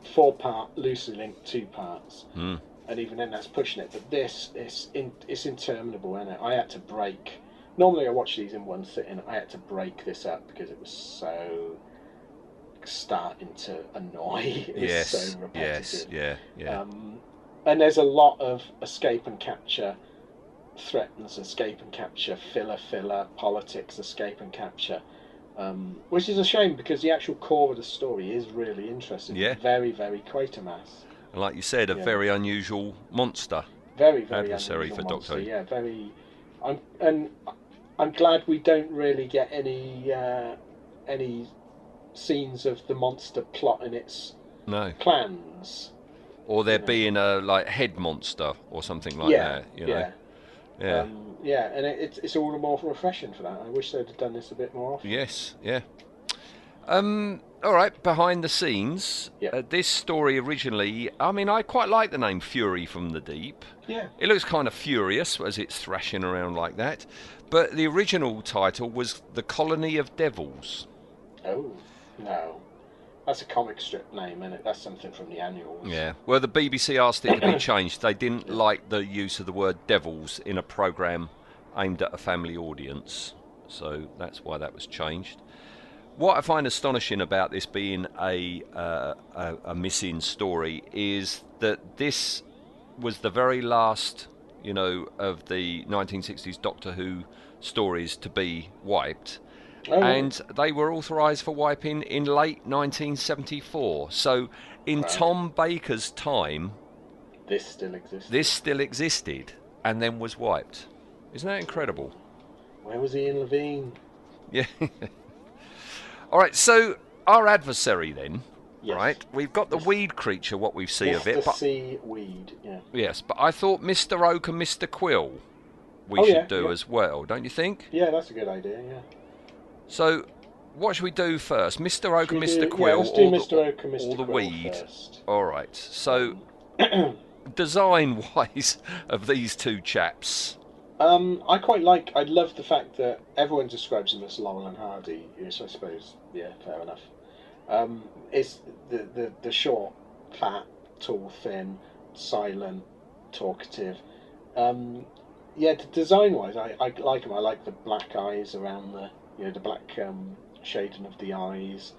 four 0.04 0.34
part 0.34 0.70
loosely 0.78 1.16
linked 1.16 1.46
two 1.46 1.66
parts, 1.68 2.26
Hmm. 2.34 2.56
and 2.88 3.00
even 3.00 3.18
then 3.18 3.32
that's 3.32 3.48
pushing 3.48 3.84
it. 3.84 3.90
But 3.92 4.10
this 4.10 4.52
is 4.56 4.90
in, 4.94 5.12
it's 5.28 5.46
interminable, 5.46 6.16
isn't 6.18 6.30
it? 6.34 6.40
I 6.42 6.54
had 6.56 6.70
to 6.72 6.80
break. 6.80 7.34
Normally 7.78 8.08
I 8.08 8.10
watch 8.12 8.36
these 8.36 8.54
in 8.54 8.66
one 8.66 8.84
sitting. 8.84 9.22
I 9.28 9.36
had 9.36 9.50
to 9.52 9.58
break 9.58 10.04
this 10.06 10.26
up 10.26 10.48
because 10.48 10.70
it 10.70 10.80
was 10.80 10.90
so 10.90 11.78
starting 12.84 13.54
to 13.56 13.84
annoy. 13.94 14.66
It 14.70 14.76
was 14.76 14.90
Yes. 14.92 15.10
so 15.10 15.40
repetitive. 15.40 16.12
yes. 16.14 16.38
Yeah. 16.58 16.64
Yeah. 16.66 16.82
Um, 16.82 17.20
and 17.66 17.80
there's 17.82 17.98
a 17.98 18.04
lot 18.04 18.40
of 18.40 18.64
escape 18.82 19.28
and 19.28 19.40
capture 19.40 19.96
threatens 20.78 21.38
escape 21.38 21.82
and 21.82 21.92
capture 21.92 22.38
filler 22.54 22.78
filler 22.78 23.28
politics 23.36 24.00
escape 24.00 24.40
and 24.40 24.54
capture 24.54 25.02
um, 25.60 25.96
which 26.10 26.30
is 26.30 26.38
a 26.38 26.44
shame 26.44 26.76
because 26.76 27.02
the 27.02 27.12
actual 27.12 27.36
core 27.36 27.72
of 27.72 27.78
the 27.78 27.84
story 27.84 28.32
is 28.32 28.48
really 28.48 28.90
interesting 28.90 29.36
Yeah. 29.36 29.56
very 29.62 29.92
very 29.92 30.20
Quatermass 30.32 31.04
and 31.34 31.42
like 31.42 31.56
you 31.56 31.62
said, 31.62 31.90
a 31.92 31.96
yeah. 31.96 32.04
very 32.04 32.28
unusual 32.30 32.96
monster. 33.12 33.64
very 33.98 34.24
very 34.24 34.46
Adversary 34.48 34.90
for 34.90 35.04
Doctor 35.04 35.14
monster, 35.14 35.40
Who. 35.40 35.42
yeah 35.42 35.64
very 35.64 36.12
I'm 36.64 36.80
and 37.00 37.30
I'm 38.00 38.12
glad 38.14 38.44
we 38.48 38.60
don't 38.60 38.90
really 38.90 39.28
get 39.28 39.50
any 39.52 40.12
uh, 40.14 40.56
any 41.08 41.48
scenes 42.14 42.66
of 42.66 42.80
the 42.88 42.96
monster 42.96 43.42
plotting 43.42 43.94
its 43.94 44.34
No. 44.66 44.94
plans 45.00 45.92
Or 46.48 46.64
there 46.64 46.80
being 46.80 47.18
a 47.18 47.38
like 47.40 47.68
head 47.68 47.98
monster 47.98 48.54
or 48.72 48.82
something 48.82 49.18
like 49.18 49.32
yeah 49.32 49.48
that. 49.50 49.66
You 49.78 49.88
know. 49.88 49.98
yeah 50.00 50.12
Yeah. 50.80 51.00
Um, 51.02 51.29
yeah, 51.44 51.72
and 51.74 51.86
it, 51.86 52.00
it's, 52.00 52.18
it's 52.20 52.36
all 52.36 52.52
the 52.52 52.58
more 52.58 52.80
refreshing 52.84 53.34
for 53.34 53.44
that. 53.44 53.62
I 53.66 53.70
wish 53.70 53.92
they'd 53.92 54.08
have 54.08 54.18
done 54.18 54.34
this 54.34 54.52
a 54.52 54.56
bit 54.56 54.74
more 54.74 54.94
often. 54.94 55.10
Yes, 55.10 55.56
yeah. 55.64 55.82
Um, 56.88 57.42
all 57.64 57.74
right, 57.74 58.02
behind 58.04 58.44
the 58.44 58.50
scenes, 58.50 59.30
Yeah. 59.40 59.50
uh, 59.50 59.62
this 59.70 59.88
story 59.88 60.40
originally, 60.40 61.10
I 61.20 61.32
mean, 61.32 61.48
I 61.50 61.62
quite 61.62 61.88
like 61.90 62.10
the 62.12 62.18
name 62.18 62.40
Fury 62.40 62.86
from 62.86 63.12
the 63.12 63.22
Deep. 63.22 63.64
Yeah. 63.88 64.08
It 64.18 64.28
looks 64.28 64.44
kind 64.44 64.68
of 64.68 64.74
furious 64.74 65.40
as 65.40 65.58
it's 65.58 65.78
thrashing 65.80 66.24
around 66.24 66.56
like 66.56 66.78
that. 66.78 67.06
But 67.50 67.74
the 67.74 67.86
original 67.88 68.42
title 68.42 68.90
was 68.90 69.22
The 69.34 69.44
Colony 69.44 69.98
of 69.98 70.16
Devils. 70.16 70.88
Oh, 71.46 71.72
no. 72.18 72.62
That's 73.30 73.44
a 73.44 73.46
comic 73.46 73.80
strip 73.80 74.12
name, 74.12 74.42
and? 74.42 74.58
That's 74.64 74.82
something 74.82 75.12
from 75.12 75.30
the 75.30 75.40
annuals. 75.40 75.88
Yeah. 75.88 76.14
Well, 76.26 76.40
the 76.40 76.50
BBC 76.50 77.00
asked 77.00 77.24
it 77.26 77.40
to 77.40 77.54
be 77.54 77.60
changed. 77.60 78.02
They 78.02 78.16
didn't 78.16 78.50
like 78.50 78.90
the 78.90 79.06
use 79.06 79.40
of 79.40 79.46
the 79.46 79.52
word 79.52 79.78
devils 79.86 80.40
in 80.48 80.58
a 80.58 80.64
programme 80.64 81.30
aimed 81.78 82.02
at 82.02 82.12
a 82.12 82.18
family 82.18 82.58
audience. 82.58 83.36
So 83.68 84.08
that's 84.18 84.44
why 84.44 84.58
that 84.58 84.74
was 84.74 84.88
changed. 84.88 85.44
What 86.18 86.38
I 86.38 86.42
find 86.42 86.66
astonishing 86.66 87.22
about 87.22 87.52
this 87.52 87.68
being 87.68 88.08
a, 88.20 88.64
uh, 88.76 89.14
a, 89.36 89.58
a 89.64 89.76
missing 89.76 90.22
story 90.22 90.82
is 90.92 91.44
that 91.60 91.98
this 91.98 92.42
was 92.98 93.20
the 93.20 93.30
very 93.30 93.62
last, 93.62 94.28
you 94.64 94.74
know, 94.74 95.08
of 95.20 95.46
the 95.46 95.84
1960s 95.84 96.60
Doctor 96.60 96.94
Who 96.94 97.26
stories 97.60 98.18
to 98.18 98.30
be 98.30 98.70
wiped 98.84 99.38
Oh, 99.90 99.94
and 100.02 100.40
they 100.56 100.72
were 100.72 100.92
authorised 100.94 101.44
for 101.44 101.54
wiping 101.56 102.02
in 102.04 102.26
late 102.26 102.66
1974. 102.66 104.12
So, 104.12 104.50
in 104.86 105.02
Right. 105.02 105.10
Tom 105.12 105.54
Baker's 105.56 106.12
time, 106.12 106.72
this 107.48 107.66
still 107.66 107.96
exists. 107.96 108.30
this 108.30 108.50
still 108.50 108.80
existed 108.80 109.54
and 109.84 110.02
then 110.02 110.20
was 110.20 110.38
wiped. 110.38 110.88
Isn't 111.34 111.48
that 111.48 111.60
incredible? 111.62 112.14
Where 112.84 113.00
was 113.00 113.16
Ian 113.16 113.40
Levine? 113.40 113.94
Yeah. 114.52 114.66
All 116.32 116.40
right. 116.40 116.56
So 116.56 116.98
our 117.28 117.48
adversary 117.48 118.12
then, 118.12 118.44
Yes. 118.82 118.96
right? 118.96 119.26
We've 119.34 119.52
got 119.54 119.70
the 119.70 119.78
weed 119.78 120.16
creature. 120.16 120.58
What 120.58 120.74
we 120.76 120.88
see 120.88 121.12
of 121.12 121.28
it, 121.28 121.44
but 121.46 121.56
Sea 121.56 122.00
Weed. 122.04 122.54
Yeah. 122.64 122.80
yes, 122.94 123.22
but 123.22 123.38
I 123.40 123.52
thought 123.52 123.82
Mr. 123.82 124.28
Oak 124.28 124.48
and 124.48 124.60
Mr. 124.62 124.90
Quill 124.90 125.34
we 126.08 126.20
Oh, 126.20 126.26
should 126.26 126.36
yeah, 126.36 126.46
do 126.48 126.64
yeah. 126.64 126.70
as 126.72 126.88
well, 126.90 127.24
don't 127.26 127.44
you 127.44 127.50
think? 127.52 127.88
Yeah, 127.92 128.10
that's 128.10 128.32
a 128.32 128.34
good 128.34 128.48
idea. 128.48 128.82
Yeah. 128.82 129.00
So. 129.90 130.26
What 130.76 130.96
should 130.96 131.04
we 131.04 131.12
do 131.12 131.38
first, 131.40 131.80
Mr. 131.80 132.18
Oak 132.22 132.32
and 132.32 132.42
Mr. 132.42 132.62
do- 132.62 132.70
Quill, 132.70 133.00
or, 133.02 133.32
Mr. 133.32 133.50
the, 133.50 133.66
Oak 133.66 133.84
and 133.84 133.94
or 133.96 133.98
Mr. 133.98 134.18
the 134.18 134.24
Quill 134.24 134.28
weed? 134.36 134.76
first. 134.76 135.22
All 135.28 135.44
right. 135.44 135.76
So, 135.76 136.38
design 137.56 138.24
wise 138.36 138.78
of 139.10 139.28
these 139.28 139.56
two 139.58 139.82
chaps, 139.82 140.58
Um, 141.00 141.44
I 141.50 141.58
quite 141.58 141.82
like. 141.82 142.12
I 142.16 142.24
love 142.24 142.56
the 142.56 142.64
fact 142.64 142.96
that 142.98 143.20
everyone 143.36 143.68
describes 143.68 144.14
him 144.14 144.24
as 144.24 144.40
Laurel 144.40 144.68
and 144.68 144.78
Hardy. 144.78 145.28
Yes, 145.42 145.60
I 145.60 145.68
suppose. 145.68 146.16
Yeah, 146.34 146.52
fair 146.64 146.80
enough. 146.82 147.02
Um, 147.68 148.04
it's 148.32 148.60
the, 148.90 149.08
the 149.16 149.32
the 149.42 149.52
short, 149.52 149.94
fat, 150.40 150.64
tall, 151.00 151.32
thin, 151.44 151.78
silent, 152.14 152.84
talkative. 153.34 153.98
Um, 154.56 155.06
yeah, 155.58 155.74
design 155.92 156.34
wise, 156.34 156.56
I, 156.56 156.76
I 156.80 156.90
like 157.00 157.24
him. 157.24 157.34
I 157.34 157.40
like 157.40 157.66
the 157.66 157.72
black 157.72 158.16
eyes 158.16 158.56
around 158.56 158.94
the 158.94 159.10
you 159.40 159.46
know 159.46 159.52
the 159.52 159.60
black 159.60 159.98
um, 160.06 160.36
shading 160.62 161.06
of 161.06 161.18
the 161.18 161.34
eyes. 161.34 161.94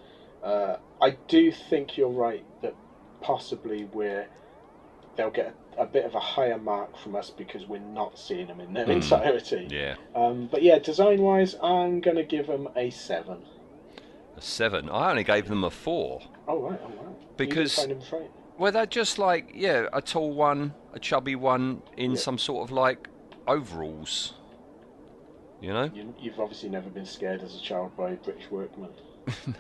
Uh, 0.45 0.76
I 1.03 1.16
do 1.28 1.51
think 1.51 1.97
you're 1.97 2.09
right 2.11 2.45
that 2.62 2.74
possibly 3.22 3.84
we're 3.93 4.26
they'll 5.16 5.30
get 5.30 5.55
a, 5.78 5.82
a 5.82 5.86
bit 5.86 6.05
of 6.05 6.14
a 6.14 6.20
higher 6.20 6.59
mark 6.59 6.97
from 6.99 7.16
us 7.16 7.30
because 7.30 7.66
we're 7.66 7.78
not 7.80 8.18
seeing 8.18 8.47
them 8.47 8.61
in 8.61 8.72
their 8.72 8.84
Hmm. 8.84 8.93
entirety. 8.93 9.66
Yeah. 9.70 9.97
Um, 10.14 10.49
but 10.51 10.62
yeah, 10.62 10.78
design 10.78 11.20
wise, 11.22 11.57
I'm 11.62 12.01
gonna 12.01 12.22
give 12.22 12.47
them 12.47 12.68
a 12.76 12.91
seven. 12.91 13.38
A 14.36 14.41
seven. 14.41 14.88
I 14.88 15.11
only 15.11 15.24
gave 15.24 15.49
them 15.49 15.64
a 15.64 15.70
four. 15.70 16.20
Oh 16.47 16.59
right, 16.61 16.80
oh 16.84 16.88
wow. 16.88 17.16
Because- 17.36 17.76
you 17.78 17.88
didn't 17.88 18.05
find 18.05 18.20
them 18.20 18.20
right. 18.20 18.30
Well, 18.59 18.72
they're 18.72 18.84
just 18.86 19.18
like 19.18 19.53
yeah, 19.55 19.86
a 19.93 20.03
tall 20.03 20.32
one, 20.34 20.74
a 20.93 20.99
chubby 20.99 21.34
one 21.34 21.82
in 21.97 22.11
Yeah. 22.12 22.16
some 22.18 22.36
sort 22.38 22.68
of 22.68 22.70
like 22.70 23.09
overalls. 23.49 24.34
You 25.61 25.72
know. 25.72 25.90
You, 25.94 26.14
you've 26.18 26.40
obviously 26.40 26.68
never 26.70 26.88
been 26.88 27.04
scared 27.06 27.42
as 27.42 27.54
a 27.54 27.61
child 27.61 27.96
by 27.96 28.14
British 28.14 28.50
workmen. 28.50 28.90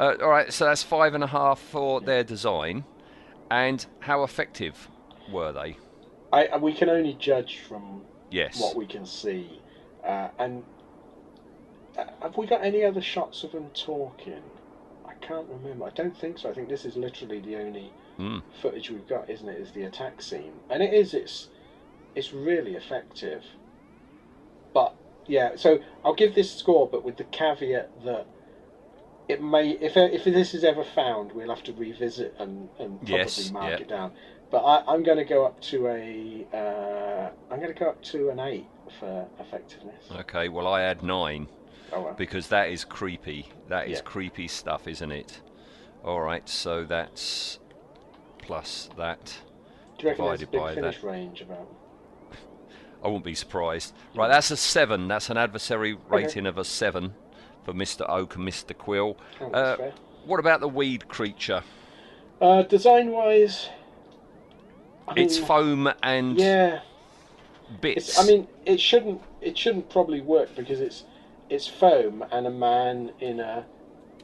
Uh, 0.00 0.14
all 0.22 0.30
right, 0.30 0.52
so 0.52 0.64
that's 0.64 0.82
five 0.82 1.14
and 1.14 1.22
a 1.22 1.26
half 1.26 1.60
for 1.60 2.00
their 2.00 2.24
design. 2.24 2.82
And 3.50 3.84
how 4.00 4.22
effective 4.24 4.88
were 5.30 5.52
they? 5.52 5.76
I, 6.32 6.46
I- 6.46 6.56
we 6.56 6.72
can 6.72 6.88
only 6.88 7.12
judge 7.14 7.58
from 7.68 8.02
Yes. 8.30 8.60
what 8.60 8.74
we 8.74 8.86
can 8.86 9.04
see. 9.04 9.60
Uh, 10.04 10.28
and 10.38 10.64
uh, 11.98 12.04
have 12.22 12.36
we 12.38 12.46
got 12.46 12.64
any 12.64 12.82
other 12.84 13.02
shots 13.02 13.44
of 13.44 13.52
them 13.52 13.66
talking? 13.74 14.42
I 15.06 15.12
can't 15.24 15.46
remember. 15.48 15.84
I 15.84 15.90
don't 15.90 16.16
think 16.16 16.38
so. 16.38 16.48
I 16.50 16.54
think 16.54 16.68
this 16.70 16.84
is 16.86 16.96
literally 16.96 17.40
the 17.40 17.56
only 17.56 17.92
Hmm. 18.16 18.38
footage 18.60 18.90
we've 18.90 19.06
got, 19.06 19.28
isn't 19.30 19.48
it? 19.48 19.60
Is 19.60 19.72
the 19.72 19.82
attack 19.84 20.20
scene, 20.22 20.52
and 20.70 20.82
it 20.82 20.92
is. 20.94 21.12
It's 21.14 21.48
it's 22.14 22.32
really 22.32 22.74
effective. 22.76 23.44
But 24.72 24.94
yeah, 25.26 25.56
so 25.56 25.80
I'll 26.04 26.14
give 26.14 26.34
this 26.34 26.54
score, 26.54 26.88
but 26.88 27.04
with 27.04 27.16
the 27.16 27.24
caveat 27.24 28.04
that 28.04 28.26
it 29.28 29.42
may, 29.42 29.70
if 29.70 29.96
if 29.96 30.24
this 30.24 30.54
is 30.54 30.64
ever 30.64 30.84
found, 30.84 31.32
we'll 31.32 31.48
have 31.50 31.62
to 31.64 31.72
revisit 31.72 32.34
and 32.38 32.68
and 32.78 32.98
probably 33.00 33.18
Yes, 33.18 33.50
mark 33.52 33.70
yeah. 33.72 33.78
it 33.78 33.88
down. 33.88 34.12
But 34.50 34.58
I, 34.58 34.84
I'm 34.92 35.02
going 35.02 35.18
to 35.18 35.24
go 35.24 35.46
up 35.46 35.60
to 35.62 35.86
a. 35.86 36.46
Uh, 36.52 37.30
I'm 37.50 37.58
going 37.60 37.72
to 37.72 37.78
go 37.78 37.88
up 37.88 38.02
to 38.04 38.28
an 38.30 38.38
eight 38.40 38.66
for 39.00 39.26
effectiveness. 39.38 40.10
Okay, 40.10 40.48
well, 40.48 40.66
I 40.66 40.82
had 40.82 41.02
nine 41.02 41.48
Oh 41.92 42.12
because 42.16 42.48
that 42.48 42.68
is 42.68 42.84
creepy. 42.84 43.48
That 43.68 43.86
is 43.88 43.98
Yeah. 43.98 44.02
creepy 44.02 44.48
stuff, 44.48 44.86
isn't 44.86 45.10
it? 45.12 45.40
All 46.04 46.20
right, 46.20 46.46
so 46.48 46.84
that's 46.84 47.58
plus 48.38 48.90
that. 48.96 49.38
Do 49.98 50.04
you 50.04 50.08
reckon 50.10 50.24
there's 50.26 50.42
a 50.42 50.46
divided 50.46 50.50
big 50.50 50.60
by 50.60 50.74
finish 50.74 51.00
that. 51.00 51.06
range 51.06 51.40
about? 51.42 51.68
I 53.02 53.08
wouldn't 53.08 53.24
be 53.24 53.34
surprised. 53.34 53.92
Right, 54.14 54.28
that's 54.28 54.50
a 54.50 54.56
seven. 54.56 55.08
That's 55.08 55.30
an 55.30 55.36
adversary 55.36 55.94
rating 56.08 56.46
of 56.46 56.56
a 56.58 56.64
seven 56.64 57.14
for 57.64 57.72
Mr. 57.72 58.08
Oak 58.08 58.36
and 58.36 58.46
Mr. 58.46 58.76
Quill. 58.76 59.16
Oh, 59.40 59.52
Uh, 59.52 59.76
what 60.24 60.40
about 60.40 60.60
the 60.60 60.68
weed 60.68 61.08
creature? 61.08 61.64
Uh, 62.42 62.62
design 62.62 63.10
wise, 63.10 63.70
I 65.06 65.14
It's 65.14 65.38
mean, 65.38 65.38
foam 65.38 65.90
and 66.02 66.38
Yeah, 66.38 66.80
bits. 67.80 68.08
it's, 68.08 68.10
I 68.16 68.22
mean, 68.22 68.48
it 68.64 68.80
shouldn't. 68.80 69.22
It 69.40 69.56
shouldn't 69.58 69.90
probably 69.90 70.20
work 70.20 70.54
because 70.54 70.80
it's 70.80 71.04
it's 71.48 71.66
foam 71.66 72.24
and 72.30 72.46
a 72.46 72.50
man 72.50 73.12
in 73.20 73.40
a 73.40 73.66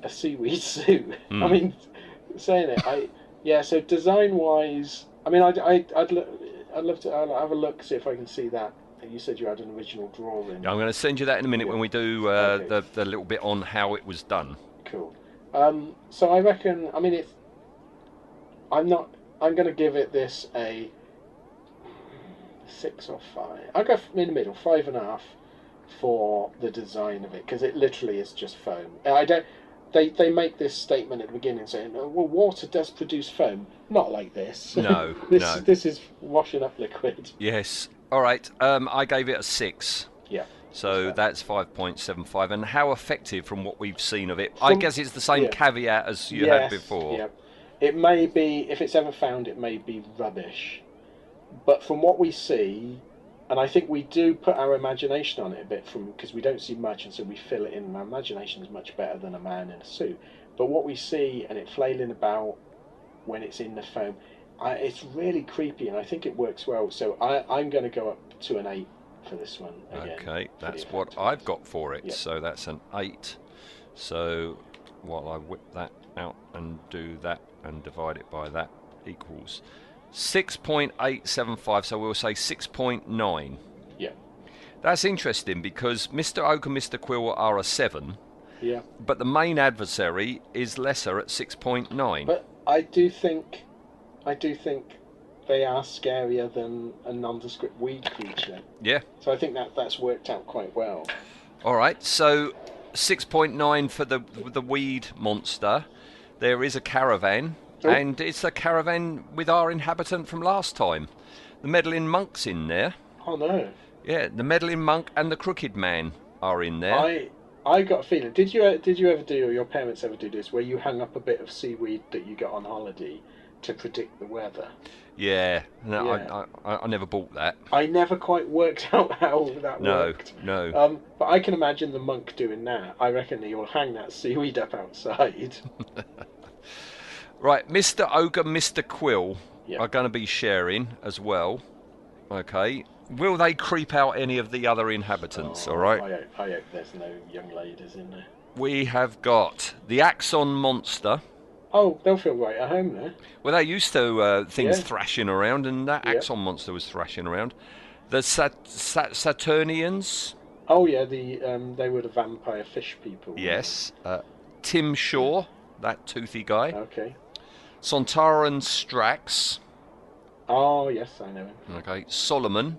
a 0.03 0.09
seaweed 0.09 0.63
suit. 0.75 1.15
I 1.41 1.49
Hmm. 1.49 1.49
mean, 1.49 1.75
saying 2.37 2.71
it, 2.71 2.83
I 2.87 3.11
yeah. 3.43 3.63
So 3.63 3.81
design 3.81 4.37
wise, 4.37 5.07
I 5.27 5.31
mean, 5.31 5.43
I'd 5.43 5.59
I'd 5.59 5.93
I'd, 5.95 6.13
lo- 6.13 6.39
I'd 6.75 6.85
love 6.85 7.01
to 7.01 7.11
I'll 7.11 7.39
have 7.39 7.51
a 7.51 7.55
look 7.55 7.83
see 7.83 7.95
if 7.95 8.07
I 8.07 8.15
can 8.15 8.27
see 8.27 8.49
that. 8.49 8.73
You 9.09 9.19
said 9.19 9.39
you 9.39 9.47
had 9.47 9.61
an 9.61 9.75
original 9.77 10.09
drawing. 10.17 10.57
I'm 10.67 10.77
going 10.77 10.87
to 10.89 10.93
send 10.93 11.21
you 11.21 11.27
that 11.27 11.39
in 11.39 11.45
a 11.45 11.49
minute 11.49 11.67
Yeah. 11.67 11.73
when 11.73 11.81
we 11.81 11.89
do 11.89 12.29
uh, 12.29 12.59
Okay. 12.61 12.69
the, 12.69 12.85
the 12.95 13.05
little 13.05 13.25
bit 13.25 13.41
on 13.43 13.63
how 13.63 13.95
it 13.95 14.05
was 14.05 14.23
done. 14.25 14.57
Cool. 14.85 15.15
Um, 15.55 15.95
so 16.11 16.31
I 16.31 16.41
reckon. 16.41 16.91
I 16.93 17.01
mean, 17.01 17.15
it's. 17.15 17.33
I'm 18.73 18.89
not. 18.89 19.09
I'm 19.41 19.55
going 19.55 19.69
to 19.69 19.73
give 19.73 19.95
it 19.95 20.13
this 20.13 20.49
a 20.55 20.91
six 22.67 23.09
or 23.09 23.21
five. 23.35 23.71
I'll 23.75 23.85
go 23.85 23.99
in 24.15 24.27
the 24.29 24.33
middle, 24.33 24.55
five 24.55 24.89
and 24.89 24.97
a 24.97 25.01
half, 25.01 25.23
for 26.01 26.51
the 26.61 26.71
design 26.71 27.25
of 27.25 27.35
it 27.35 27.47
because 27.47 27.63
it 27.63 27.77
literally 27.77 28.19
is 28.19 28.33
just 28.33 28.57
foam. 28.57 28.91
I 29.07 29.25
don't. 29.25 29.47
They 29.93 30.11
they 30.11 30.31
make 30.31 30.59
this 30.59 30.75
statement 30.75 31.23
at 31.23 31.29
the 31.29 31.35
beginning 31.35 31.67
saying, 31.67 31.93
oh, 31.97 32.09
"Well, 32.09 32.29
water 32.29 32.67
does 32.67 32.91
produce 32.91 33.29
foam, 33.29 33.67
not 33.89 34.13
like 34.13 34.35
this." 34.35 34.77
No, 34.77 35.15
this 35.31 35.43
no. 35.43 35.61
this 35.61 35.87
is 35.87 36.01
washing 36.21 36.63
up 36.63 36.79
liquid. 36.79 37.31
Yes. 37.39 37.89
All 38.11 38.21
right. 38.21 38.51
Um, 38.61 38.89
I 38.93 39.05
gave 39.05 39.29
it 39.29 39.39
a 39.39 39.43
six. 39.43 40.09
Yeah. 40.29 40.45
So 40.71 41.13
that's 41.13 41.43
5.75. 41.43 42.51
And 42.51 42.65
how 42.65 42.93
effective 42.93 43.47
from 43.47 43.65
what 43.65 43.81
we've 43.81 44.01
seen 44.01 44.31
of 44.31 44.39
it? 44.39 44.57
I 44.61 44.75
guess 44.75 44.99
it's 44.99 45.13
the 45.13 45.21
same 45.21 45.45
yeah. 45.45 45.51
caveat 45.51 46.07
as 46.07 46.31
you 46.31 46.49
had 46.49 46.63
Yes, 46.63 46.71
before. 46.71 47.19
Yeah. 47.19 47.29
It 47.81 47.97
may 47.97 48.27
be, 48.27 48.71
if 48.71 48.81
it's 48.81 48.95
ever 48.95 49.13
found, 49.13 49.49
it 49.49 49.59
may 49.59 49.79
be 49.79 50.03
rubbish. 50.19 50.83
But 51.65 51.83
from 51.83 52.03
what 52.03 52.19
we 52.19 52.31
see, 52.31 53.01
and 53.51 53.59
I 53.59 53.67
think 53.67 53.89
we 53.89 54.03
do 54.03 54.35
put 54.35 54.57
our 54.57 54.75
imagination 54.75 55.43
on 55.43 55.53
it 55.53 55.63
a 55.63 55.65
bit 55.65 55.87
from 55.87 56.07
because 56.07 56.35
we 56.35 56.41
don't 56.41 56.61
see 56.61 56.75
much, 56.75 57.05
and 57.05 57.15
so 57.15 57.23
we 57.23 57.37
fill 57.37 57.65
it 57.65 57.73
in. 57.73 57.95
Our 57.97 58.03
imagination 58.03 58.63
is 58.63 58.71
much 58.71 58.97
better 58.97 59.19
than 59.19 59.35
a 59.35 59.39
man 59.39 59.71
in 59.71 59.81
a 59.81 59.85
suit. 59.85 60.19
But 60.57 60.67
what 60.67 60.85
we 60.85 60.95
see 60.97 61.47
and 61.49 61.57
it 61.57 61.69
flailing 61.69 62.11
about 62.11 62.57
when 63.25 63.43
it's 63.43 63.61
in 63.61 63.75
the 63.75 63.83
foam, 63.83 64.17
I, 64.61 64.73
it's 64.73 65.05
really 65.05 65.43
creepy, 65.43 65.89
and 65.89 65.97
I 65.97 66.05
think 66.05 66.27
it 66.27 66.37
works 66.37 66.67
well. 66.67 66.91
So 66.91 67.17
I, 67.21 67.45
I'm 67.49 67.71
going 67.71 67.85
to 67.85 67.91
go 67.91 68.11
up 68.11 68.41
to 68.41 68.59
an 68.59 68.67
eight 68.67 68.89
for 69.29 69.37
this 69.37 69.61
one. 69.61 69.75
Again, 69.93 70.19
Okay, 70.21 70.49
that's 70.61 70.85
what. 70.85 71.17
I've 71.19 71.45
got 71.45 71.67
for 71.67 71.95
it. 71.95 72.05
Yeah. 72.05 72.13
So 72.13 72.41
that's 72.41 72.67
an 72.67 72.81
8. 72.95 73.37
So 73.95 74.59
while 75.03 75.29
I 75.29 75.37
whip 75.39 75.61
that 75.75 75.93
out 76.17 76.37
and 76.55 76.79
do 76.91 77.17
that 77.23 77.41
and 77.65 77.83
divide 77.83 78.17
it 78.17 78.31
by 78.31 78.49
that 78.51 78.71
equals 79.07 79.63
6.875. 80.13 81.85
So 81.85 81.99
we'll 81.99 82.15
say 82.15 82.33
6.9. 82.33 83.57
Yeah. 83.99 84.11
That's 84.83 85.05
interesting 85.05 85.63
because 85.63 86.09
Mr. 86.09 86.49
Oak 86.49 86.67
and 86.67 86.77
Mr. 86.77 87.01
Quill 87.01 87.33
are 87.35 87.59
a 87.59 87.65
7, 87.65 88.17
Yeah. 88.61 88.81
but 89.01 89.19
the 89.19 89.25
main 89.25 89.59
adversary 89.59 90.41
is 90.55 90.79
lesser 90.79 91.19
at 91.19 91.29
6.9. 91.29 92.27
But 92.27 92.45
I 92.67 92.83
do 92.83 93.11
think, 93.11 93.65
I 94.25 94.35
do 94.35 94.55
think 94.55 94.99
they 95.49 95.65
are 95.65 95.83
scarier 95.83 96.53
than 96.53 96.93
a 97.05 97.13
nondescript 97.13 97.81
weed 97.81 98.11
creature. 98.13 98.61
yeah. 98.83 99.01
So 99.21 99.33
I 99.33 99.37
think 99.37 99.55
that 99.55 99.75
that's 99.75 99.99
worked 99.99 100.29
out 100.31 100.47
quite 100.47 100.75
well. 100.77 101.07
All 101.65 101.75
right, 101.75 102.01
so 102.03 102.53
6.9 102.93 103.91
for 103.91 104.05
the 104.05 104.21
the 104.53 104.61
weed 104.61 105.09
monster. 105.17 105.87
There 106.39 106.63
is 106.63 106.77
a 106.77 106.81
caravan, 106.81 107.57
Oh. 107.85 107.91
and 107.91 108.21
it's 108.21 108.43
a 108.45 108.51
caravan 108.51 109.25
with 109.35 109.49
our 109.49 109.71
inhabitant 109.71 110.27
from 110.29 110.41
last 110.43 110.75
time. 110.77 111.09
The 111.63 111.69
meddling 111.69 112.09
monk's 112.09 112.47
in 112.47 112.69
there. 112.69 112.95
Oh 113.27 113.37
no! 113.37 113.71
Yeah, 114.05 114.29
the 114.35 114.43
meddling 114.43 114.81
monk 114.81 115.11
and 115.17 115.31
the 115.31 115.37
crooked 115.37 115.77
man 115.77 116.13
are 116.43 116.63
in 116.63 116.81
there. 116.81 116.95
I 116.95 117.29
I 117.67 117.83
got 117.83 118.01
a 118.01 118.03
feeling. 118.03 118.33
Did 118.33 118.53
you 118.55 118.65
uh, 118.65 118.77
did 118.79 118.99
you 118.99 119.11
ever 119.11 119.23
do 119.23 119.47
or 119.47 119.53
your 119.53 119.65
parents 119.65 120.03
ever 120.05 120.17
do 120.17 120.31
this 120.31 120.53
where 120.53 120.63
you 120.63 120.79
hung 120.79 121.01
up 121.01 121.15
a 121.17 121.21
bit 121.21 121.41
of 121.41 121.51
seaweed 121.51 122.03
that 122.13 122.27
you 122.27 122.35
got 122.37 122.53
on 122.53 122.65
holiday 122.65 123.21
to 123.63 123.75
predict 123.75 124.19
the 124.19 124.27
weather? 124.27 124.69
Yeah, 125.17 125.63
no, 125.85 126.15
Yeah. 126.15 126.45
I, 126.65 126.71
I, 126.75 126.79
I 126.85 126.87
never 126.87 127.05
bought 127.05 127.35
that. 127.35 127.57
I 127.73 127.87
never 127.87 128.17
quite 128.17 128.49
worked 128.49 128.89
out 128.95 129.13
how 129.15 129.51
that 129.63 129.81
No, 129.83 129.91
worked. 129.99 130.33
no. 130.45 130.73
Um, 130.75 131.01
but 131.19 131.27
I 131.27 131.41
can 131.41 131.55
imagine 131.55 131.93
the 131.93 131.99
monk 131.99 132.35
doing 132.37 132.63
that. 132.65 132.95
I 133.01 133.11
reckon 133.11 133.43
he 133.43 133.55
will 133.57 133.67
hang 133.67 133.95
that 133.95 134.13
seaweed 134.13 134.59
up 134.59 134.75
outside. 134.75 135.57
Right, 137.41 137.69
Mr. 137.69 138.09
Oak, 138.13 138.37
and 138.37 138.49
Mr. 138.49 138.87
Quill 138.87 139.37
Yeah. 139.67 139.79
are 139.79 139.89
going 139.89 140.05
to 140.05 140.09
be 140.11 140.27
sharing 140.27 140.89
as 141.03 141.21
well. 141.21 141.61
Okay. 142.31 142.85
Will 143.11 143.37
they 143.37 143.55
creep 143.55 143.95
out 143.95 144.13
any 144.13 144.39
of 144.39 144.51
the 144.51 144.67
other 144.67 144.91
inhabitants? 144.91 145.67
Oh, 145.67 145.73
all 145.73 145.77
right. 145.79 146.01
I 146.03 146.11
hope, 146.11 146.27
I 146.39 146.51
hope 146.51 146.65
there's 146.73 146.95
no 146.95 147.11
young 147.33 147.49
ladies 147.51 147.95
in 147.95 148.11
there. 148.11 148.27
We 148.57 148.87
have 148.87 149.23
got 149.23 149.75
the 149.87 150.01
Axon 150.01 150.49
Monster. 150.49 151.23
Oh, 151.73 152.01
they'll 152.03 152.17
feel 152.19 152.35
right 152.35 152.57
at 152.57 152.69
home 152.69 152.95
there. 152.95 153.15
Well, 153.43 153.55
they 153.55 153.63
used 153.63 153.93
to 153.93 154.21
uh, 154.21 154.45
things 154.47 154.79
Yeah. 154.79 154.85
thrashing 154.85 155.29
around, 155.29 155.67
and 155.67 155.87
that. 155.87 156.07
Axon 156.07 156.39
Monster 156.39 156.73
was 156.73 156.87
thrashing 156.89 157.27
around. 157.27 157.55
The 158.11 158.23
Sat- 158.23 158.67
Sat- 158.67 159.13
Saturnyns, 159.13 160.35
Oh 160.71 160.87
yeah, 160.87 161.05
the 161.07 161.43
um, 161.43 161.77
they 161.77 161.89
were 161.89 162.03
the 162.03 162.09
vampire 162.09 162.65
fish 162.65 162.97
people. 163.03 163.35
yes. 163.39 163.93
Uh, 164.05 164.21
Tim 164.63 164.95
Shaw, 164.95 165.45
that 165.81 166.07
toothy 166.07 166.43
guy. 166.43 166.73
Okay. 166.73 167.17
Sontaran 167.83 168.61
Strax, 168.61 169.59
Oh 170.49 170.89
yes, 170.89 171.21
I 171.21 171.31
know 171.31 171.47
him. 171.47 171.55
okay. 171.77 172.05
Solomon, 172.09 172.79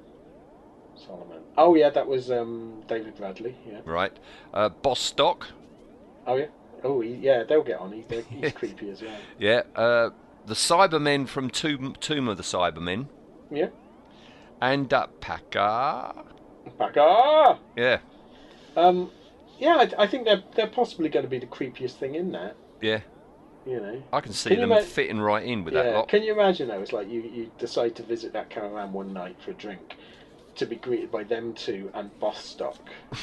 Solomon. 0.96 1.40
Oh 1.58 1.76
yeah, 1.76 1.90
that 1.90 2.08
was 2.08 2.32
um, 2.32 2.84
David 2.88 3.16
Bradley. 3.16 3.56
Yeah. 3.68 3.80
right. 3.86 4.12
Uh, 4.54 4.70
Bostock, 4.70 5.48
Oh 6.28 6.36
yeah. 6.36 6.48
Oh 6.84 7.02
he, 7.02 7.14
yeah, 7.16 7.44
they'll 7.44 7.64
get 7.64 7.80
on. 7.80 7.92
He's, 7.92 8.06
he's 8.30 8.52
creepy 8.54 8.90
as 8.90 9.02
well. 9.02 9.16
yeah. 9.38 9.62
Uh, 9.76 10.10
the 10.46 10.54
Cybermen 10.56 11.28
from 11.28 11.50
Tomb, 11.50 11.96
Tomb 12.00 12.28
of 12.28 12.38
the 12.38 12.44
Cybermen, 12.44 13.08
Yeah. 13.52 13.68
and 14.62 14.92
uh, 14.94 15.08
Packer. 15.22 16.14
Back 16.78 16.98
ah. 16.98 17.58
Yeah. 17.76 18.00
Um, 18.76 19.12
yeah, 19.60 19.76
I, 19.98 20.04
I 20.04 20.08
think 20.08 20.26
they're 20.26 20.44
they're 20.56 20.68
possibly 20.68 21.10
going 21.10 21.24
to 21.26 21.30
be 21.30 21.40
the 21.40 21.46
creepiest 21.46 21.94
thing 21.94 22.16
in 22.16 22.32
that. 22.32 22.56
Yeah, 22.82 23.02
You 23.70 23.80
know. 23.80 24.04
I 24.12 24.20
can 24.22 24.34
see 24.34 24.50
Can 24.50 24.60
them 24.62 24.70
ma- 24.70 24.82
fitting 24.82 25.20
right 25.20 25.44
in 25.46 25.64
with 25.64 25.74
yeah. 25.76 25.84
that 25.84 25.94
lot. 25.94 26.08
Can 26.10 26.24
you 26.24 26.34
imagine 26.34 26.68
though? 26.70 26.82
It's 26.82 26.92
like 26.94 27.10
you 27.10 27.22
you 27.22 27.52
decide 27.60 27.96
to 27.98 28.04
visit 28.04 28.34
that 28.34 28.50
caravan 28.50 28.92
one 28.94 29.14
night 29.14 29.36
for 29.44 29.52
a 29.52 29.54
drink, 29.54 29.96
to 30.56 30.66
be 30.66 30.76
greeted 30.78 31.12
by 31.12 31.24
them 31.24 31.54
two 31.54 31.92
and 31.94 32.10
Bostock. 32.20 32.78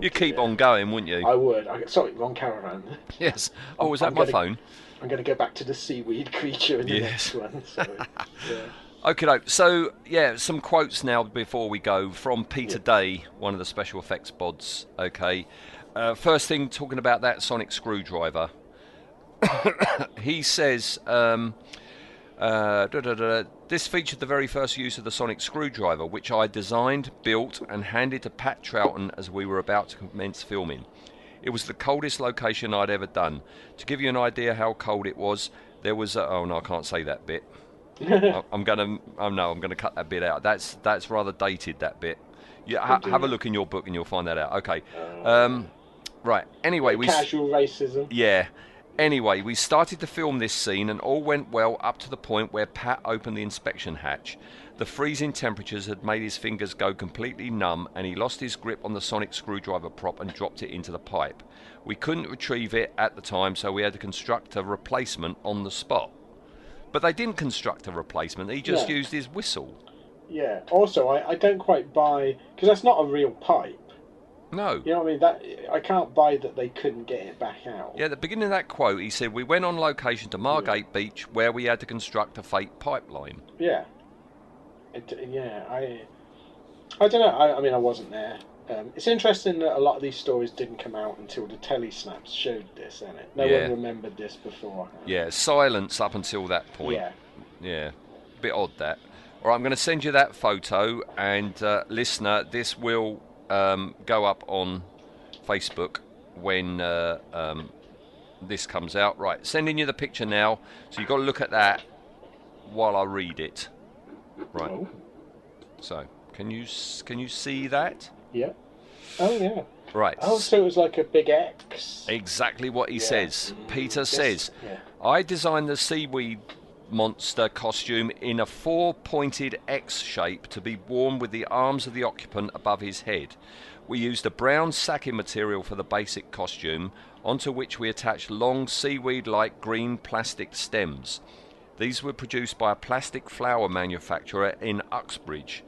You 0.00 0.10
keep 0.10 0.38
on 0.38 0.56
going, 0.56 0.90
wouldn't 0.90 1.08
you? 1.08 1.24
I 1.24 1.34
would. 1.34 1.68
I, 1.68 1.84
sorry, 1.84 2.12
wrong 2.12 2.34
caravan. 2.34 2.82
Yes. 3.20 3.50
Oh, 3.78 3.88
was 3.88 4.00
that 4.00 4.06
I'm 4.06 4.14
my 4.14 4.20
gonna- 4.22 4.32
phone? 4.32 4.58
I'm 5.02 5.08
going 5.08 5.22
to 5.22 5.30
go 5.30 5.34
back 5.36 5.54
to 5.56 5.64
the 5.64 5.74
seaweed 5.74 6.32
creature 6.40 6.80
in 6.80 6.86
the 6.86 6.94
Yes. 7.00 7.32
next 7.32 7.34
one. 7.34 7.62
So, 7.66 7.84
yeah. 8.50 8.56
Okay, 9.04 9.26
doke. 9.26 9.42
so 9.48 9.92
yeah, 10.06 10.36
some 10.36 10.60
quotes 10.60 11.04
now 11.04 11.22
before 11.22 11.68
we 11.68 11.78
go 11.78 12.10
from 12.10 12.44
Peter 12.46 12.78
Day, 12.78 13.24
one 13.38 13.52
of 13.52 13.58
the 13.58 13.64
special 13.66 14.00
effects 14.00 14.30
bods. 14.32 14.86
Okay, 14.98 15.46
uh, 15.94 16.14
first 16.14 16.48
thing 16.48 16.68
talking 16.70 16.98
about 16.98 17.20
that 17.20 17.42
sonic 17.42 17.70
screwdriver. 17.70 18.48
he 20.20 20.42
says, 20.42 20.98
um, 21.06 21.54
uh, 22.38 22.86
da, 22.86 23.00
da, 23.00 23.14
da, 23.14 23.42
this 23.68 23.86
featured 23.86 24.20
the 24.20 24.26
very 24.26 24.46
first 24.46 24.76
use 24.76 24.98
of 24.98 25.04
the 25.04 25.10
sonic 25.10 25.40
screwdriver, 25.40 26.04
which 26.04 26.30
I 26.30 26.46
designed, 26.46 27.10
built, 27.22 27.62
and 27.68 27.84
handed 27.84 28.22
to 28.22 28.30
Pat 28.30 28.62
Troughton 28.62 29.10
as 29.16 29.30
we 29.30 29.46
were 29.46 29.58
about 29.58 29.88
to 29.90 29.96
commence 29.96 30.42
filming. 30.42 30.84
It 31.42 31.50
was 31.50 31.64
the 31.64 31.74
coldest 31.74 32.20
location 32.20 32.74
I'd 32.74 32.90
ever 32.90 33.06
done. 33.06 33.42
To 33.78 33.86
give 33.86 34.00
you 34.00 34.08
an 34.08 34.16
idea 34.16 34.54
how 34.54 34.74
cold 34.74 35.06
it 35.06 35.16
was, 35.16 35.50
there 35.82 35.94
was 35.94 36.16
a, 36.16 36.28
oh 36.28 36.44
no, 36.44 36.58
I 36.58 36.60
can't 36.60 36.84
say 36.84 37.02
that 37.04 37.26
bit. 37.26 37.44
I'm 38.52 38.64
gonna. 38.64 38.98
Oh 39.18 39.30
no, 39.30 39.50
I'm 39.50 39.60
gonna 39.60 39.76
cut 39.76 39.94
that 39.94 40.08
bit 40.08 40.22
out. 40.22 40.42
That's 40.42 40.74
that's 40.82 41.08
rather 41.08 41.32
dated. 41.32 41.78
That 41.78 41.98
bit. 42.00 42.18
Yeah, 42.66 42.80
ha- 42.80 43.00
have 43.04 43.22
a 43.22 43.28
look 43.28 43.46
in 43.46 43.54
your 43.54 43.66
book 43.66 43.86
and 43.86 43.94
you'll 43.94 44.04
find 44.04 44.26
that 44.26 44.36
out. 44.36 44.52
Okay. 44.54 44.82
Um, 45.24 45.70
right. 46.24 46.44
Anyway, 46.62 46.96
we. 46.96 47.06
Casual 47.06 47.48
racism. 47.48 48.08
Yeah. 48.10 48.48
Anyway, 48.98 49.42
we 49.42 49.54
started 49.54 50.00
to 50.00 50.06
film 50.06 50.38
this 50.38 50.54
scene 50.54 50.88
and 50.88 51.00
all 51.00 51.22
went 51.22 51.50
well 51.50 51.76
up 51.80 51.98
to 51.98 52.08
the 52.08 52.16
point 52.16 52.52
where 52.52 52.64
Pat 52.64 52.98
opened 53.04 53.36
the 53.36 53.42
inspection 53.42 53.96
hatch. 53.96 54.38
The 54.78 54.86
freezing 54.86 55.34
temperatures 55.34 55.84
had 55.86 56.02
made 56.02 56.22
his 56.22 56.38
fingers 56.38 56.72
go 56.72 56.94
completely 56.94 57.50
numb 57.50 57.88
and 57.94 58.06
he 58.06 58.14
lost 58.14 58.40
his 58.40 58.56
grip 58.56 58.80
on 58.84 58.94
the 58.94 59.00
sonic 59.02 59.34
screwdriver 59.34 59.90
prop 59.90 60.20
and 60.20 60.32
dropped 60.32 60.62
it 60.62 60.70
into 60.70 60.92
the 60.92 60.98
pipe. 60.98 61.42
We 61.84 61.94
couldn't 61.94 62.30
retrieve 62.30 62.72
it 62.72 62.94
at 62.96 63.16
the 63.16 63.22
time, 63.22 63.54
so 63.54 63.70
we 63.70 63.82
had 63.82 63.92
to 63.92 63.98
construct 63.98 64.56
a 64.56 64.62
replacement 64.62 65.36
on 65.44 65.62
the 65.62 65.70
spot. 65.70 66.10
But 66.90 67.02
they 67.02 67.12
didn't 67.12 67.36
construct 67.36 67.86
a 67.86 67.92
replacement, 67.92 68.50
he 68.50 68.62
just 68.62 68.88
No. 68.88 68.94
used 68.94 69.12
his 69.12 69.28
whistle. 69.28 69.78
Yeah. 70.28 70.60
Also, 70.70 71.08
I, 71.08 71.30
I 71.30 71.34
don't 71.34 71.58
quite 71.58 71.92
buy 71.92 72.36
because 72.54 72.68
that's 72.68 72.84
not 72.84 72.98
a 72.98 73.04
real 73.06 73.30
pipe. 73.30 73.78
No. 74.52 74.80
You 74.84 74.92
know 74.92 74.98
what 75.02 75.08
I 75.08 75.10
mean? 75.10 75.20
That 75.20 75.42
I 75.72 75.80
can't 75.80 76.14
buy 76.14 76.36
that 76.38 76.54
they 76.56 76.68
couldn't 76.68 77.04
get 77.06 77.20
it 77.26 77.38
back 77.38 77.66
out. 77.66 77.94
Yeah, 77.96 78.04
at 78.04 78.10
the 78.10 78.16
beginning 78.16 78.44
of 78.44 78.50
that 78.50 78.68
quote, 78.68 79.00
he 79.00 79.10
said, 79.10 79.32
We 79.32 79.42
went 79.42 79.64
on 79.64 79.76
location 79.76 80.30
to 80.30 80.38
Margate 80.38 80.92
Beach 80.92 81.28
where 81.32 81.50
we 81.52 81.64
had 81.64 81.80
to 81.80 81.86
construct 81.86 82.38
a 82.38 82.42
fake 82.42 82.78
pipeline. 82.78 83.42
Yeah. 83.58 83.84
It, 84.94 85.18
yeah, 85.28 85.64
I, 85.68 86.02
I 87.00 87.08
don't 87.08 87.20
know. 87.20 87.26
I, 87.36 87.56
I 87.58 87.60
mean, 87.60 87.74
I 87.74 87.78
wasn't 87.78 88.10
there. 88.10 88.38
Um, 88.68 88.92
it's 88.96 89.06
interesting 89.06 89.58
that 89.60 89.76
a 89.76 89.78
lot 89.80 89.96
of 89.96 90.02
these 90.02 90.16
stories 90.16 90.50
didn't 90.50 90.78
come 90.78 90.94
out 90.96 91.18
until 91.18 91.46
the 91.46 91.56
telesnaps 91.56 92.26
showed 92.34 92.64
this, 92.74 92.96
isn't 92.96 93.16
it? 93.16 93.30
No 93.36 93.44
Yeah. 93.44 93.62
one 93.62 93.70
remembered 93.72 94.16
this 94.16 94.36
before. 94.36 94.88
Yeah, 95.04 95.30
silence 95.30 96.00
up 96.00 96.14
until 96.14 96.46
that 96.48 96.72
point. 96.72 96.94
Yeah. 96.94 97.12
Yeah, 97.60 97.90
bit 98.40 98.52
odd 98.52 98.72
that. 98.78 98.98
All 99.42 99.50
right, 99.50 99.54
I'm 99.54 99.62
going 99.62 99.70
to 99.70 99.76
send 99.76 100.02
you 100.02 100.12
that 100.12 100.34
photo, 100.34 101.00
and 101.16 101.60
uh, 101.62 101.84
listener, 101.88 102.42
this 102.50 102.76
will 102.76 103.22
um, 103.50 103.94
go 104.06 104.24
up 104.24 104.44
on 104.46 104.82
Facebook 105.46 105.98
when 106.34 106.80
uh, 106.80 107.18
um, 107.32 107.70
this 108.42 108.66
comes 108.66 108.96
out. 108.96 109.18
Right, 109.18 109.44
sending 109.46 109.78
you 109.78 109.86
the 109.86 109.92
picture 109.94 110.26
now, 110.26 110.58
so 110.90 111.00
you've 111.00 111.08
got 111.08 111.16
to 111.18 111.22
look 111.22 111.40
at 111.40 111.50
that 111.50 111.82
while 112.70 112.96
I 112.96 113.04
read 113.04 113.40
it. 113.40 113.68
Right. 114.52 114.70
Oh. 114.70 114.88
So, 115.80 116.06
can 116.32 116.50
you 116.50 116.66
can 117.04 117.18
you 117.18 117.28
see 117.28 117.66
that? 117.68 118.10
Yeah. 118.32 118.52
Oh 119.18 119.36
yeah. 119.38 119.62
Right. 119.94 120.18
Oh, 120.20 120.38
so 120.38 120.58
it 120.58 120.64
was 120.64 120.76
like 120.76 120.98
a 120.98 121.04
big 121.04 121.30
X. 121.30 122.06
Exactly 122.08 122.68
what 122.70 122.90
he 122.90 122.96
Yeah. 122.96 123.02
says. 123.04 123.54
Peter 123.68 124.00
Yes, 124.00 124.10
says, 124.10 124.50
yeah. 124.62 124.78
I 125.02 125.22
designed 125.22 125.68
the 125.68 125.76
seaweed 125.76 126.40
monster 126.90 127.48
costume 127.48 128.10
in 128.20 128.40
a 128.40 128.46
four 128.46 128.94
pointed 128.94 129.58
X 129.66 130.00
shape 130.00 130.46
to 130.48 130.60
be 130.60 130.78
worn 130.88 131.18
with 131.18 131.30
the 131.30 131.44
arms 131.46 131.86
of 131.86 131.94
the 131.94 132.04
occupant 132.04 132.50
above 132.54 132.80
his 132.80 133.02
head. 133.02 133.36
We 133.88 133.98
used 133.98 134.26
a 134.26 134.30
brown 134.30 134.72
sacking 134.72 135.16
material 135.16 135.62
for 135.62 135.74
the 135.74 135.84
basic 135.84 136.30
costume, 136.30 136.92
onto 137.24 137.52
which 137.52 137.78
we 137.78 137.88
attached 137.88 138.30
long 138.30 138.68
seaweed 138.68 139.26
like 139.26 139.60
green 139.60 139.98
plastic 139.98 140.54
stems. 140.54 141.20
These 141.78 142.02
were 142.02 142.12
produced 142.12 142.58
by 142.58 142.72
a 142.72 142.76
plastic 142.76 143.28
flower 143.28 143.68
manufacturer 143.68 144.54
in 144.60 144.82
Uxbridge. 144.90 145.62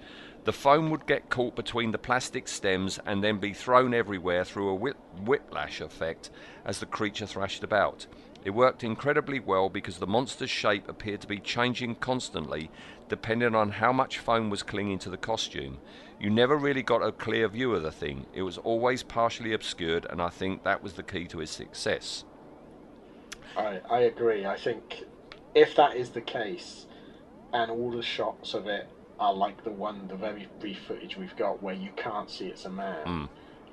The 0.45 0.53
foam 0.53 0.89
would 0.91 1.07
get 1.07 1.29
caught 1.29 1.55
between 1.57 1.91
the 1.91 1.99
plastic 1.99 2.49
stems 2.49 2.99
and 3.05 3.23
then 3.23 3.39
be 3.39 3.53
thrown 3.53 3.93
everywhere 3.93 4.45
through 4.45 4.71
a 4.71 4.75
whip- 4.75 4.97
whiplash 5.21 5.81
effect 5.81 6.31
as 6.65 6.81
the 6.81 6.87
creature 6.87 7.27
thrashed 7.27 7.63
about. 7.63 8.07
It 8.45 8.51
worked 8.51 8.85
incredibly 8.85 9.41
well 9.41 9.69
because 9.69 9.99
the 9.99 10.07
monster's 10.07 10.51
shape 10.51 10.89
appeared 10.89 11.21
to 11.23 11.27
be 11.27 11.39
changing 11.39 11.97
constantly 11.97 12.71
depending 13.09 13.55
on 13.55 13.71
how 13.71 13.93
much 13.93 14.19
foam 14.19 14.51
was 14.51 14.63
clinging 14.63 14.99
to 15.01 15.11
the 15.11 15.17
costume. 15.17 15.79
You 16.21 16.31
never 16.31 16.57
really 16.57 16.83
got 16.83 17.03
a 17.03 17.13
clear 17.13 17.49
view 17.49 17.75
of 17.75 17.83
the 17.83 17.93
thing. 17.93 18.27
It 18.33 18.43
was 18.43 18.59
always 18.59 19.03
partially 19.03 19.53
obscured, 19.53 20.07
and 20.11 20.21
I 20.21 20.29
think 20.29 20.65
that 20.65 20.83
was 20.83 20.95
the 20.95 21.03
key 21.03 21.27
to 21.29 21.41
its 21.41 21.53
success. 21.53 22.25
I 23.57 23.81
I 23.89 24.01
agree. 24.01 24.45
I 24.47 24.57
think 24.57 25.05
if 25.55 25.75
that 25.77 25.97
is 25.97 26.11
the 26.11 26.21
case, 26.21 26.87
and 27.53 27.71
all 27.71 27.91
the 27.91 28.03
shots 28.03 28.55
of 28.55 28.67
it 28.67 28.89
are 29.19 29.35
like 29.35 29.65
the 29.65 29.71
one, 29.71 30.07
the 30.09 30.17
very 30.17 30.49
brief 30.61 30.79
footage 30.87 31.17
we've 31.17 31.37
got 31.37 31.63
where 31.63 31.75
you 31.75 31.91
can't 31.97 32.31
see 32.31 32.47
it's 32.47 32.65
a 32.65 32.71
man. 32.71 33.07
Mm. 33.07 33.29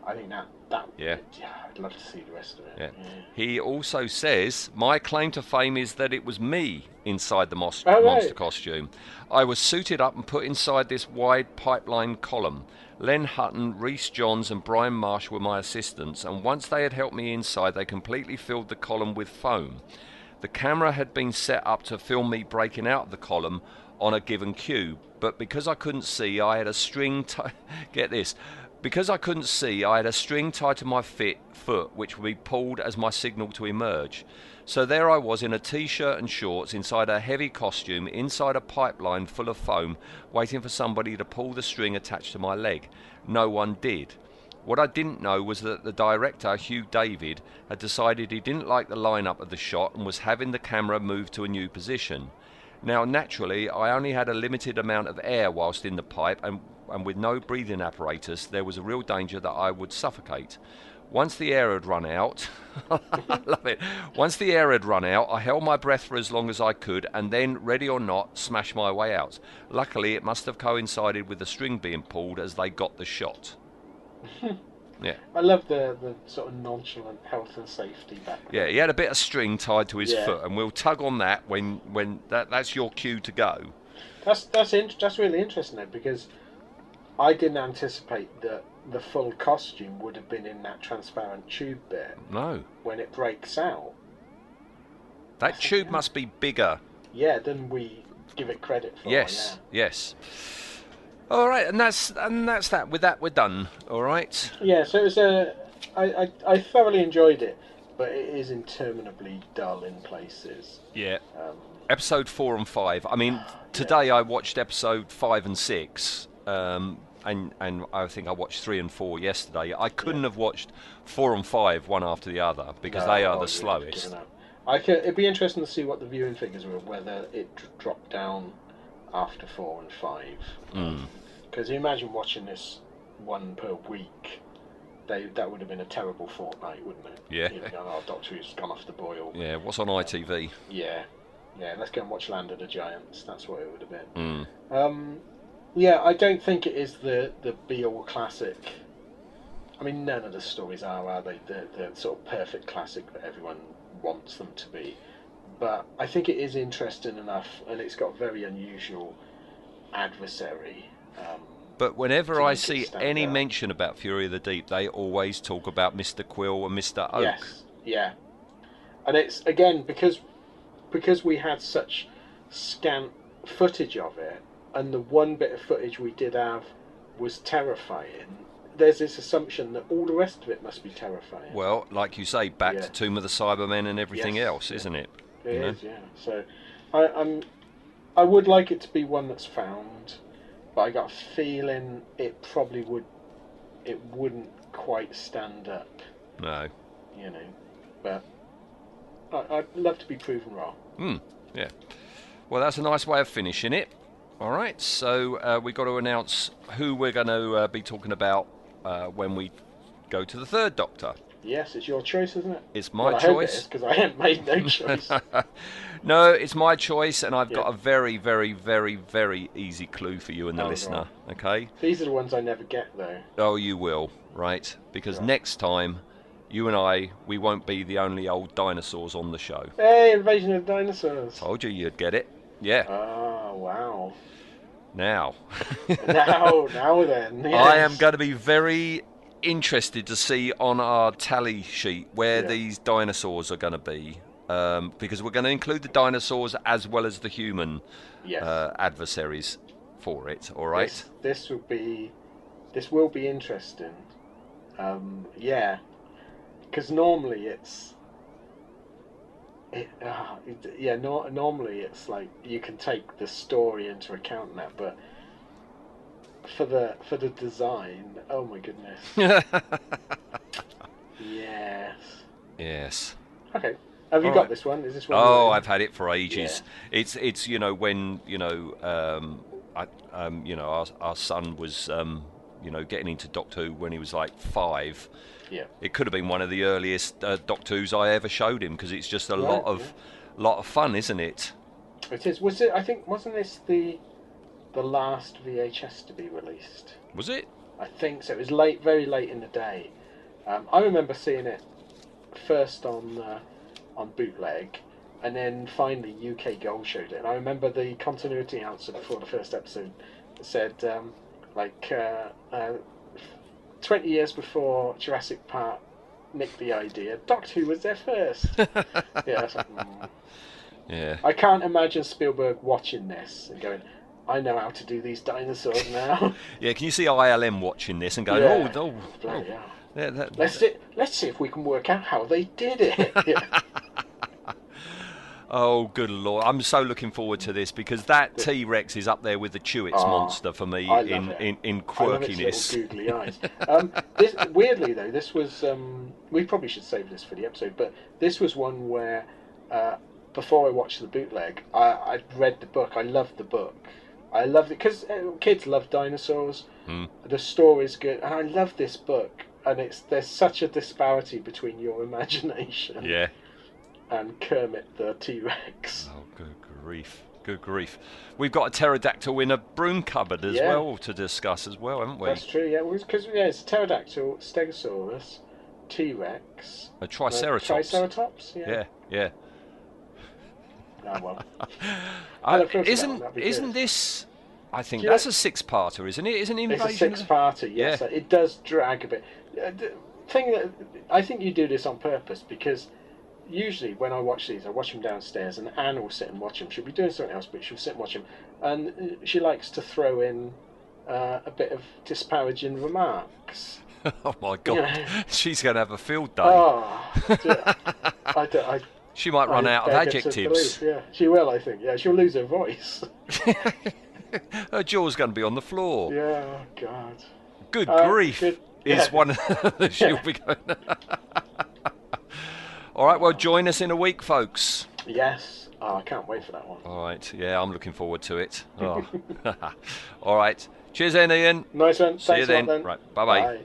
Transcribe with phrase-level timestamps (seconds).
[0.08, 1.18] I think that that Yeah.
[1.40, 2.74] yeah, I'd love to see the rest of it.
[2.78, 2.90] Yeah.
[3.36, 7.84] He also says, My claim to fame is that it was me inside the mos-
[7.88, 8.04] Oh, right.
[8.04, 8.90] monster costume.
[9.32, 12.66] I was suited up and put inside this wide pipeline column.
[12.98, 17.16] Len Hutton, Reese Johns, and Brian Marsh were my assistants, and once they had helped
[17.16, 19.82] me inside, they completely filled the column with foam.
[20.42, 23.62] The camera had been set up to film me breaking out of the column
[24.00, 27.24] on a given cue, but because I couldn't see, I had a string.
[27.26, 27.42] T-
[27.94, 28.36] get this.
[28.86, 32.24] Because I couldn't see, I had a string tied to my fit, foot, which would
[32.24, 34.28] be pulled as my signal to emerge.
[34.64, 38.56] So there I was in a t shirt and shorts, inside a heavy costume, inside
[38.56, 39.98] a pipeline full of foam,
[40.32, 42.88] waiting for somebody to pull the string attached to my leg.
[43.28, 44.14] No one did.
[44.66, 48.88] What I didn't know was that the director, Hugh David, had decided he didn't like
[48.88, 52.30] the lineup of the shot and was having the camera moved to a new position.
[52.84, 56.60] Now, naturally, I only had a limited amount of air whilst in the pipe, and,
[56.92, 60.58] and with no breathing apparatus, there was a real danger that I would suffocate.
[61.12, 62.50] Once the air had run out,
[62.90, 63.00] I
[63.46, 63.80] love it.
[64.16, 66.74] Once the air had run out, I held my breath for as long as I
[66.74, 69.40] could, and then, ready or not, smashed my way out.
[69.70, 73.56] Luckily, it must have coincided with the string being pulled as they got the shot.
[75.04, 75.16] Yeah.
[75.36, 78.40] I love the, the sort of nonchalant health and safety back.
[78.52, 80.26] Yeah, he had a bit of string tied to his Yeah.
[80.26, 83.74] foot, and we'll tug on that when when that that's your cue to go.
[84.24, 86.28] That's that's in, that's really interesting though because
[87.20, 92.18] I didn't anticipate that the full costume would have been in that transparent tube bit
[92.32, 93.94] No, when it breaks out.
[95.40, 96.80] that tube must be bigger.
[97.14, 98.04] Yeah, than we
[98.36, 99.10] give it credit for.
[99.10, 100.16] Yes, yes.
[101.32, 102.90] All right, and that's and that's that.
[102.90, 103.68] With that, we're done.
[103.90, 104.52] All right.
[104.62, 104.80] Yeah.
[104.80, 104.84] Yeah.
[104.84, 105.56] So it was a
[105.96, 107.58] I, I, I thoroughly enjoyed it,
[107.98, 110.80] but it is interminably dull in places.
[110.94, 111.18] Yeah.
[111.40, 111.56] Um,
[111.90, 113.06] Episode four and five.
[113.10, 113.40] I mean,
[113.74, 118.80] today I watched episode five and six, um, and and I think I watched three
[118.80, 119.74] and four yesterday.
[119.78, 120.72] I couldn't have watched
[121.06, 124.14] four and five one after the other because no, they are the slowest.
[124.68, 128.12] I can, it'd be interesting to see what the viewing figures were, whether it dropped
[128.12, 128.52] down
[129.14, 130.38] after four and five.
[130.74, 131.06] Mm.
[131.50, 132.80] Because you imagine watching this
[133.20, 134.42] one per week,
[135.08, 137.20] they that would have been a terrible fortnight, wouldn't it?
[137.30, 137.52] Yeah.
[137.52, 139.32] You'd have oh, Doctor Who's gone off the boil.
[139.36, 139.58] Yeah.
[139.58, 140.52] What's on ITV?
[140.70, 141.04] Yeah.
[141.60, 143.24] Yeah, let's go and watch Land of the Giants.
[143.24, 144.46] That's what it would have been.
[144.72, 144.76] Mm.
[144.76, 145.20] Um,
[145.76, 148.58] yeah, I don't think it is the, the be all classic.
[149.80, 151.40] I mean, none of the stories are, are they?
[151.48, 153.58] The, the sort of perfect classic that everyone
[154.02, 154.96] wants them to be.
[155.60, 159.16] But I think it is interesting enough, and it's got very unusual
[159.94, 160.90] adversary.
[161.18, 161.42] Um,
[161.78, 163.34] But whenever I see any out.
[163.34, 166.28] mention about Fury of the Deep, they always talk about Mr.
[166.28, 167.10] Quill and Mr.
[167.14, 167.24] Oak.
[167.24, 168.14] Yes, yeah,
[169.06, 170.20] and it's again because
[170.92, 172.08] because we had such
[172.50, 173.12] scant
[173.46, 174.42] footage of it,
[174.76, 176.64] and the one bit of footage we did have
[177.18, 178.38] was terrifying.
[178.78, 181.54] There's this assumption that all the rest of it must be terrifying.
[181.54, 182.82] Well, like you say, back Yeah.
[182.82, 185.10] to Tomb of the Cybermen and everything Yes, else, isn't it?
[185.46, 185.76] It you know?
[185.82, 185.98] yeah.
[186.16, 186.44] So,
[186.94, 187.42] I, I'm,
[188.18, 190.16] I would like it to be one that's found,
[190.76, 193.06] but I got a feeling it probably would,
[193.86, 196.02] it wouldn't quite stand up,
[196.42, 196.68] No.
[197.18, 197.48] you know.
[198.04, 198.26] But
[199.32, 200.76] I, I'd love to be proven wrong.
[200.98, 201.16] Hmm.
[201.54, 201.70] Yeah.
[202.50, 203.88] Well, that's a nice way of finishing it.
[204.40, 204.80] All right.
[204.82, 208.48] So uh, we've got to announce who we're going to uh, be talking about
[208.84, 209.52] uh, when we
[210.10, 211.14] go to the third Doctor.
[211.44, 212.64] Yes, it's your choice, isn't it?
[212.74, 213.64] It's my well, choice.
[213.64, 215.12] because I haven't made no choice.
[216.04, 220.32] no, it's my choice, and I've got a very, very, very, very easy clue for
[220.32, 221.08] you and the Oh, listener.
[221.30, 221.70] Okay.
[221.82, 223.20] These are the ones I never get, though.
[223.38, 224.76] Oh, you will, right?
[224.92, 225.28] Because Right.
[225.28, 226.00] next time,
[226.50, 229.68] you and I, we won't be the only old dinosaurs on the show.
[229.78, 231.38] Hey, Invasion of Dinosaurs.
[231.38, 232.28] Told you you'd get it.
[232.66, 232.86] Yeah.
[232.90, 234.14] Oh wow!
[234.96, 235.36] Now.
[236.08, 239.04] Now, now then, I am going to be very
[239.44, 242.48] interested to see on our tally sheet where Yeah.
[242.48, 244.18] these dinosaurs are going to be.
[244.50, 247.82] Um, because we're going to include the dinosaurs as well as the human
[248.24, 248.44] Yes.
[248.44, 249.58] uh, adversaries
[250.00, 250.88] for it, all right?
[250.90, 252.12] This, this will be,
[252.74, 253.94] this will be interesting.
[254.78, 255.80] Um, yeah,
[256.62, 257.95] because normally it's,
[259.76, 264.52] it, uh, it, yeah, no, normally it's like you can take the story into account
[264.52, 264.98] and that, but
[266.56, 269.00] for the for the design, oh my goodness,
[271.20, 271.96] yes.
[272.58, 273.16] yes.
[273.54, 273.76] Okay,
[274.12, 274.50] have you All got right.
[274.50, 274.86] this one?
[274.86, 275.20] Is this one?
[275.22, 276.64] Oh, I've had it for ages.
[276.92, 279.44] It's it's you know when you know um,
[279.76, 282.24] I, um, you know our, our son was um,
[282.64, 285.10] you know getting into Doctor Who when he was like five.
[285.52, 285.66] Yeah.
[285.82, 288.74] It could have been one of the earliest uh, Doctor Who's I ever showed him
[288.74, 289.94] because it's just a Right, lot of
[290.38, 291.54] lot of fun, isn't it?
[292.12, 292.42] It is.
[292.42, 292.72] Was it?
[292.74, 294.00] I think wasn't this the
[294.74, 296.96] the last VHS to be released?
[297.14, 297.48] Was it?
[297.80, 298.34] I think so.
[298.34, 299.92] It was late, very late in the day.
[300.48, 301.62] Um, I remember seeing it
[302.48, 303.40] first on uh,
[303.98, 304.80] on bootleg,
[305.24, 307.18] and then finally UK Gold showed it.
[307.18, 309.92] And I remember the continuity answer before the first episode
[310.42, 311.14] said um,
[311.56, 312.74] like uh, uh,
[313.86, 315.80] twenty years before Jurassic Park
[316.34, 318.48] nicked the idea, Doctor Who was there first.
[318.58, 318.68] yeah,
[319.28, 320.06] I like, "Hmm."
[320.90, 321.18] Yeah.
[321.24, 323.82] I can't imagine Spielberg watching this and going,
[324.28, 326.74] "I know how to do these dinosaurs now." Yeah.
[326.74, 328.72] Can you see ILM watching this and going, Yeah.
[328.76, 328.94] oh,
[329.24, 329.44] oh, oh
[329.96, 333.14] yeah, that, Let's see, let's see if we can work out how they did it.
[333.28, 333.62] Yeah.
[335.50, 336.44] Oh, good lord!
[336.44, 339.60] I'm so looking forward to this because that T Rex is up there with the
[339.60, 342.74] Chewits Oh, monster for me in, in in I love its quirkiness.
[342.74, 343.38] googly eyes.
[343.68, 347.76] Um, this, weirdly though, this was um, we probably should save this for the episode,
[347.78, 349.26] but this was one where
[349.70, 349.98] uh,
[350.34, 352.94] before I watched the bootleg, I, I read the book.
[352.96, 353.76] I loved the book.
[354.34, 356.66] I loved it because uh, kids love dinosaurs.
[356.88, 357.06] Hmm.
[357.26, 359.44] The story's good, and I love this book.
[359.66, 363.28] And it's there's such a disparity between your imagination Yeah.
[364.12, 366.10] And Kermit the T Rex.
[366.16, 367.24] Oh, good grief!
[367.44, 367.98] Good grief!
[368.38, 370.70] We've got a pterodactyl in a broom cupboard as Yeah.
[370.70, 372.30] well to discuss as well, haven't we?
[372.30, 372.82] That's true, yeah.
[372.82, 375.40] Because yeah, it's pterodactyl, stegosaurus,
[375.90, 377.68] T Rex, A triceratops.
[377.68, 378.70] Triceratops, yeah.
[378.70, 379.30] Yeah, yeah.
[381.08, 381.42] Ah, well.
[382.44, 383.74] Uh, that one, isn't isn't good.
[383.74, 384.28] this?
[384.72, 386.36] I think Do that's like- a six-parter, isn't it?
[386.36, 387.14] Isn't It's invasion?
[387.14, 388.02] a six-parter, yes.
[388.02, 388.08] Yeah.
[388.08, 389.24] It does drag a bit.
[389.58, 389.94] Uh, the
[390.28, 390.70] thing that
[391.10, 392.86] I think you do this on purpose because
[393.50, 396.60] usually when I watch these, I watch them downstairs, and Anne will sit and watch
[396.60, 396.70] them.
[396.70, 398.24] She'll be doing something else, but she'll sit and watch them,
[398.62, 400.54] and uh, she likes to throw in
[401.08, 403.80] uh, a bit of disparaging remarks.
[404.26, 405.24] oh my god, Yeah.
[405.28, 406.44] she's going to have a field day.
[406.46, 407.12] Oh.
[408.26, 408.68] I don't.
[408.68, 408.80] I,
[409.14, 410.80] she might run I out of beg her to adjectives.
[410.82, 411.50] Yeah, she will.
[411.50, 411.82] I think.
[411.82, 413.04] Yeah, she'll lose her voice.
[414.72, 416.14] Her jaw's going to be on the floor.
[416.14, 416.44] Yeah.
[416.46, 417.24] Oh God.
[417.72, 419.12] Good Uh, grief good- is yeah.
[419.12, 420.58] one that she'll be going.
[422.96, 424.88] All right, well, join us in a week, folks.
[425.06, 425.68] Yes.
[425.82, 426.78] Oh, I can't wait for that one.
[426.86, 428.64] All right, yeah, I'm looking forward to it.
[428.80, 429.06] Oh.
[430.24, 431.66] All right, cheers, then, Ian.
[431.74, 432.18] Nice one.
[432.20, 432.66] See you Thanks lot then.
[432.68, 432.84] then.
[432.84, 433.42] Right, bye-bye.
[433.42, 433.60] Bye.